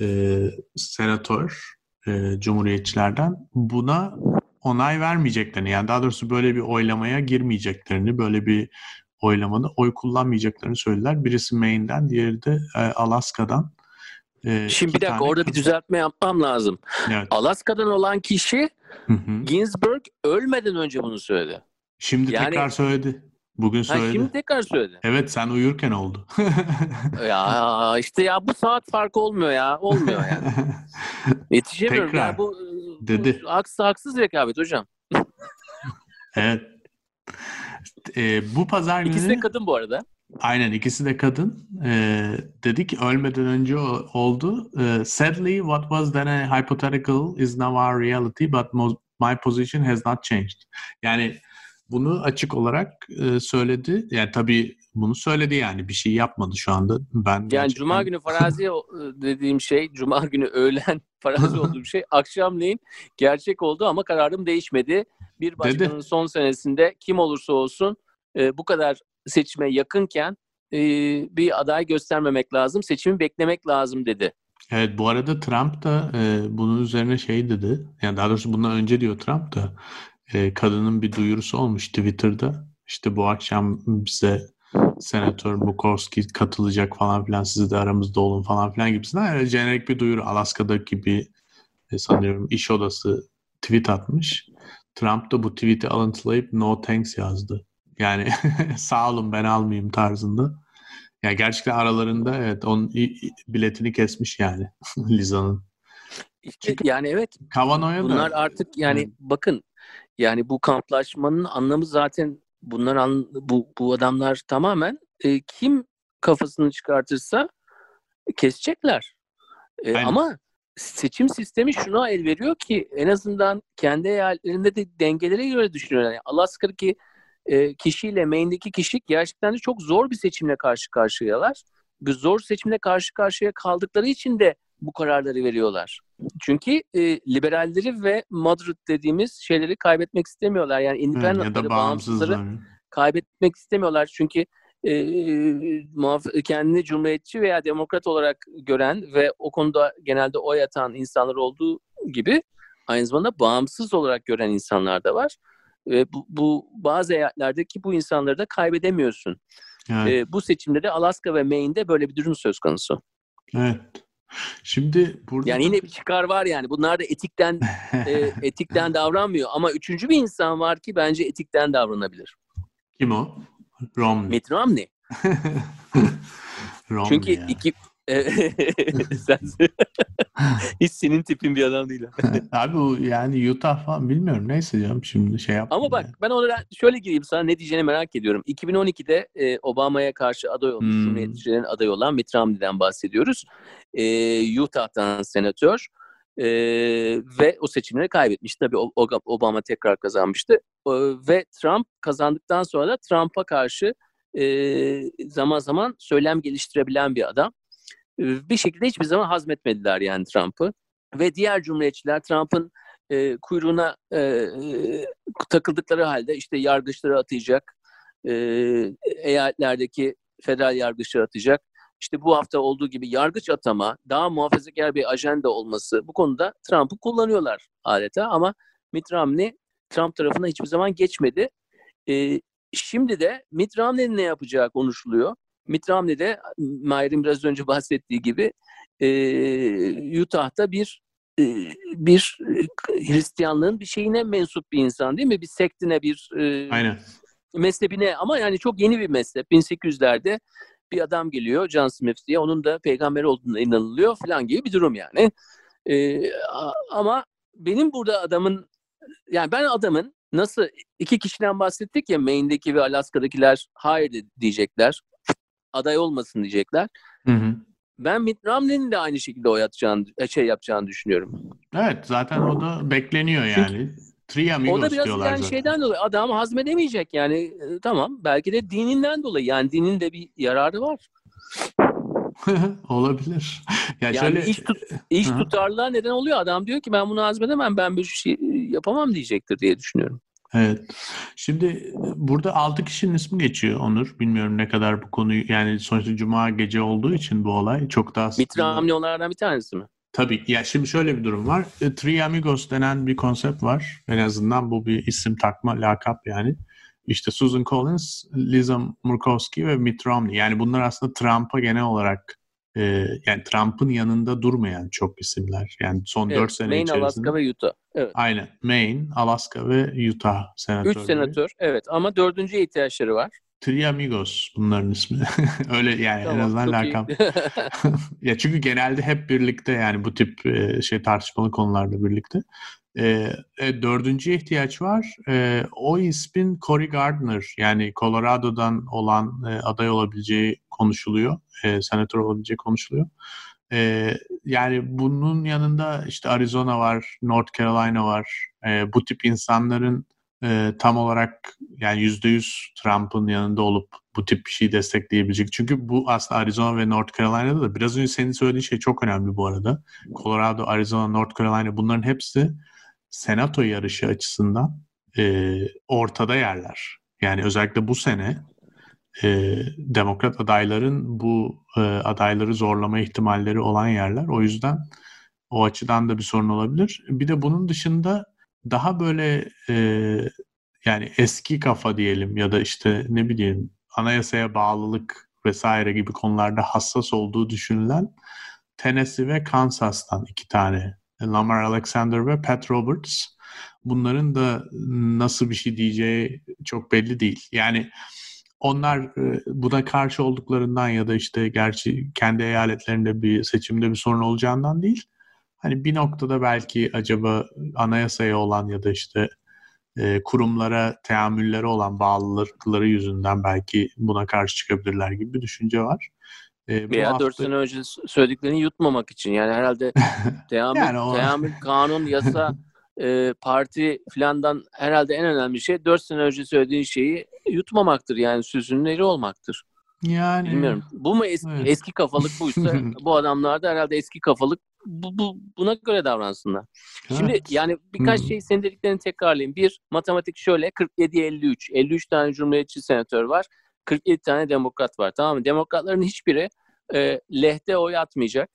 [0.00, 0.38] e,
[0.76, 1.64] senatör
[2.06, 4.14] e, cumhuriyetçilerden buna
[4.60, 8.68] onay vermeyeceklerini yani daha doğrusu böyle bir oylamaya girmeyeceklerini böyle bir
[9.20, 11.24] oylamada oy kullanmayacaklarını söylediler.
[11.24, 13.72] Birisi Maine'den diğeri de e, Alaska'dan.
[14.44, 15.52] E, Şimdi bir dakika orada kız...
[15.52, 16.78] bir düzeltme yapmam lazım.
[17.12, 17.26] Evet.
[17.30, 18.68] Alaska'dan olan kişi.
[19.44, 21.62] Ginsburg ölmeden önce bunu söyledi.
[21.98, 23.29] Şimdi yani, tekrar söyledi.
[23.62, 24.06] Bugün söyledi.
[24.06, 25.00] Ha, şimdi tekrar söyledi.
[25.02, 26.26] Evet sen uyurken oldu.
[27.28, 29.78] ya işte ya bu saat farkı olmuyor ya.
[29.78, 30.54] Olmuyor yani.
[31.50, 32.10] Yetişemiyorum.
[32.10, 32.26] Tekrar.
[32.26, 32.54] Ya, bu,
[33.00, 33.40] dedi.
[33.44, 34.86] Bu, haksız, haksız rekabet hocam.
[36.36, 36.62] evet.
[38.16, 39.12] Ee, bu pazar günü...
[39.12, 40.00] İkisi de kadın bu arada.
[40.40, 41.68] Aynen ikisi de kadın.
[41.84, 42.34] Ee,
[42.64, 43.78] dedi ki ölmeden önce
[44.14, 44.70] oldu.
[44.80, 48.66] Ee, sadly what was then a hypothetical is now our reality but
[49.20, 50.62] my position has not changed.
[51.02, 51.40] Yani
[51.90, 54.06] bunu açık olarak e, söyledi.
[54.10, 56.98] Yani tabii bunu söyledi yani bir şey yapmadı şu anda.
[57.12, 57.78] Ben yani gerçekten...
[57.78, 58.70] cuma günü farazi e,
[59.14, 62.80] dediğim şey cuma günü öğlen farazi olduğum şey akşamleyin
[63.16, 65.04] gerçek oldu ama kararım değişmedi.
[65.40, 66.02] Bir başkanın dedi.
[66.02, 67.96] son senesinde kim olursa olsun
[68.36, 70.36] e, bu kadar seçime yakınken
[70.72, 70.78] e,
[71.36, 72.82] bir aday göstermemek lazım.
[72.82, 74.32] Seçimi beklemek lazım dedi.
[74.70, 77.86] Evet bu arada Trump da e, bunun üzerine şey dedi.
[78.02, 79.72] Yani daha doğrusu bundan önce diyor Trump da
[80.34, 82.68] e, kadının bir duyurusu olmuş Twitter'da.
[82.86, 84.46] İşte bu akşam bize
[85.00, 89.98] Senatör Bukowski katılacak falan filan siz de aramızda olun falan filan gibisinden yani jenerik bir
[89.98, 91.28] duyuru Alaska'daki gibi
[91.92, 93.28] e, sanıyorum iş odası
[93.62, 94.46] tweet atmış.
[94.94, 97.66] Trump da bu tweet'i alıntılayıp no thanks yazdı.
[97.98, 98.28] Yani
[98.76, 100.54] sağ olun ben almayayım tarzında.
[101.22, 102.92] Yani gerçekten aralarında evet onun
[103.48, 104.66] biletini kesmiş yani
[104.98, 105.64] Liza'nın.
[106.42, 107.30] İşte yani evet.
[107.50, 109.10] Kavanaugh'a Bunlar da, artık yani evet.
[109.18, 109.62] bakın
[110.18, 115.84] yani bu kamplaşmanın anlamı zaten bunlar an, bu bu adamlar tamamen e, kim
[116.20, 117.48] kafasını çıkartırsa
[118.36, 119.14] kesecekler.
[119.84, 120.38] E, ama
[120.76, 126.12] seçim sistemi şuna el veriyor ki en azından kendi eyaletlerinde de dengelere göre düşünüyorlar.
[126.12, 126.96] Yani Alaska'daki
[127.46, 131.62] e, kişiyle Maine'deki kişi gerçekten de çok zor bir seçimle karşı karşıyalar.
[132.00, 136.00] Bu zor seçimle karşı karşıya kaldıkları için de bu kararları veriyorlar.
[136.40, 140.80] Çünkü e, liberalleri ve moderate dediğimiz şeyleri kaybetmek istemiyorlar.
[140.80, 142.38] Yani independentları, bağımsızları
[142.90, 144.06] kaybetmek istemiyorlar.
[144.06, 144.44] Çünkü
[144.84, 144.92] e,
[145.94, 151.80] muhaf- kendini cumhuriyetçi veya demokrat olarak gören ve o konuda genelde oy atan insanlar olduğu
[152.12, 152.42] gibi
[152.86, 155.36] aynı zamanda bağımsız olarak gören insanlar da var.
[155.86, 159.40] Ve bu, bu bazı eyaletlerdeki bu insanları da kaybedemiyorsun.
[159.90, 160.12] Evet.
[160.12, 163.02] E, bu seçimde de Alaska ve Maine'de böyle bir durum söz konusu.
[163.54, 163.80] evet.
[164.62, 166.70] Şimdi burada Yani yine bir çıkar var yani.
[166.70, 167.60] Bunlar da etikten
[167.92, 169.48] e, etikten davranmıyor.
[169.52, 172.36] Ama üçüncü bir insan var ki bence etikten davranabilir.
[173.00, 173.38] kim o?
[173.98, 174.28] Romney.
[174.28, 174.88] Mitt Romney.
[176.90, 177.46] Romney Çünkü ya.
[177.46, 177.72] iki
[179.26, 179.38] sen
[180.80, 182.02] hiç senin tipin bir adam değil.
[182.52, 184.48] Abi o yani Utah falan bilmiyorum.
[184.48, 185.68] Neyse canım şimdi şey yap.
[185.70, 188.42] Ama bak ben ona şöyle gireyim sana ne diyeceğini merak ediyorum.
[188.46, 191.04] 2012'de e, Obama'ya karşı aday olmuş Hmm.
[191.04, 193.44] Cumhuriyetçilerin adayı olan Mitt Romney'den bahsediyoruz.
[193.94, 195.86] E, Utah'tan senatör
[196.36, 196.46] e,
[197.40, 198.56] ve o seçimleri kaybetmiş.
[198.56, 198.76] Tabii
[199.24, 200.54] Obama tekrar kazanmıştı.
[200.86, 200.92] E,
[201.28, 203.94] ve Trump kazandıktan sonra da Trump'a karşı
[204.38, 207.52] e, zaman zaman söylem geliştirebilen bir adam.
[208.20, 210.72] E, bir şekilde hiçbir zaman hazmetmediler yani Trump'ı.
[211.18, 212.70] Ve diğer cumhuriyetçiler Trump'ın
[213.10, 215.06] e, kuyruğuna e, e,
[215.50, 217.72] takıldıkları halde işte yargıçları atayacak,
[218.28, 218.32] e,
[219.22, 221.60] eyaletlerdeki federal yargıçları atacak.
[222.00, 226.98] İşte bu hafta olduğu gibi yargıç atama, daha muhafazakar bir ajanda olması bu konuda Trump'ı
[226.98, 228.54] kullanıyorlar adeta ama
[228.92, 229.52] Mitt Romney
[229.90, 231.48] Trump tarafına hiçbir zaman geçmedi.
[232.08, 232.40] E,
[232.72, 235.36] şimdi de Mitt Romney'nin ne yapacağı konuşuluyor.
[235.68, 238.52] Mitt Romney de Mahir'in biraz önce bahsettiği gibi
[239.00, 241.02] e, Utah'ta bir
[241.38, 241.44] e,
[241.94, 242.38] bir
[242.88, 245.40] Hristiyanlığın bir şeyine mensup bir insan değil mi?
[245.40, 246.98] Bir sektine, bir e, Aynen.
[247.54, 249.46] mezhebine ama yani çok yeni bir mezhep.
[249.52, 250.40] 1800'lerde
[250.92, 254.94] bir adam geliyor John Smith diye onun da peygamber olduğuna inanılıyor falan gibi bir durum
[254.94, 255.30] yani.
[255.90, 256.22] E,
[256.90, 257.24] ama
[257.54, 258.68] benim burada adamın
[259.30, 260.66] yani ben adamın nasıl
[260.98, 265.00] iki kişiden bahsettik ya Maine'deki ve Alaska'dakiler hayır diyecekler.
[265.72, 266.88] Aday olmasın diyecekler.
[267.26, 267.54] Hı hı.
[267.98, 271.42] Ben Mitt Romney'nin de aynı şekilde oy atacağını, şey yapacağını düşünüyorum.
[271.74, 273.90] Evet zaten o da bekleniyor yani.
[274.28, 275.50] Three O da biraz diyorlar yani zaten.
[275.50, 280.28] şeyden dolayı adam hazmedemeyecek yani e, tamam belki de dininden dolayı yani dinin de bir
[280.36, 281.08] yararı var.
[282.88, 283.62] Olabilir.
[284.00, 284.78] Ya Yani şöyle iş, tut,
[285.10, 285.38] iş Hı hı.
[285.38, 286.38] tutarlığa neden oluyor.
[286.38, 288.36] Adam diyor ki ben bunu hazmedemem ben bir şey
[288.68, 290.20] yapamam diyecektir diye düşünüyorum.
[290.54, 290.80] Evet.
[291.36, 294.16] Şimdi burada 6 kişinin ismi geçiyor Onur.
[294.20, 298.30] Bilmiyorum ne kadar bu konuyu yani sonuçta cuma gece olduğu için bu olay çok daha
[298.38, 299.84] Mitt Romney onlardan bir tanesi mi?
[300.12, 300.44] Tabii.
[300.46, 301.64] Ya şimdi şöyle bir durum var.
[301.80, 304.02] E, Three Amigos denen bir konsept var.
[304.08, 306.56] En azından bu bir isim takma, lakap yani.
[307.06, 310.36] İşte Susan Collins, Lisa Murkowski ve Mitt Romney.
[310.36, 312.39] Yani bunlar aslında Trump'a genel olarak
[312.76, 315.76] e, yani Trump'ın yanında durmayan çok isimler.
[315.80, 317.04] Yani son 4 Evet, sene Maine, içerisinde.
[317.04, 317.70] Alaska ve Utah.
[317.94, 318.10] Evet.
[318.14, 318.48] Aynen.
[318.62, 320.98] Maine, Alaska ve Utah senatörleri.
[320.98, 321.50] Üç senatör.
[321.58, 323.30] Evet ama dördüncüye ihtiyaçları var.
[323.60, 325.18] Three Amigos bunların ismi.
[325.72, 326.92] Öyle yani en Tamam, azından çok iyi.
[326.92, 327.10] lakap.
[328.22, 330.40] ya çünkü genelde hep birlikte yani bu tip
[330.82, 332.38] şey tartışmalı konularda birlikte.
[332.98, 335.16] E, e, dördüncüye ihtiyaç var.
[335.28, 341.40] E, o ismin Cory Gardner yani Colorado'dan olan e, aday olabileceği konuşuluyor.
[341.64, 343.06] E, senatör olabileceği konuşuluyor.
[343.72, 344.10] E,
[344.44, 348.46] yani bunun yanında işte Arizona var, North Carolina var.
[348.66, 350.06] E, bu tip insanların
[350.44, 355.52] e, tam olarak yani %100 Trump'ın yanında olup bu tip bir şeyi destekleyebilecek.
[355.52, 359.36] Çünkü bu aslında Arizona ve North Carolina'da da biraz önce senin söylediğin şey çok önemli
[359.36, 359.82] bu arada.
[360.22, 362.50] Colorado, Arizona, North Carolina bunların hepsi
[363.10, 364.82] senato yarışı açısından
[365.18, 365.54] e,
[365.88, 366.96] ortada yerler.
[367.22, 368.38] Yani özellikle bu sene
[369.22, 374.26] e, demokrat adayların bu e, adayları zorlama ihtimalleri olan yerler.
[374.28, 374.78] O yüzden
[375.50, 377.04] o açıdan da bir sorun olabilir.
[377.08, 378.24] Bir de bunun dışında
[378.70, 379.74] daha böyle e,
[380.84, 387.12] yani eski kafa diyelim ya da işte ne bileyim anayasaya bağlılık vesaire gibi konularda hassas
[387.12, 388.08] olduğu düşünülen
[388.76, 393.26] Tennessee ve Kansas'tan iki tane Lamar Alexander ve Pat Roberts.
[393.84, 394.64] Bunların da
[395.18, 397.48] nasıl bir şey diyeceği çok belli değil.
[397.52, 397.90] Yani
[398.60, 404.20] onlar e, buna karşı olduklarından ya da işte gerçi kendi eyaletlerinde bir seçimde bir sorun
[404.20, 405.02] olacağından değil.
[405.56, 409.28] Hani bir noktada belki acaba anayasaya olan ya da işte
[409.98, 416.08] e, kurumlara teamülleri olan bağlılıkları yüzünden belki buna karşı çıkabilirler gibi bir düşünce var.
[416.70, 419.32] E, Veya hafta- 4 sene önce söylediklerini yutmamak için.
[419.32, 419.92] Yani herhalde
[420.50, 422.54] teamül, Yani o- teamül kanun, yasa,
[423.00, 428.16] e, parti filandan herhalde en önemli şey 4 sene önce söylediğin şeyi yutmamaktır.
[428.16, 429.62] Yani sözünün olmaktır.
[430.02, 430.82] yani Bilmiyorum.
[430.92, 431.68] Bu mu es- Evet.
[431.68, 436.64] eski kafalık buysa bu adamlar da herhalde eski kafalık bu, bu buna göre davransınlar.
[437.08, 437.50] Şimdi evet.
[437.52, 438.24] yani birkaç Hı.
[438.26, 439.56] şey senin dediklerini tekrarlayayım.
[439.56, 441.72] Bir, matematik şöyle 47-53.
[441.72, 443.46] 53 tane cumhuriyetçi senatör var.
[443.84, 445.44] 47 tane demokrat var tamam mı?
[445.44, 446.48] Demokratların hiçbiri
[446.94, 448.50] e, lehte oy atmayacak.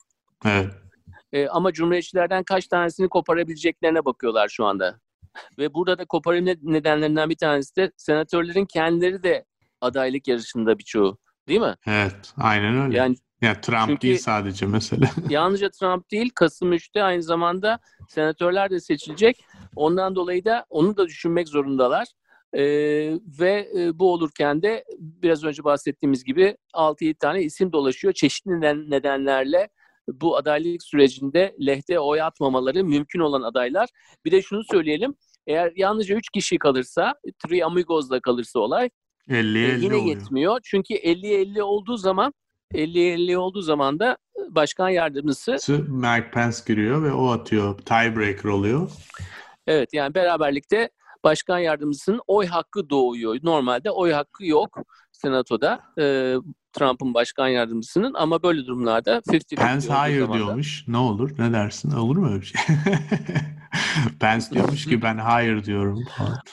[0.45, 0.73] Evet.
[1.34, 4.99] E, ama cumhuriyetçilerden kaç tanesini koparabileceklerine bakıyorlar şu anda.
[5.57, 9.45] Ve burada da koparım nedenlerinden bir tanesi de senatörlerin kendileri de
[9.81, 11.18] adaylık yarışında birçoğu.
[11.47, 11.76] Değil mi?
[11.88, 12.97] Evet, aynen öyle.
[12.97, 15.10] Yani ya Trump çünkü, değil sadece mesela.
[15.30, 17.80] yalnızca Trump değil, Kasım 3'te aynı zamanda
[18.10, 19.45] senatörler de seçilecek.
[19.76, 22.07] Ondan dolayı da onu da düşünmek zorundalar.
[22.57, 28.14] Ee, ve e, bu olurken de biraz önce bahsettiğimiz gibi 6-7 tane isim dolaşıyor.
[28.14, 29.69] Çeşitli neden, nedenlerle
[30.07, 33.90] bu adaylık sürecinde lehte oy atmamaları mümkün olan adaylar.
[34.26, 35.15] Bir de şunu söyleyelim.
[35.48, 37.14] Eğer yalnızca 3 kişi kalırsa,
[37.45, 38.90] Three Amigos'la kalırsa olay
[39.30, 40.06] 50 50 e, yine oluyor.
[40.06, 40.60] yetmiyor.
[40.64, 42.34] Çünkü 50-50 olduğu zaman
[42.73, 44.18] 50-50 olduğu zaman da
[44.49, 47.77] başkan yardımcısı Mike Pence giriyor ve o atıyor.
[47.77, 48.91] Tiebreaker oluyor.
[49.68, 50.90] Evet yani beraberlikte
[51.26, 53.38] başkan yardımcısının oy hakkı doğuyor.
[53.43, 54.80] Normalde oy hakkı yok
[55.11, 55.81] senatoda.
[55.99, 56.35] Ee,
[56.73, 60.88] Trump'ın başkan yardımcısının ama böyle durumlarda 50-50 Pence hayır diyormuş.
[60.88, 61.31] Ne olur?
[61.39, 61.91] Ne dersin?
[61.91, 62.61] Olur mu öyle bir şey?
[64.19, 66.03] Pence diyormuş ki ben hayır diyorum.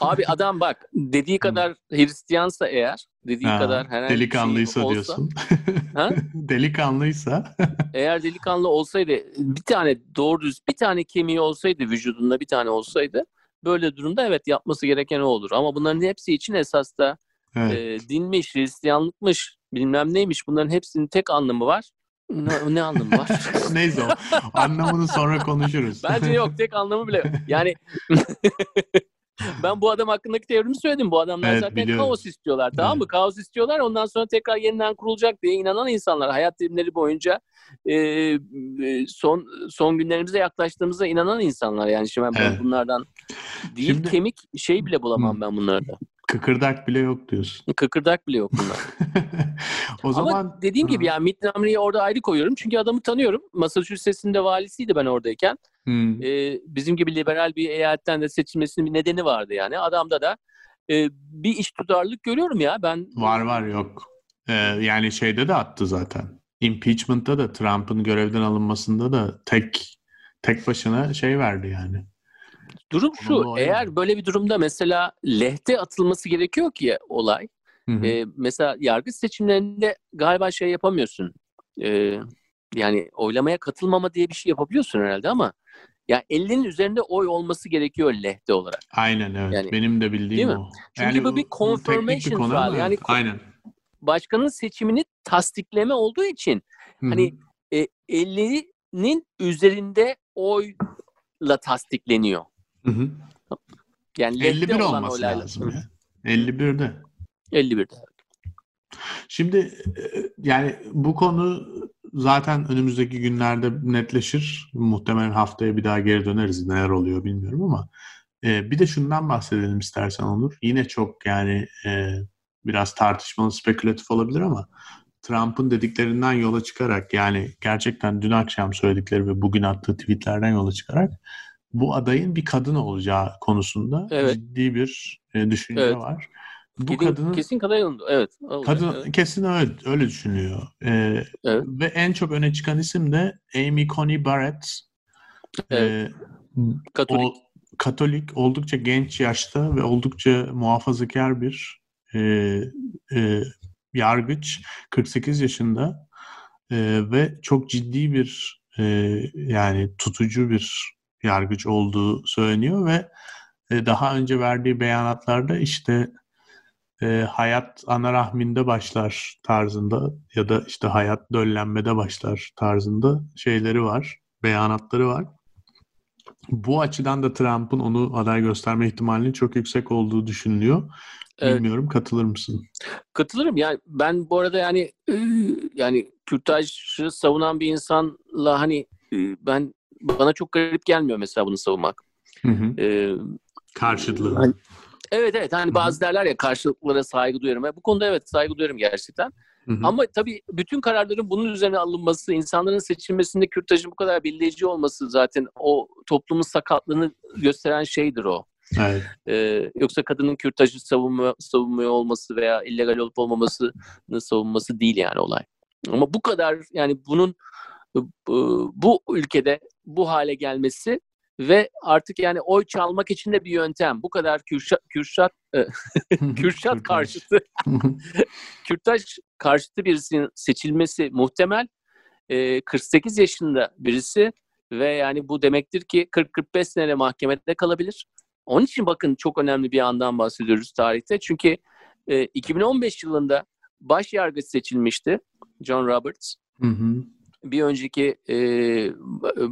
[0.01, 5.31] Abi adam bak dediği kadar Hristiyansa eğer dediği ha, kadar herhangi delikanlıysa şey olsa, diyorsun.
[5.95, 6.11] ha?
[6.35, 7.57] delikanlıysa.
[7.95, 13.25] eğer delikanlı olsaydı bir tane doğru düz bir tane kemiği olsaydı vücudunda bir tane olsaydı
[13.65, 15.51] böyle durumda evet yapması gereken o olur.
[15.53, 17.19] Ama bunların hepsi için esas da
[17.57, 18.03] evet.
[18.03, 21.91] e, dinmiş, Hristiyanlıkmış, bilmem neymiş bunların hepsinin tek anlamı var.
[22.31, 23.29] Ne, ne anlamı var?
[23.73, 24.09] Neyse o.
[24.55, 26.03] Anlamını sonra konuşuruz.
[26.05, 26.59] Bence yok.
[26.59, 27.27] Tek anlamı bile yok.
[27.49, 27.75] Yani
[29.63, 31.11] ben bu adam hakkındaki teorimi söyledim.
[31.11, 32.05] Bu adamlar evet, zaten biliyorum.
[32.05, 32.73] kaos istiyorlar.
[32.77, 33.07] Tamam mı?
[33.07, 33.79] Kaos istiyorlar.
[33.79, 36.31] Ondan sonra tekrar yeniden kurulacak diye inanan insanlar.
[36.31, 37.41] Hayat dilimleri boyunca
[37.89, 38.39] e,
[39.09, 41.87] son son günlerimize yaklaştığımızda inanan insanlar.
[41.87, 42.61] Yani şimdi ben evet.
[42.61, 43.07] bunlardan
[43.77, 45.99] değil Şimdi, kemik şey bile bulamam ben bunlarda.
[46.29, 47.73] Kıkırdak bile yok diyorsun.
[47.77, 48.77] Kıkırdak bile yok bunlar.
[50.03, 52.55] o Ama zaman dediğim gibi yani Mitt Romney'i orada ayrı koyuyorum.
[52.55, 53.43] Çünkü adamı tanıyorum.
[53.53, 55.59] Massachusetts'in de valisiydi ben oradayken.
[55.85, 56.23] Hmm.
[56.23, 59.79] Ee, bizim gibi liberal bir eyaletten de seçilmesinin bir nedeni vardı yani.
[59.79, 60.37] Adamda da
[60.91, 62.77] e, bir iş tutarlılık görüyorum ya.
[62.83, 64.03] Ben Var var yok.
[64.49, 66.43] Ee, yani şeyde de attı zaten.
[66.61, 69.99] Impeachment'ta da Trump'ın görevden alınmasında da tek
[70.43, 72.05] tek başına şey verdi yani.
[72.93, 77.49] Durum şu, eğer böyle bir durumda mesela lehte atılması gerekiyor ki olay.
[77.89, 81.35] E, mesela yargı seçimlerinde galiba şey yapamıyorsun.
[81.83, 82.19] E,
[82.75, 85.53] yani oylamaya katılmama diye bir şey yapabiliyorsun herhalde ama
[86.09, 88.81] ya 50'nin üzerinde oy olması gerekiyor lehte olarak.
[88.91, 89.55] Aynen evet.
[89.55, 90.71] Yani, Benim de bildiğim o.
[90.95, 92.75] Çünkü yani, bu bir confirmation trial.
[92.77, 93.41] Yani Aynen.
[94.01, 96.63] başkanın seçimini tasdikleme olduğu için
[97.01, 97.11] Hı-hı.
[97.11, 97.35] hani
[97.73, 102.45] e, 50'nin üzerinde oyla tasdikleniyor.
[102.85, 103.11] Hı hı.
[104.19, 105.85] Yani 51 olması lazım ya.
[106.25, 106.93] 51'de.
[107.53, 107.95] 51'de.
[109.29, 110.03] Şimdi e,
[110.39, 111.69] yani bu konu
[112.15, 114.71] zaten önümüzdeki günlerde netleşir.
[114.75, 116.67] Muhtemelen haftaya bir daha geri döneriz.
[116.67, 117.89] Neler oluyor bilmiyorum ama
[118.45, 120.59] e, bir de şundan bahsedelim istersen Onur.
[120.63, 122.19] Yine çok yani e,
[122.67, 124.69] biraz tartışmalı, spekülatif olabilir ama
[125.23, 131.13] Trump'ın dediklerinden yola çıkarak yani gerçekten dün akşam söyledikleri ve bugün attığı tweetlerden yola çıkarak
[131.75, 134.35] bu adayın bir kadın olacağı konusunda evet.
[134.35, 135.97] ciddi bir e, düşünce evet.
[135.97, 136.29] var.
[136.79, 138.31] Bu kesin, kadının kesin kadın evet.
[138.67, 139.13] Kadın evet.
[139.13, 140.69] kesin öyle öyle düşünüyor.
[140.85, 141.65] Ee, evet.
[141.67, 144.81] Ve en çok öne çıkan isim de Amy Coney Barrett.
[145.71, 145.83] Evet.
[145.83, 146.11] Ee,
[146.95, 147.21] Katolik.
[147.21, 147.35] O,
[147.79, 151.83] Katolik oldukça genç yaşta ve oldukça muhafazakar bir
[152.15, 152.21] e,
[153.15, 153.43] e,
[153.95, 156.09] yargıç 48 yaşında
[156.71, 158.85] e, ve çok ciddi bir e,
[159.35, 160.93] yani tutucu bir
[161.23, 163.09] yargıç olduğu söyleniyor ve
[163.71, 166.11] e, daha önce verdiği beyanatlarda işte
[167.03, 174.19] e, hayat ana rahminde başlar tarzında ya da işte hayat döllenmede başlar tarzında şeyleri var,
[174.43, 175.25] beyanatları var.
[176.49, 180.91] Bu açıdan da Trump'ın onu aday gösterme ihtimalinin çok yüksek olduğu düşünülüyor.
[181.43, 181.93] Bilmiyorum evet.
[181.93, 182.63] katılır mısın?
[183.13, 183.57] Katılırım.
[183.57, 184.93] Yani ben bu arada yani
[185.75, 188.87] yani kürtajı savunan bir insanla hani
[189.41, 192.03] ben bana çok garip gelmiyor mesela bunu savunmak.
[192.43, 192.83] Hı hı.
[192.83, 193.15] Ee,
[193.75, 194.35] Karşılığı.
[194.35, 194.55] Hani,
[195.13, 195.75] evet evet hani hı hı.
[195.75, 197.77] bazı derler ya karşılıklara saygı duyuyorum.
[197.77, 199.33] Bu konuda evet saygı duyuyorum gerçekten.
[199.65, 199.79] Hı hı.
[199.83, 205.47] Ama tabii bütün kararların bunun üzerine alınması, insanların seçilmesinde kürtajın bu kadar belirleyici olması zaten
[205.61, 208.45] o toplumun sakatlığını gösteren şeydir o.
[208.81, 209.03] Evet.
[209.29, 213.73] Ee, yoksa kadının kürtajı savunma, savunmuyor olması veya illegal olup olmamasını
[214.21, 215.43] savunması değil yani olay.
[215.93, 217.35] Ama bu kadar yani bunun
[218.75, 221.01] bu ülkede bu hale gelmesi
[221.41, 224.03] ve artık yani oy çalmak için de bir yöntem.
[224.03, 225.67] Bu kadar Kürşat Kürşat e,
[226.37, 227.39] Kürşat karşıtı
[228.69, 231.67] Kürtaş karşıtı birisinin seçilmesi muhtemel.
[232.65, 234.33] 48 e, yaşında birisi
[234.73, 238.07] ve yani bu demektir ki 40-45 sene mahkemede kalabilir.
[238.47, 241.19] Onun için bakın çok önemli bir andan bahsediyoruz tarihte.
[241.21, 241.57] Çünkü
[242.35, 243.45] 2015 yılında
[243.81, 245.19] baş yargıç seçilmişti
[245.61, 246.35] John Roberts.
[246.61, 247.05] Hı hı.
[247.45, 248.37] Bir önceki e,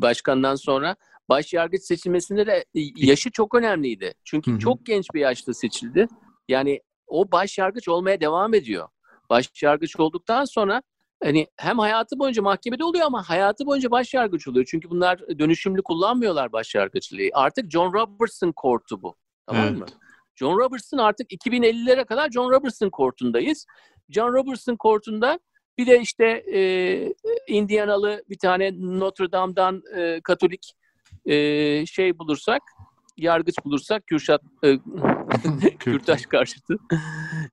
[0.03, 0.97] başkandan sonra
[1.29, 2.65] baş yargıç seçilmesinde de
[2.97, 4.15] yaşı çok önemliydi.
[4.25, 4.59] Çünkü hı hı.
[4.59, 6.09] çok genç bir yaşta seçildi.
[6.49, 8.89] Yani o baş yargıç olmaya devam ediyor.
[9.31, 10.83] Baş yargıç olduktan sonra
[11.23, 14.67] hani hem hayatı boyunca mahkemede oluyor ama hayatı boyunca baş yargıç oluyor.
[14.71, 17.29] Çünkü bunlar dönüşümlü kullanmıyorlar baş yargıçlığı.
[17.33, 19.17] Artık John Robertson kortu bu.
[19.47, 19.79] Tamam evet.
[19.79, 19.87] mı?
[20.37, 23.67] John Robertson artık 2050'lere kadar John Robertson kortundayız.
[24.09, 25.39] John Robertson kortunda
[25.81, 26.25] bir de işte
[26.55, 26.61] e,
[27.49, 30.73] Indianalı bir tane Notre Dame'dan e, Katolik
[31.27, 32.63] e, şey bulursak,
[33.17, 34.79] yargıç bulursak Kürşat e,
[35.79, 36.77] Kürtaş karşıtı.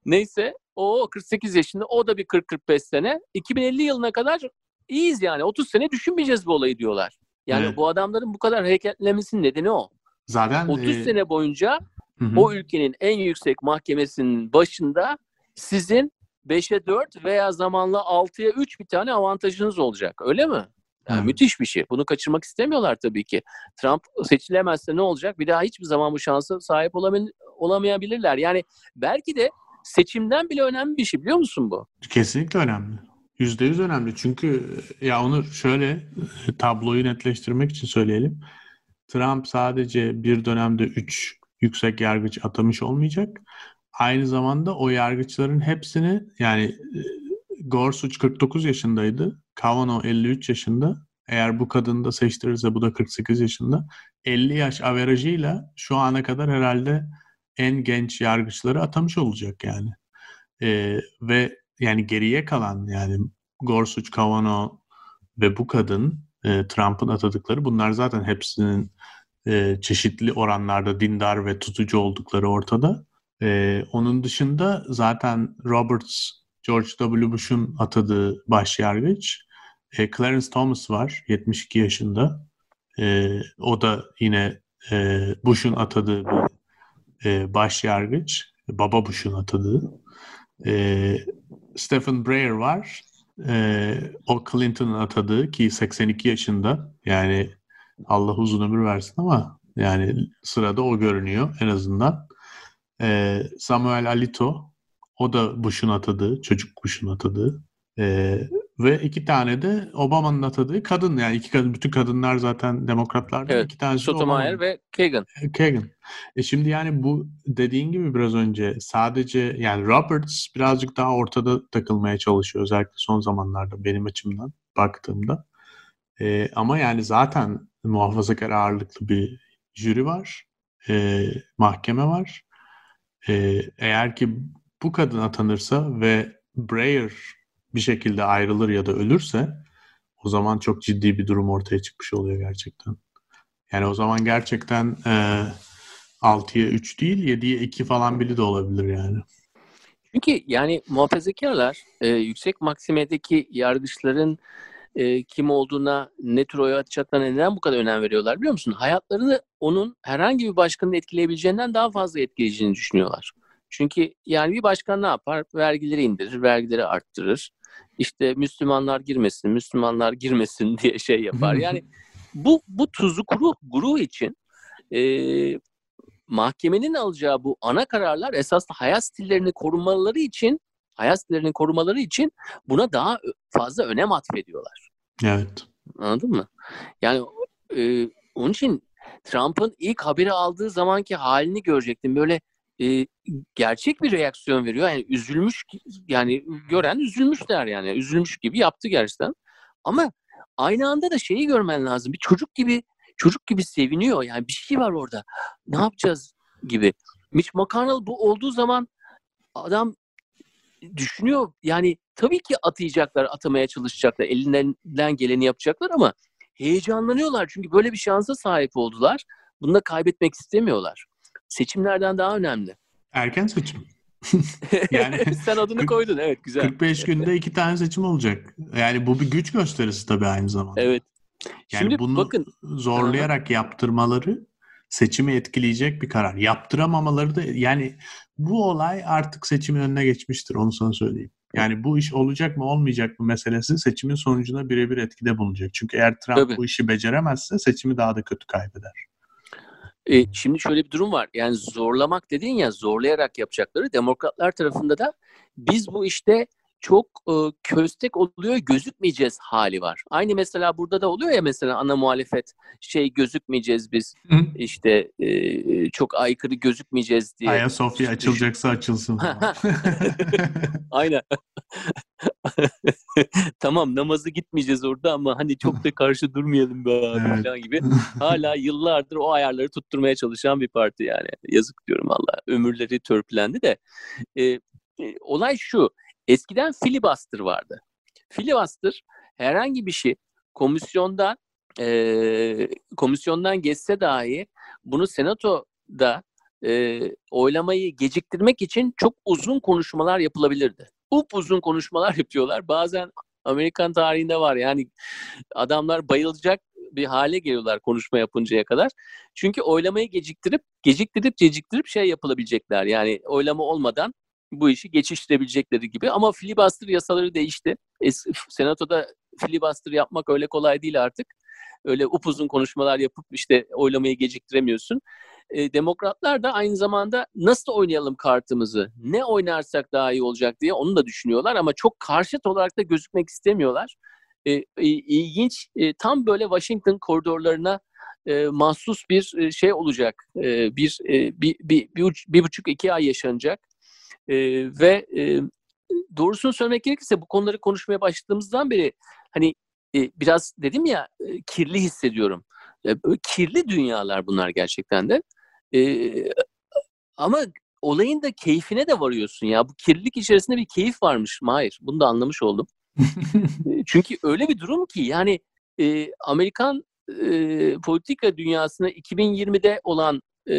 [0.05, 3.19] Neyse o 48 yaşında o da bir 40-45 sene.
[3.33, 4.41] 2050 yılına kadar
[4.87, 5.43] iyiyiz yani.
[5.43, 7.17] 30 sene düşünmeyeceğiz bu olayı diyorlar.
[7.47, 7.77] Yani evet.
[7.77, 9.89] bu adamların bu kadar hareketlemesinin nedeni o.
[10.25, 11.03] Zaten 30 e...
[11.03, 11.79] sene boyunca
[12.19, 12.39] Hı-hı.
[12.39, 15.17] o ülkenin en yüksek mahkemesinin başında
[15.55, 16.11] sizin
[16.49, 20.21] 5'e 4 veya zamanla 6'ya 3 bir tane avantajınız olacak.
[20.25, 20.65] Öyle mi?
[21.09, 21.85] Yani müthiş bir şey.
[21.89, 23.41] Bunu kaçırmak istemiyorlar tabii ki.
[23.81, 25.39] Trump seçilemezse ne olacak?
[25.39, 26.91] Bir daha hiçbir zaman bu şansa sahip
[27.57, 28.37] olamayabilirler.
[28.37, 28.63] Yani
[28.95, 29.49] belki de
[29.83, 31.87] seçimden bile önemli bir şey biliyor musun bu?
[32.09, 32.99] Kesinlikle önemli.
[33.39, 34.15] Yüzde yüz önemli.
[34.15, 36.03] Çünkü ya onu şöyle
[36.59, 38.39] tabloyu netleştirmek için söyleyelim.
[39.07, 43.41] Trump sadece bir dönemde üç yüksek yargıç atamış olmayacak.
[43.99, 47.01] Aynı zamanda o yargıçların hepsini yani e,
[47.63, 49.41] Gorsuch 49 yaşındaydı.
[49.55, 51.07] Kavanaugh 53 yaşında.
[51.27, 53.87] Eğer bu kadını da seçtirirse bu da 48 yaşında.
[54.25, 57.05] 50 yaş averajıyla şu ana kadar herhalde
[57.57, 59.89] en genç yargıçları atamış olacak yani.
[60.61, 63.17] Ee, ve yani geriye kalan yani
[63.63, 64.77] Gorsuch, Kavanaugh
[65.37, 68.91] ve bu kadın e, Trump'ın atadıkları bunlar zaten hepsinin
[69.47, 73.05] e, çeşitli oranlarda dindar ve tutucu oldukları ortada.
[73.41, 76.29] E, onun dışında zaten Roberts,
[76.67, 77.31] George W.
[77.31, 79.41] Bush'un atadığı başyargıç.
[79.97, 82.47] E, Clarence Thomas var, 72 yaşında.
[82.99, 84.61] E, o da yine
[84.91, 86.57] e, Bush'un atadığı bir
[87.25, 88.45] e, başyargıç.
[88.69, 90.01] Baba Bush'un atadığı.
[90.65, 91.17] E,
[91.75, 93.01] Stephen Breyer var.
[93.47, 93.93] E,
[94.27, 96.93] o Clinton'ın atadığı ki 82 yaşında.
[97.05, 97.49] Yani
[98.05, 102.26] Allah uzun ömür versin ama yani sırada o görünüyor en azından.
[103.01, 104.73] E, Samuel Alito
[105.19, 107.63] o da Bush'un atadığı, çocuk Bush'un atadığı.
[107.99, 108.39] E,
[108.79, 113.53] ve iki tane de Obama'nın atadığı kadın yani iki kadın bütün kadınlar zaten demokratlardı.
[113.53, 113.65] Evet.
[113.65, 115.25] İki tanesi Sotomayor ve Kagan.
[115.41, 115.89] E, Kagan.
[116.35, 122.17] E şimdi yani bu dediğin gibi biraz önce sadece yani Roberts birazcık daha ortada takılmaya
[122.17, 125.45] çalışıyor özellikle son zamanlarda benim açımdan baktığımda.
[126.21, 129.41] E, ama yani zaten muhafazakar ağırlıklı bir
[129.75, 130.45] jüri var,
[130.89, 131.25] e,
[131.57, 132.46] mahkeme var.
[133.29, 134.29] E, eğer ki
[134.83, 137.11] bu kadın atanırsa ve Breyer
[137.75, 139.49] bir şekilde ayrılır ya da ölürse
[140.23, 142.95] o zaman çok ciddi bir durum ortaya çıkmış oluyor gerçekten.
[143.71, 145.43] Yani o zaman gerçekten e,
[146.21, 149.17] 6'ya 3 değil 7'ye 2 falan bile de olabilir yani.
[150.13, 154.37] Çünkü yani muhafazakarlar e, yüksek maksimedeki yargıçların
[154.97, 158.71] e, kim olduğuna, ne tür oy atacaklarına neden bu kadar önem veriyorlar biliyor musun?
[158.71, 163.31] Hayatlarını onun herhangi bir başkanın etkileyebileceğinden daha fazla etkileyeceğini düşünüyorlar.
[163.69, 165.43] Çünkü yani bir başkan ne yapar?
[165.55, 167.51] Vergileri indirir, vergileri arttırır.
[167.97, 171.55] İşte Müslümanlar girmesin, Müslümanlar girmesin diye şey yapar.
[171.61, 171.83] Yani
[172.33, 174.37] bu bu tuzu kuru guru için
[174.93, 175.01] e,
[176.27, 180.59] mahkemenin alacağı bu ana kararlar esasında hayat stillerini korumaları için
[180.97, 182.31] hayat stillerini korumaları için
[182.67, 183.19] buna daha
[183.49, 184.89] fazla önem atfediyorlar.
[185.23, 185.65] Evet.
[185.99, 186.47] Anladın mı?
[187.01, 187.25] Yani
[187.77, 188.83] e, onun için
[189.23, 192.15] Trump'ın ilk haberi aldığı zamanki halini görecektim.
[192.15, 192.41] Böyle
[192.81, 193.07] e,
[193.55, 194.89] gerçek bir reaksiyon veriyor.
[194.89, 195.63] Yani üzülmüş
[196.07, 197.89] yani gören üzülmüş der yani.
[197.89, 199.33] Üzülmüş gibi yaptı gerçekten.
[199.83, 200.11] Ama
[200.57, 202.13] aynı anda da şeyi görmen lazım.
[202.13, 202.83] Bir çocuk gibi
[203.17, 204.23] çocuk gibi seviniyor.
[204.23, 205.23] Yani bir şey var orada.
[205.67, 206.33] Ne yapacağız
[206.67, 206.93] gibi.
[207.31, 208.87] Mitch McConnell bu olduğu zaman
[209.55, 209.95] adam
[210.95, 211.51] düşünüyor.
[211.63, 214.25] Yani tabii ki atayacaklar, atamaya çalışacaklar.
[214.25, 216.13] Elinden geleni yapacaklar ama
[216.53, 217.47] heyecanlanıyorlar.
[217.53, 219.23] Çünkü böyle bir şansa sahip oldular.
[219.61, 221.05] Bunu da kaybetmek istemiyorlar
[221.47, 222.77] seçimlerden daha önemli.
[223.11, 223.87] Erken seçim.
[224.91, 226.69] yani sen adını 40, koydun evet güzel.
[226.69, 228.55] 45 günde iki tane seçim olacak.
[228.77, 230.81] Yani bu bir güç gösterisi tabii aynı zamanda.
[230.81, 231.03] Evet.
[231.45, 234.47] Yani Şimdi bunu bakın zorlayarak yaptırmaları
[234.89, 236.35] seçimi etkileyecek bir karar.
[236.35, 237.95] Yaptıramamaları da yani
[238.37, 241.31] bu olay artık seçimin önüne geçmiştir onu sana söyleyeyim.
[241.55, 245.73] Yani bu iş olacak mı olmayacak mı meselesi seçimin sonucuna birebir etkide bulunacak.
[245.73, 246.57] Çünkü eğer Trump Tabii.
[246.57, 248.91] bu işi beceremezse seçimi daha da kötü kaybeder.
[250.05, 251.27] E, şimdi şöyle bir durum var.
[251.33, 255.13] Yani zorlamak dediğin ya zorlayarak yapacakları demokratlar tarafında da
[255.57, 256.47] biz bu işte
[256.79, 257.33] çok e,
[257.63, 260.03] köstek oluyor gözükmeyeceğiz hali var.
[260.09, 264.13] Aynı mesela burada da oluyor ya mesela ana muhalefet şey gözükmeyeceğiz biz
[264.55, 267.49] işte e, çok aykırı gözükmeyeceğiz diye.
[267.49, 269.19] Ayasofya açılacaksa açılsın.
[270.91, 271.21] Aynen.
[273.59, 277.43] tamam namazı gitmeyeceğiz orada ama hani çok da karşı durmayalım be abi Evet.
[277.43, 277.81] falan gibi.
[278.19, 281.29] Hala yıllardır o ayarları tutturmaya çalışan bir parti yani.
[281.49, 282.39] Yazık diyorum Allah.
[282.47, 283.77] Ömürleri törpülendi de.
[284.35, 285.89] E, e, olay şu.
[286.27, 287.81] Eskiden filibuster vardı.
[288.29, 289.03] Filibuster
[289.37, 290.15] herhangi bir şey
[290.55, 291.37] komisyondan
[291.79, 292.67] e,
[292.97, 294.47] komisyondan geçse dahi
[294.85, 296.23] bunu senatoda
[296.65, 297.01] e,
[297.31, 300.89] oylamayı geciktirmek için çok uzun konuşmalar yapılabilirdi.
[301.11, 302.67] Up uzun konuşmalar yapıyorlar.
[302.67, 303.11] Bazen
[303.45, 304.87] Amerikan tarihinde var yani
[305.55, 308.91] adamlar bayılacak bir hale geliyorlar konuşma yapıncaya kadar.
[309.35, 312.85] Çünkü oylamayı geciktirip geciktirip geciktirip şey yapılabilecekler.
[312.85, 314.13] Yani oylama olmadan
[314.51, 316.11] bu işi geçiştirebilecekleri gibi.
[316.11, 317.77] Ama filibuster yasaları değişti.
[318.01, 319.07] Es- Senatoda
[319.39, 321.27] filibuster yapmak öyle kolay değil artık.
[321.85, 325.01] Öyle upuzun konuşmalar yapıp işte oylamayı geciktiremiyorsun.
[325.49, 330.95] E, demokratlar da aynı zamanda nasıl oynayalım kartımızı, ne oynarsak daha iyi olacak diye onu
[330.95, 333.95] da düşünüyorlar ama çok karşıt olarak da gözükmek istemiyorlar.
[334.45, 337.79] E, e, ilginç, e, tam böyle Washington koridorlarına
[338.25, 340.15] e, mahsus bir e, şey olacak.
[340.37, 343.66] E, bir, e, bir, bir, bir, bir buçuk iki ay yaşanacak.
[344.27, 344.35] E,
[344.79, 345.41] ve e,
[346.17, 348.93] doğrusunu söylemek gerekirse bu konuları konuşmaya başladığımızdan beri
[349.31, 349.53] hani
[349.95, 352.45] e, biraz dedim ya e, kirli hissediyorum.
[352.85, 352.95] E,
[353.27, 355.21] kirli dünyalar bunlar gerçekten de.
[355.75, 356.11] E,
[357.17, 357.39] ama
[357.81, 359.69] olayın da keyfine de varıyorsun ya.
[359.69, 361.79] Bu kirlilik içerisinde bir keyif varmış Mahir.
[361.81, 362.67] Bunu da anlamış oldum.
[363.65, 365.39] E, Çünkü öyle bir durum ki yani
[365.79, 366.83] e, Amerikan
[367.21, 370.55] e, politika dünyasına 2020'de olan e,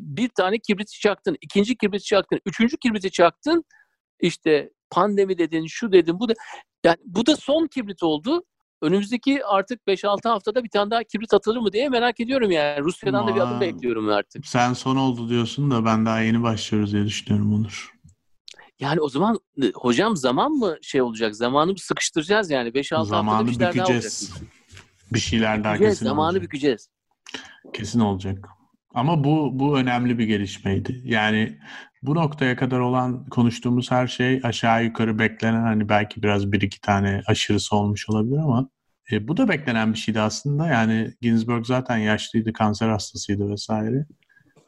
[0.00, 3.64] bir tane kibriti çaktın, ikinci kibriti çaktın, üçüncü kibriti çaktın.
[4.20, 6.34] İşte pandemi dedin, şu dedin, bu da
[6.84, 8.44] yani bu da son kibrit oldu.
[8.82, 12.80] Önümüzdeki artık 5-6 haftada bir tane daha kibrit atılır mı diye merak ediyorum yani.
[12.80, 14.46] Rusya'dan da bir adım bekliyorum artık.
[14.46, 17.96] Sen son oldu diyorsun da ben daha yeni başlıyoruz diye düşünüyorum Onur.
[18.80, 19.40] Yani o zaman
[19.74, 21.36] hocam zaman mı şey olacak?
[21.36, 22.68] Zamanı sıkıştıracağız yani?
[22.68, 24.12] 5-6 haftada bir şeyler daha olacak.
[25.12, 26.42] Bir şeyler daha kesin zamanı olacak.
[26.42, 26.88] bükeceğiz.
[27.72, 28.48] Kesin olacak.
[28.96, 31.00] Ama bu bu önemli bir gelişmeydi.
[31.04, 31.58] Yani
[32.02, 36.80] bu noktaya kadar olan konuştuğumuz her şey aşağı yukarı beklenen hani belki biraz bir iki
[36.80, 38.70] tane aşırısı olmuş olabilir ama
[39.12, 40.66] e, bu da beklenen bir şeydi aslında.
[40.66, 44.06] Yani Ginsburg zaten yaşlıydı, kanser hastasıydı vesaire.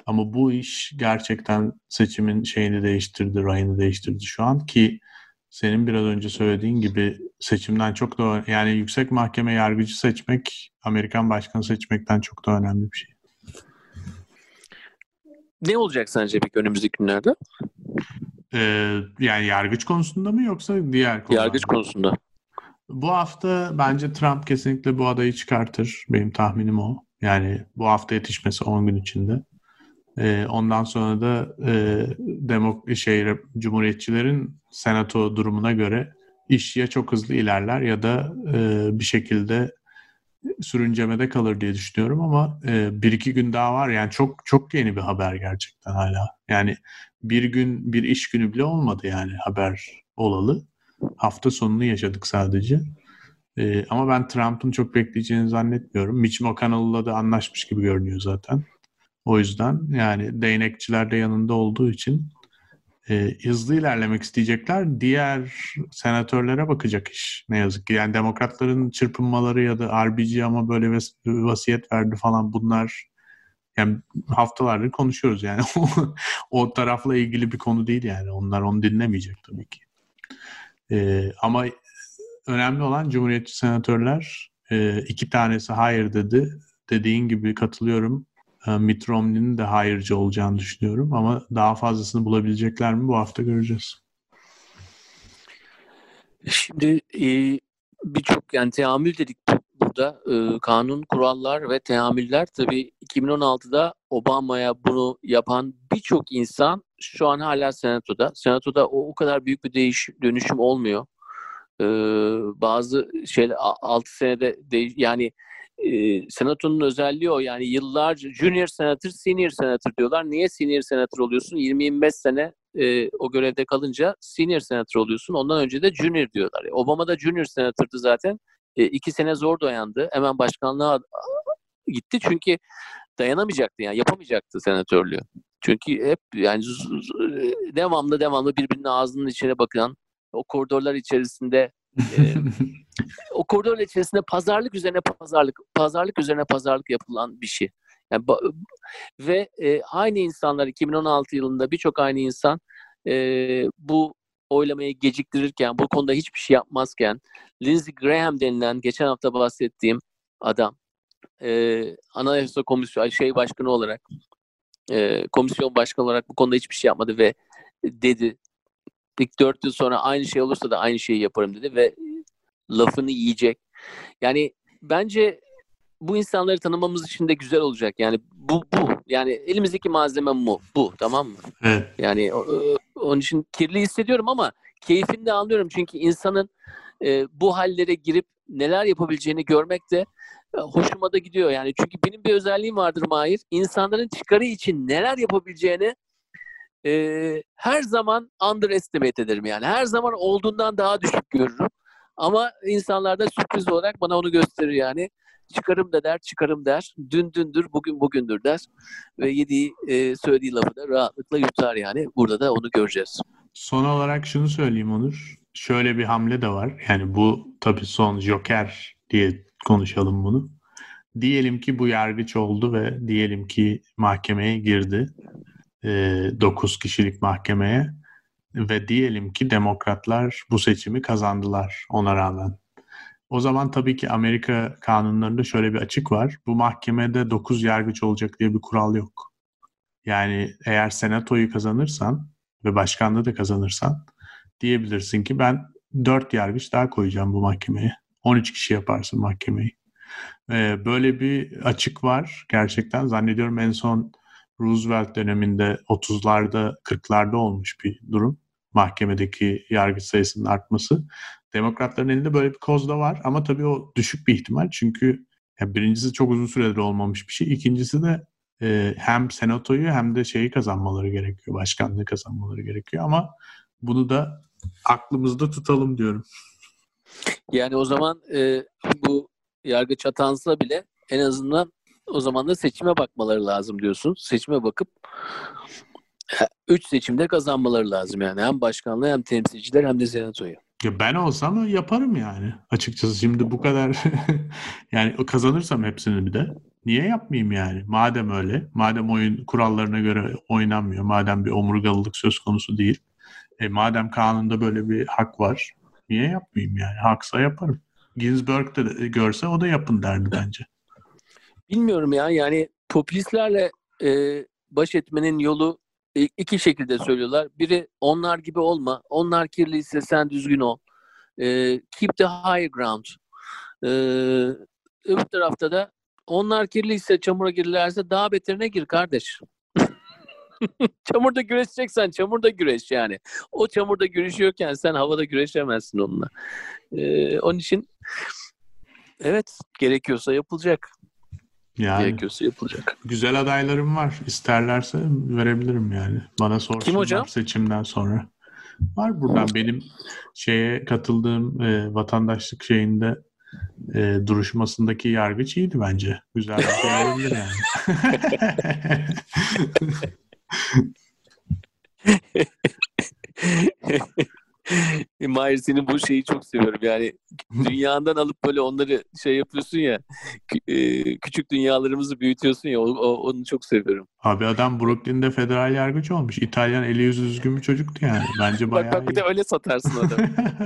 [0.07, 5.01] Ama bu iş gerçekten seçimin şeyini değiştirdi, rayını değiştirdi şu an ki
[5.51, 11.65] senin biraz önce söylediğin gibi seçimden çok da yani yüksek mahkeme yargıcı seçmek Amerikan başkanı
[11.65, 13.18] seçmekten çok da önemli bir şey.
[15.63, 17.35] Ne olacak sence peki önümüzdeki günlerde?
[18.55, 21.45] Ee, yani yargıç konusunda mı yoksa diğer konularda?
[21.45, 22.17] Yargıç konusunda.
[22.89, 26.05] Bu hafta bence Trump kesinlikle bu adayı çıkartır.
[26.09, 27.05] Benim tahminim o.
[27.21, 29.43] Yani bu hafta yetişmesi 10 gün içinde.
[30.19, 33.27] Ee, ondan sonra da e, demok şey
[33.59, 36.13] Cumhuriyetçilerin senato durumuna göre
[36.49, 39.73] iş ya çok hızlı ilerler ya da e, bir şekilde
[40.61, 44.97] sürüncemede kalır diye düşünüyorum ama e, bir iki gün daha var yani çok çok yeni
[44.97, 46.27] bir haber gerçekten hala.
[46.49, 46.77] Yani
[47.23, 50.67] bir gün bir iş günü bile olmadı yani haber olalı.
[51.17, 52.81] Hafta sonunu yaşadık sadece.
[53.59, 56.21] E, ama ben Trump'ın çok bekleyeceğini zannetmiyorum.
[56.21, 58.65] Mitch McConnell'la da anlaşmış gibi görünüyor zaten.
[59.25, 62.29] O yüzden yani değnekçiler de yanında olduğu için
[63.11, 65.01] e, hızlı ilerlemek isteyecekler.
[65.01, 65.55] Diğer
[65.91, 67.93] senatörlere bakacak iş ne yazık ki.
[67.93, 73.09] Yani demokratların çırpınmaları ya da RBG ama böyle vas- vasiyet verdi falan bunlar
[73.77, 73.99] yani
[74.29, 75.63] haftalardır konuşuyoruz yani.
[76.51, 78.31] o tarafla ilgili bir konu değil yani.
[78.31, 79.81] Onlar onu dinlemeyecek tabii ki.
[80.91, 81.65] E, ama
[82.47, 86.51] önemli olan Cumhuriyetçi senatörler e, iki tanesi hayır dedi.
[86.91, 88.27] Dediğin gibi katılıyorum.
[88.69, 93.95] E, Mitt Romney'nin de hayırcı olacağını düşünüyorum ama daha fazlasını bulabilecekler mi bu hafta göreceğiz.
[96.47, 97.59] Şimdi e,
[98.05, 99.39] birçok yani teamül dedik
[99.81, 100.21] burada.
[100.31, 107.73] E, kanun, kurallar ve teamüller tabii 2016'da Obama'ya bunu yapan birçok insan şu an hala
[107.73, 108.33] senatoda.
[108.35, 111.07] Senatoda o, o kadar büyük bir değiş, dönüşüm olmuyor.
[111.81, 111.85] E,
[112.61, 115.33] bazı şeyler 6 senede de, yani
[115.79, 117.39] e, senatonun özelliği o.
[117.39, 120.31] Yani yıllarca junior senator, senior senator diyorlar.
[120.31, 121.57] Niye senior senator oluyorsun?
[121.57, 125.35] 20-25 sene e, o görevde kalınca senior senator oluyorsun.
[125.35, 126.65] Ondan önce de junior diyorlar.
[126.73, 128.39] Obama da junior senator'dı zaten.
[128.77, 130.09] E, iki sene zor dayandı.
[130.13, 130.99] Hemen başkanlığa
[131.87, 132.59] gitti çünkü
[133.19, 135.21] dayanamayacaktı yani yapamayacaktı senatörlüğü.
[135.61, 136.63] Çünkü hep yani
[137.77, 139.97] devamlı devamlı birbirinin ağzının içine bakan
[140.33, 142.35] o koridorlar içerisinde e,
[143.33, 147.71] o koridorlar içerisinde pazarlık üzerine pazarlık pazarlık üzerine pazarlık yapılan bir şey.
[148.13, 148.25] Yani
[149.21, 152.61] ve e, aynı insanlar 2016 yılında birçok aynı insan
[153.07, 154.15] e, bu
[154.51, 157.21] oylamayı geciktirirken, bu konuda hiçbir şey yapmazken
[157.63, 159.99] Lindsey Graham denilen geçen hafta bahsettiğim
[160.41, 160.77] adam
[161.43, 161.83] e,
[162.15, 164.01] Anayasa Komisyonu şey başkanı olarak
[164.93, 167.35] e, komisyon başkanı olarak bu konuda hiçbir şey yapmadı ve
[167.85, 168.37] dedi
[169.21, 171.95] ilk dört yıl sonra aynı şey olursa da aynı şeyi yaparım dedi ve
[172.71, 173.59] lafını yiyecek.
[174.23, 175.41] Yani bence
[176.01, 177.95] bu insanları tanımamız için de güzel olacak.
[177.99, 178.89] Yani bu bu.
[179.07, 180.61] Yani elimizdeki malzeme bu.
[180.77, 181.37] Bu tamam mı?
[181.63, 181.89] Evet.
[181.99, 182.33] Yani
[182.95, 185.69] onun için kirli hissediyorum ama keyfini de anlıyorum.
[185.69, 186.51] Çünkü insanın
[187.05, 190.05] e, bu hallere girip neler yapabileceğini görmek de
[190.59, 191.51] e, hoşuma da gidiyor.
[191.51, 193.41] Yani çünkü benim bir özelliğim vardır Mahir.
[193.51, 195.95] İnsanların çıkarı için neler yapabileceğini
[196.87, 199.67] e, her zaman underestimate ederim yani.
[199.67, 201.69] Her zaman olduğundan daha düşük görürüm.
[202.17, 205.11] Ama insanlar da sürpriz olarak bana onu gösterir yani.
[205.55, 206.95] Çıkarım da der, çıkarım der.
[207.11, 208.61] Dün dündür, bugün bugündür der.
[209.19, 212.07] Ve yediği, e, söylediği lafı da rahatlıkla yutar yani.
[212.17, 213.21] Burada da onu göreceğiz.
[213.53, 215.35] Son olarak şunu söyleyeyim Onur.
[215.55, 216.85] Şöyle bir hamle de var.
[216.89, 220.51] Yani bu tabii son Joker diye konuşalım bunu.
[221.21, 225.07] Diyelim ki bu yargıç oldu ve diyelim ki mahkemeye girdi.
[225.85, 225.89] E,
[226.41, 227.91] 9 kişilik mahkemeye
[228.55, 232.59] ve diyelim ki demokratlar bu seçimi kazandılar ona rağmen.
[233.31, 236.39] O zaman tabii ki Amerika kanunlarında şöyle bir açık var.
[236.47, 239.33] Bu mahkemede 9 yargıç olacak diye bir kural yok.
[240.05, 242.29] Yani eğer senatoyu kazanırsan
[242.65, 244.07] ve başkanlığı da kazanırsan
[244.61, 245.65] diyebilirsin ki ben
[246.05, 247.93] 4 yargıç daha koyacağım bu mahkemeye.
[248.23, 249.79] 13 kişi yaparsın mahkemeyi.
[250.51, 253.07] Ee, böyle bir açık var gerçekten.
[253.07, 254.13] Zannediyorum en son
[254.61, 258.39] Roosevelt döneminde 30'larda 40'larda olmuş bir durum.
[258.75, 261.05] Mahkemedeki yargıç sayısının artması.
[261.55, 264.71] Demokratların elinde böyle bir koz da var ama tabii o düşük bir ihtimal.
[264.71, 265.27] Çünkü
[265.61, 267.53] birincisi çok uzun süredir olmamış bir şey.
[267.53, 268.27] İkincisi de
[268.63, 271.57] e, hem senatoyu hem de şeyi kazanmaları gerekiyor.
[271.57, 273.31] Başkanlığı kazanmaları gerekiyor ama
[273.83, 274.43] bunu da
[274.85, 276.25] aklımızda tutalım diyorum.
[277.53, 278.65] Yani o zaman e,
[279.07, 279.29] bu
[279.65, 281.73] yargıç atansa bile en azından
[282.13, 284.15] o zaman da seçime bakmaları lazım diyorsun.
[284.19, 284.89] Seçime bakıp
[286.69, 288.43] üç seçimde kazanmaları lazım yani.
[288.43, 290.55] Hem başkanlığı hem temsilciler hem de senatoyu.
[290.85, 292.55] Ya ben olsam yaparım yani.
[292.71, 293.97] Açıkçası şimdi bu kadar
[294.93, 296.55] yani kazanırsam hepsini bir de
[296.87, 297.85] niye yapmayayım yani?
[297.87, 302.99] Madem öyle, madem oyun kurallarına göre oynanmıyor, madem bir omurgalılık söz konusu değil.
[303.59, 305.73] E, madem kanunda böyle bir hak var,
[306.09, 306.97] niye yapmayayım yani?
[307.03, 307.81] Haksa yaparım.
[308.17, 310.65] Ginsburg de görse o da yapın derdi bence.
[311.71, 313.71] Bilmiyorum ya yani popülistlerle
[314.03, 315.79] e, baş etmenin yolu
[316.15, 317.49] e, iki şekilde söylüyorlar.
[317.59, 319.03] Biri onlar gibi olma.
[319.11, 320.79] Onlar kirliyse sen düzgün ol.
[321.39, 323.05] E, keep the high ground.
[323.85, 323.89] E,
[325.05, 325.93] öbür tarafta da
[326.27, 329.41] onlar kirliyse çamura girerlerse daha beterine gir kardeş.
[331.13, 333.19] çamurda güreşeceksen çamurda güreş yani.
[333.53, 336.29] O çamurda güreşiyorken sen havada güreşemezsin onunla.
[336.93, 337.89] Ee, onun için
[339.21, 340.89] evet gerekiyorsa yapılacak.
[341.79, 342.97] Yani, gerekiyorsa yapılacak.
[343.05, 344.15] Güzel adaylarım var.
[344.27, 346.23] İsterlerse verebilirim yani.
[346.41, 347.29] Bana sorsunlar Kim hocam?
[347.29, 348.29] seçimden sonra.
[348.97, 349.83] Var buradan benim
[350.35, 353.19] şeye katıldığım e, vatandaşlık şeyinde
[353.95, 356.21] e, duruşmasındaki yargıç iyiydi bence.
[356.35, 357.51] Güzel bir şey olabilir yani.
[365.27, 366.81] Mahir senin bu şeyi çok seviyorum.
[366.83, 367.13] Yani
[367.65, 369.99] dünyadan alıp böyle onları şey yapıyorsun ya
[370.69, 374.09] e, küçük dünyalarımızı büyütüyorsun ya onu çok seviyorum.
[374.23, 376.39] Abi adam Brooklyn'de federal yargıç olmuş.
[376.39, 378.25] İtalyan eli yüzü düzgün bir çocuktu yani.
[378.41, 380.29] Bence bayağı Bak bak bir de öyle satarsın adamı.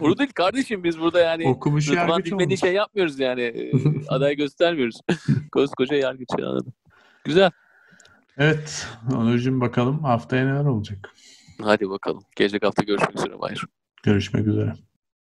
[0.00, 2.60] Onu değil kardeşim biz burada yani okumuş yargıç olmuş.
[2.60, 3.40] şey yapmıyoruz yani.
[3.40, 3.72] E,
[4.08, 5.00] aday göstermiyoruz.
[5.52, 6.72] Koskoca yargıç anladım.
[7.24, 7.50] Güzel.
[8.38, 8.86] Evet.
[9.12, 11.14] Onurcuğum bakalım haftaya neler olacak.
[11.60, 12.24] Hadi bakalım.
[12.36, 13.64] Gelecek hafta görüşmek üzere Mahir.
[14.02, 14.74] Görüşmek üzere.